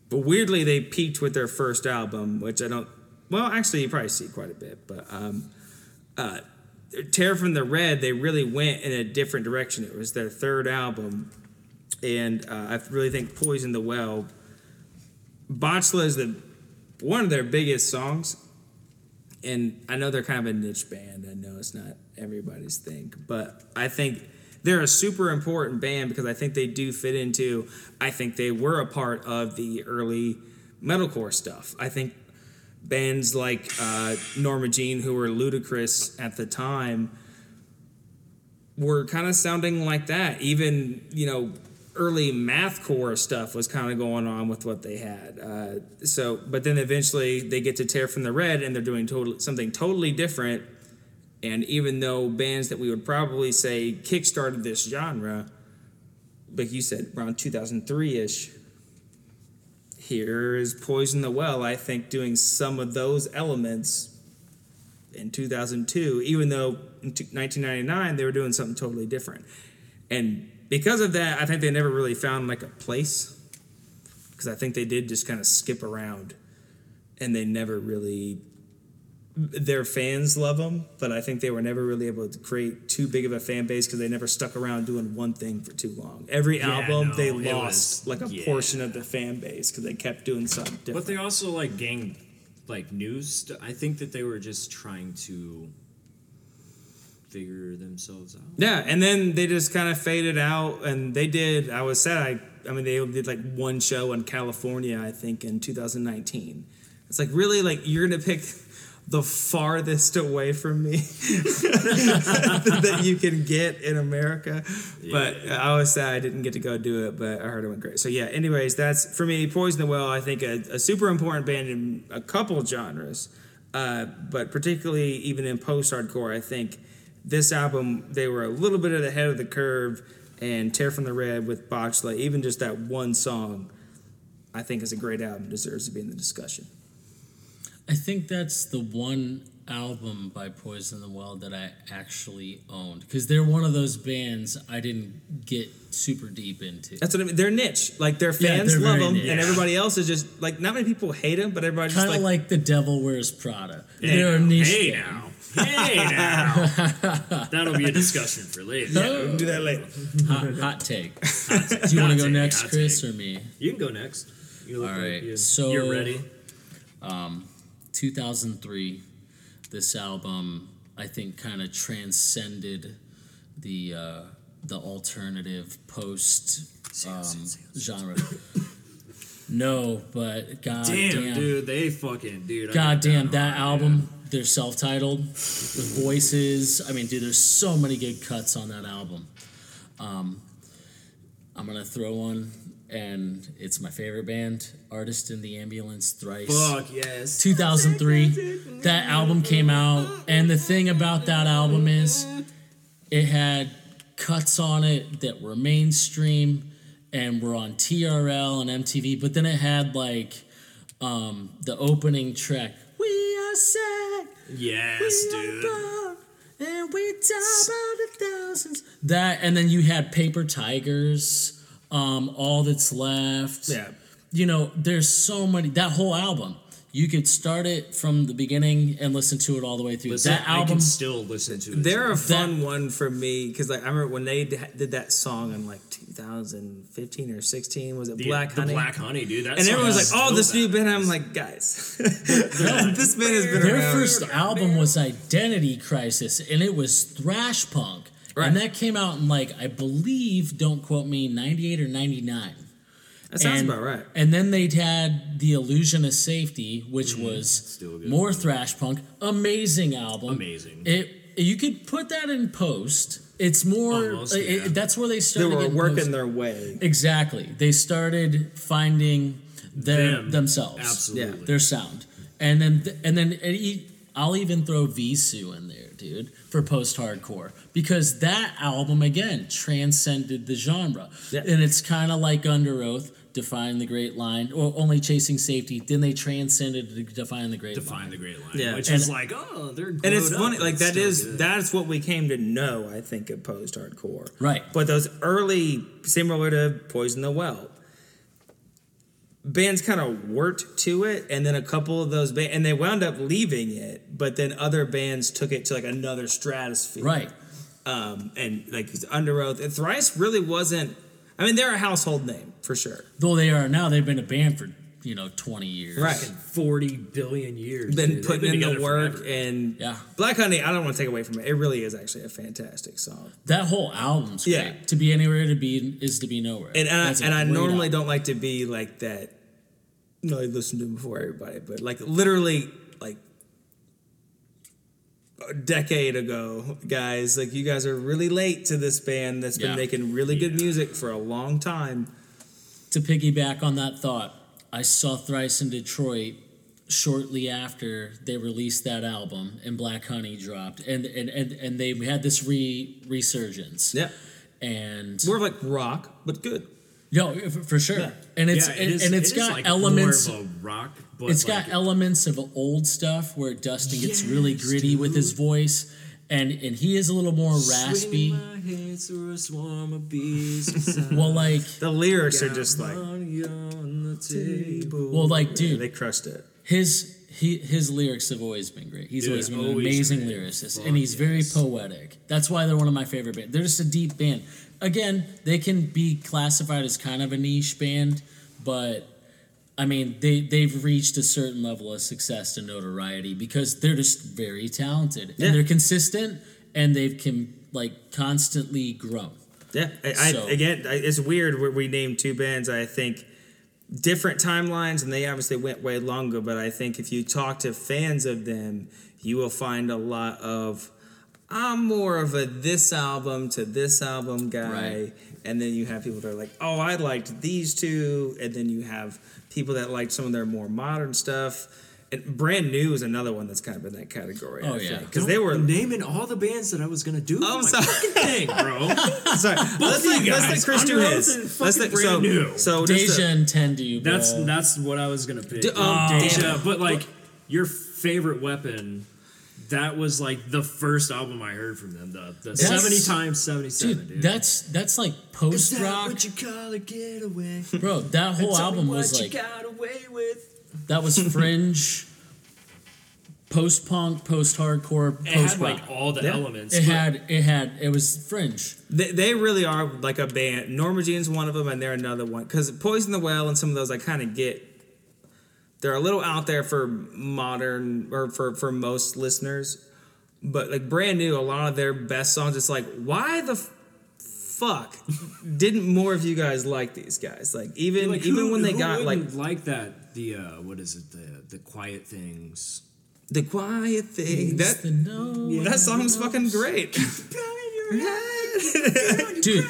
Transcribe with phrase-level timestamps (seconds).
[0.09, 2.87] but weirdly, they peaked with their first album, which I don't.
[3.29, 5.49] Well, actually, you probably see quite a bit, but um,
[6.17, 6.39] uh,
[7.11, 9.83] Tear from the Red, they really went in a different direction.
[9.83, 11.31] It was their third album,
[12.01, 14.27] and uh, I really think Poison the Well.
[15.51, 16.35] Botchla is the
[17.01, 18.37] one of their biggest songs,
[19.43, 21.27] and I know they're kind of a niche band.
[21.29, 24.21] I know it's not everybody's thing, but I think
[24.63, 27.67] they're a super important band because I think they do fit into.
[28.01, 30.37] I think they were a part of the early
[30.81, 31.75] metalcore stuff.
[31.79, 32.13] I think
[32.83, 37.17] bands like uh, Norma Jean, who were ludicrous at the time,
[38.77, 40.41] were kind of sounding like that.
[40.41, 41.51] Even you know,
[41.95, 45.39] early mathcore stuff was kind of going on with what they had.
[45.39, 49.07] Uh, so, but then eventually they get to tear from the red, and they're doing
[49.07, 50.63] total, something totally different.
[51.43, 55.51] And even though bands that we would probably say kickstarted this genre,
[56.55, 58.49] like you said, around 2003 ish,
[59.97, 64.17] here is Poison the Well, I think, doing some of those elements
[65.13, 66.69] in 2002, even though
[67.01, 69.45] in 1999 they were doing something totally different.
[70.09, 73.39] And because of that, I think they never really found like a place
[74.31, 76.35] because I think they did just kind of skip around
[77.19, 78.39] and they never really.
[79.35, 83.07] Their fans love them, but I think they were never really able to create too
[83.07, 85.95] big of a fan base because they never stuck around doing one thing for too
[85.97, 86.27] long.
[86.29, 88.45] Every Yeah, album, no, they lost was- like a yeah.
[88.45, 90.93] portion of the fan base because they kept doing something different.
[90.93, 92.15] But they also like gained
[92.67, 93.33] like news.
[93.47, 95.67] St- I think that they were just trying to
[97.29, 98.41] figure themselves out.
[98.57, 101.69] Yeah, and then they just kind of faded out, and they did.
[101.69, 102.39] I was sad.
[102.65, 106.67] I, I mean, they did like one show in California, I think, in 2019.
[107.09, 108.41] It's like really like you're gonna pick
[109.07, 110.97] the farthest away from me
[112.81, 114.63] that you can get in America.
[115.11, 117.67] But I was sad I didn't get to go do it, but I heard it
[117.67, 117.99] went great.
[117.99, 118.25] So yeah.
[118.25, 119.45] Anyways, that's for me.
[119.47, 120.09] Poison the Well.
[120.09, 123.29] I think a, a super important band in a couple genres,
[123.73, 126.77] uh, but particularly even in post-hardcore, I think
[127.25, 130.01] this album they were a little bit ahead of the curve.
[130.41, 133.71] And Tear from the Red with Botchla, even just that one song,
[134.53, 135.49] I think is a great album.
[135.49, 136.67] Deserves to be in the discussion.
[137.89, 143.27] I think that's the one album by Poison the Well that I actually owned because
[143.27, 146.97] they're one of those bands I didn't get super deep into.
[146.97, 147.35] That's what I mean.
[147.35, 147.97] They're niche.
[147.99, 149.27] Like their fans they're love them, niche.
[149.27, 152.15] and everybody else is just like not many people hate them, but everybody Kind of
[152.15, 153.85] like, like, The Devil Wears Prada.
[154.01, 155.05] they're a niche Hey band.
[155.05, 155.29] now.
[155.63, 157.47] Hey now.
[157.51, 158.93] That'll be a discussion for later.
[158.99, 159.85] we can do that later.
[160.27, 161.19] Hot, hot take.
[161.21, 163.09] Do you want to go next, Chris, take.
[163.11, 163.39] or me?
[163.59, 164.31] You can go next.
[164.67, 166.19] You look All like right, you- so- you're ready.
[167.01, 167.47] Um,
[167.93, 169.01] 2003
[169.71, 172.95] this album i think kind of transcended
[173.57, 174.21] the uh,
[174.63, 176.73] the alternative post
[177.07, 177.23] um,
[177.77, 178.15] genre.
[179.49, 182.73] no, but god Damn, damn, dude, they fucking dude.
[182.73, 183.61] God damn that man.
[183.61, 184.09] album.
[184.29, 186.81] They're self-titled with voices.
[186.89, 189.27] I mean, dude, there's so many good cuts on that album.
[189.99, 190.41] Um,
[191.55, 192.51] I'm gonna throw one,
[192.93, 196.47] and it's my favorite band, Artist in the Ambulance, Thrice.
[196.47, 197.41] Fuck yes.
[197.41, 202.25] 2003 that album came out and the thing about that album is
[203.09, 203.69] it had
[204.15, 206.71] cuts on it that were mainstream
[207.11, 210.33] and were on TRL and MTV but then it had like
[211.01, 215.61] um, the opening track we are sad Yes, are dude.
[215.61, 216.17] proud,
[216.59, 221.62] and we die by the thousands that and then you had Paper Tigers
[221.93, 223.87] um, all that's left Yeah.
[224.33, 225.69] you know, there's so many.
[225.69, 226.55] That whole album,
[226.91, 230.11] you could start it from the beginning and listen to it all the way through.
[230.11, 231.83] Listen, that I album, can still listen to it.
[231.83, 232.33] They're a too.
[232.33, 235.65] fun one for me because like I remember when they d- did that song in
[235.67, 237.97] like 2015 or 16.
[237.97, 238.73] Was it the, Black the Honey?
[238.73, 239.45] Black Honey, dude.
[239.45, 243.45] That and everyone was like, "Oh, this new band." I'm like, guys, this band has
[243.45, 243.93] been their around.
[243.93, 248.09] first album was Identity Crisis, and it was thrash punk.
[248.35, 248.47] Right.
[248.47, 252.55] And that came out in like I believe, don't quote me, '98 or '99.
[253.29, 254.05] That sounds and, about right.
[254.15, 258.77] And then they'd had the Illusion of Safety, which mm, was a good more thrash
[258.77, 258.99] punk.
[259.21, 260.35] Amazing album.
[260.35, 260.83] Amazing.
[260.85, 263.21] It you could put that in post.
[263.39, 264.11] It's more.
[264.11, 264.67] Almost, it- yeah.
[264.69, 265.51] that's where they started.
[265.51, 266.77] They were working post- their way.
[266.81, 267.49] Exactly.
[267.57, 269.41] They started finding
[269.75, 270.31] their Them.
[270.31, 271.45] themselves, Absolutely.
[271.45, 272.05] their sound,
[272.39, 278.19] and then and then e- I'll even throw Vheissu in there, dude, for post-hardcore because
[278.19, 281.41] that album again transcended the genre, Yeah.
[281.47, 285.79] and it's kind of like Underoath, defying the great line, or only chasing safety.
[285.79, 288.09] Then they transcended to define the great Define line.
[288.11, 288.75] the great line, Yeah.
[288.75, 291.23] which And- is like, oh, they're And it's glowed funny, like it's that still is
[291.23, 291.37] good.
[291.39, 292.87] that's what we came to know.
[292.93, 294.61] I think of post hardcore, Right.
[294.71, 297.71] But those early, similar to Poison the Well,
[299.45, 302.73] bands kind of worked to it, and then a couple of those bands, and they
[302.73, 307.29] wound up leaving it, but then other bands took it to like another stratosphere, Right.
[307.85, 310.95] Um, and like Underoath, and Thrice really wasn't.
[311.37, 313.03] I mean, they're a household name for sure.
[313.19, 314.69] Though they are now, they've been a band for
[315.03, 315.97] you know twenty years.
[315.97, 316.15] Right.
[316.15, 317.95] forty billion years.
[317.95, 318.17] Been dude.
[318.19, 319.27] They've putting in the work, forever.
[319.29, 319.97] and Yeah.
[320.17, 320.61] Black Honey.
[320.61, 321.45] I don't want to take away from it.
[321.47, 323.31] It really is actually a fantastic song.
[323.45, 324.69] That whole album's Yeah.
[324.71, 324.87] great.
[324.89, 326.71] To be anywhere to be is to be nowhere.
[326.75, 327.91] And and, That's and I normally album.
[328.01, 329.31] don't like to be like that.
[330.23, 332.69] No, I listen to them before everybody, but like literally
[333.01, 333.17] like
[335.49, 337.37] a decade ago, guys.
[337.37, 340.95] Like you guys are really late to this band that's been making really good music
[340.95, 342.07] for a long time.
[342.91, 344.35] to piggyback on that thought,
[344.73, 346.33] I saw Thrice in Detroit
[346.89, 351.93] shortly after they released that album and Black Honey dropped, and and and, and they
[352.05, 353.93] had this re resurgence.
[353.93, 354.09] Yeah,
[354.61, 356.67] And more like rock, but good.
[357.11, 357.99] no, for, sure.
[357.99, 358.11] Yeah.
[358.35, 360.27] And it's Yeah, it and, is- and it's it got like elements.
[360.27, 360.91] more of a rock.
[361.19, 365.13] But It's like, got elements of old stuff where Dustin gets really Yes, gritty with
[365.15, 365.93] his voice,
[366.29, 368.35] and and he is a little more raspy.
[368.63, 370.97] Swing my a swarm of bees.
[371.11, 373.29] Well, like The lyrics are just like, on
[374.03, 375.09] the table.
[375.11, 376.45] well, like yeah, dude, they crushed it.
[376.63, 379.09] his he, his lyrics have always been great.
[379.09, 380.37] He's Dude, always been an amazing great.
[380.37, 382.17] lyricist, Fuck and he's very poetic.
[382.27, 383.51] That's why they're one of my favorite bands.
[383.51, 384.43] They're just a deep band.
[384.81, 388.21] Again, they can be classified as kind of a niche band,
[388.63, 389.07] but
[389.79, 394.21] I mean they they've reached a certain level of success and notoriety because they're just
[394.21, 395.47] very talented Yeah.
[395.47, 396.39] and they're consistent
[396.75, 399.31] and they've can like constantly grown.
[399.73, 402.69] Yeah, I, So- I again, I, it's weird where we named two bands.
[402.69, 403.25] I think
[403.91, 406.39] different timelines, and they obviously went way longer.
[406.41, 408.87] But I think if you talk to fans of them,
[409.21, 410.89] you will find a lot of.
[411.49, 414.71] I'm more of a this album to this album guy,
[415.03, 415.13] Right.
[415.45, 418.35] and then you have people that are like, "Oh, I liked these two.
[418.41, 419.19] and then you have
[419.51, 421.67] people that like some of their more modern stuff.
[422.13, 424.61] And brand new is another one that's kind of in that category.
[424.63, 424.99] Oh, I yeah.
[424.99, 425.57] because they were.
[425.57, 427.39] naming all the bands that I was gonna do.
[427.41, 427.85] Oh, I'm my sorry.
[427.85, 428.87] fucking thing, bro.
[429.35, 431.59] Sorry, let's of let, you let's let Chris do Underoath his.
[431.59, 432.57] Let's let, Brand so, New.
[432.57, 434.03] so Deja Entendu.
[434.03, 435.61] That's that's what I was gonna pick.
[435.61, 437.07] D- um, Deja, but like
[437.47, 439.07] your favorite weapon.
[439.69, 442.11] That was like the first album I heard from them.
[442.11, 444.21] The, the That's- seventy times seventy seven, dude, dude.
[444.21, 446.09] that's that's like post rock.
[446.09, 447.63] what you call a getaway?
[447.79, 448.01] bro.
[448.01, 450.49] That whole album what was you like got away with.
[450.87, 452.05] That was fringe,
[453.49, 456.33] post punk, post hardcore, It post had like all the Yeah.
[456.33, 456.73] elements.
[456.75, 458.75] It but- had it had it was fringe.
[458.89, 460.69] They, they really are like a band.
[460.75, 462.43] Norma Jean's one of them, and they're another one.
[462.43, 464.69] Because Poison the Well and some of those I kind of get.
[465.81, 469.85] They're a little out there for modern or for for most listeners,
[470.41, 472.55] but like brand new, a lot of their best songs.
[472.55, 473.69] It's like, why the f-
[474.63, 474.89] fuck
[475.63, 477.53] didn't more of you guys like these guys?
[477.59, 480.61] Like even Like, even who- when they who got like wouldn't like that the uh
[480.67, 482.81] what is it the the quiet things
[483.29, 486.93] the quiet thing that The no- that song's fucking great.
[489.41, 489.65] dude.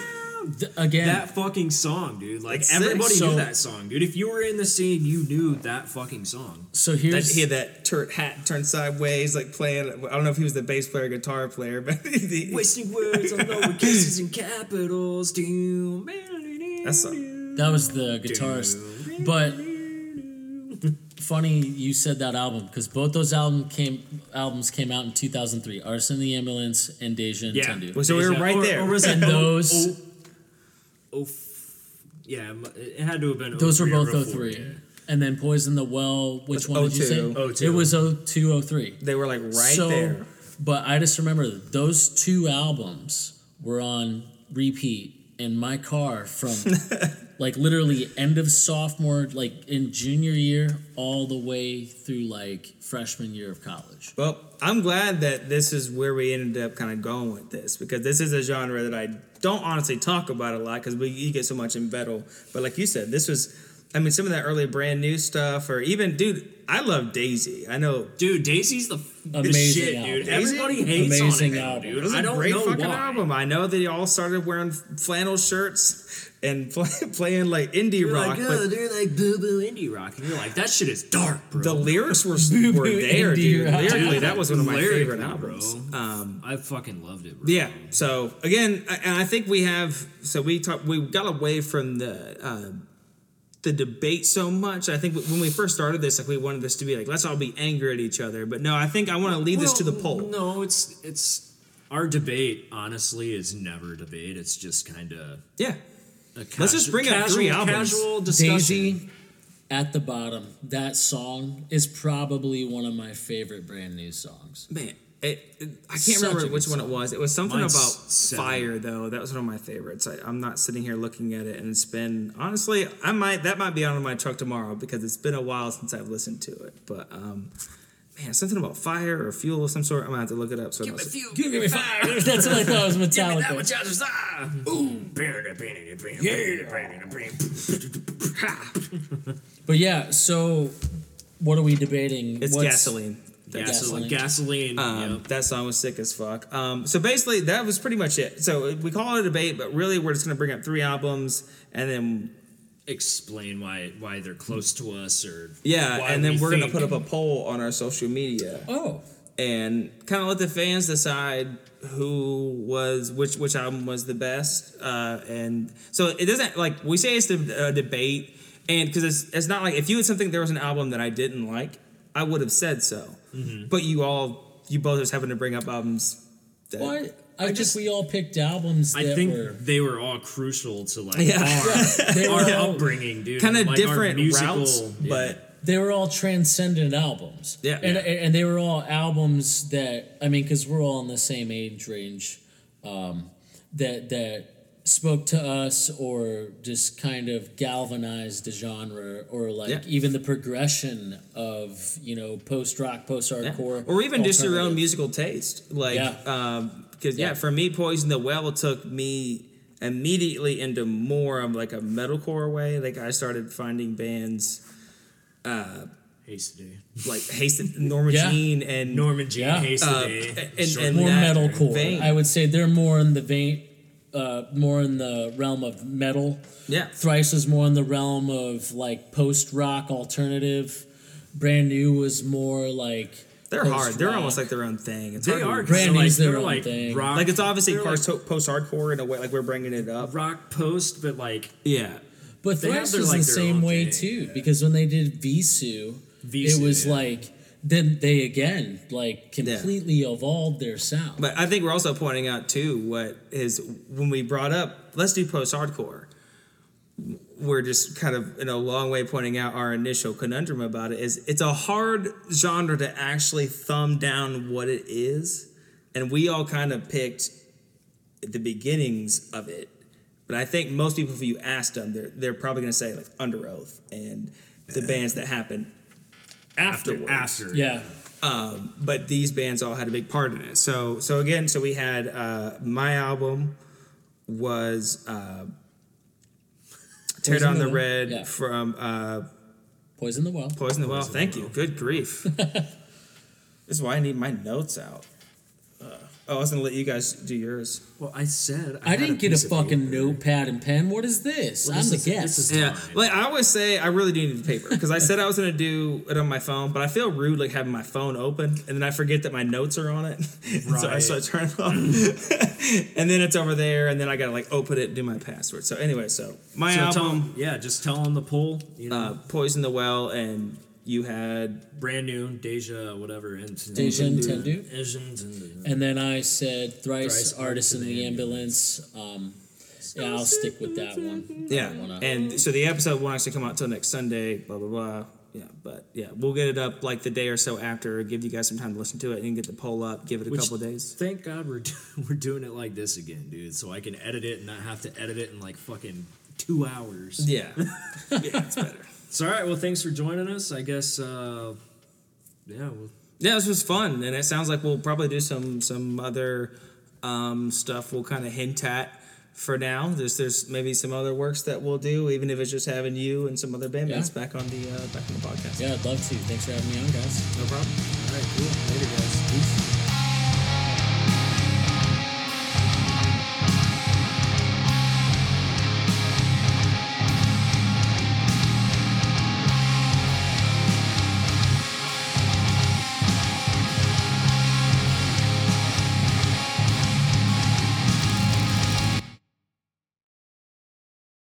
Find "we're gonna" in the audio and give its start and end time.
156.41-156.67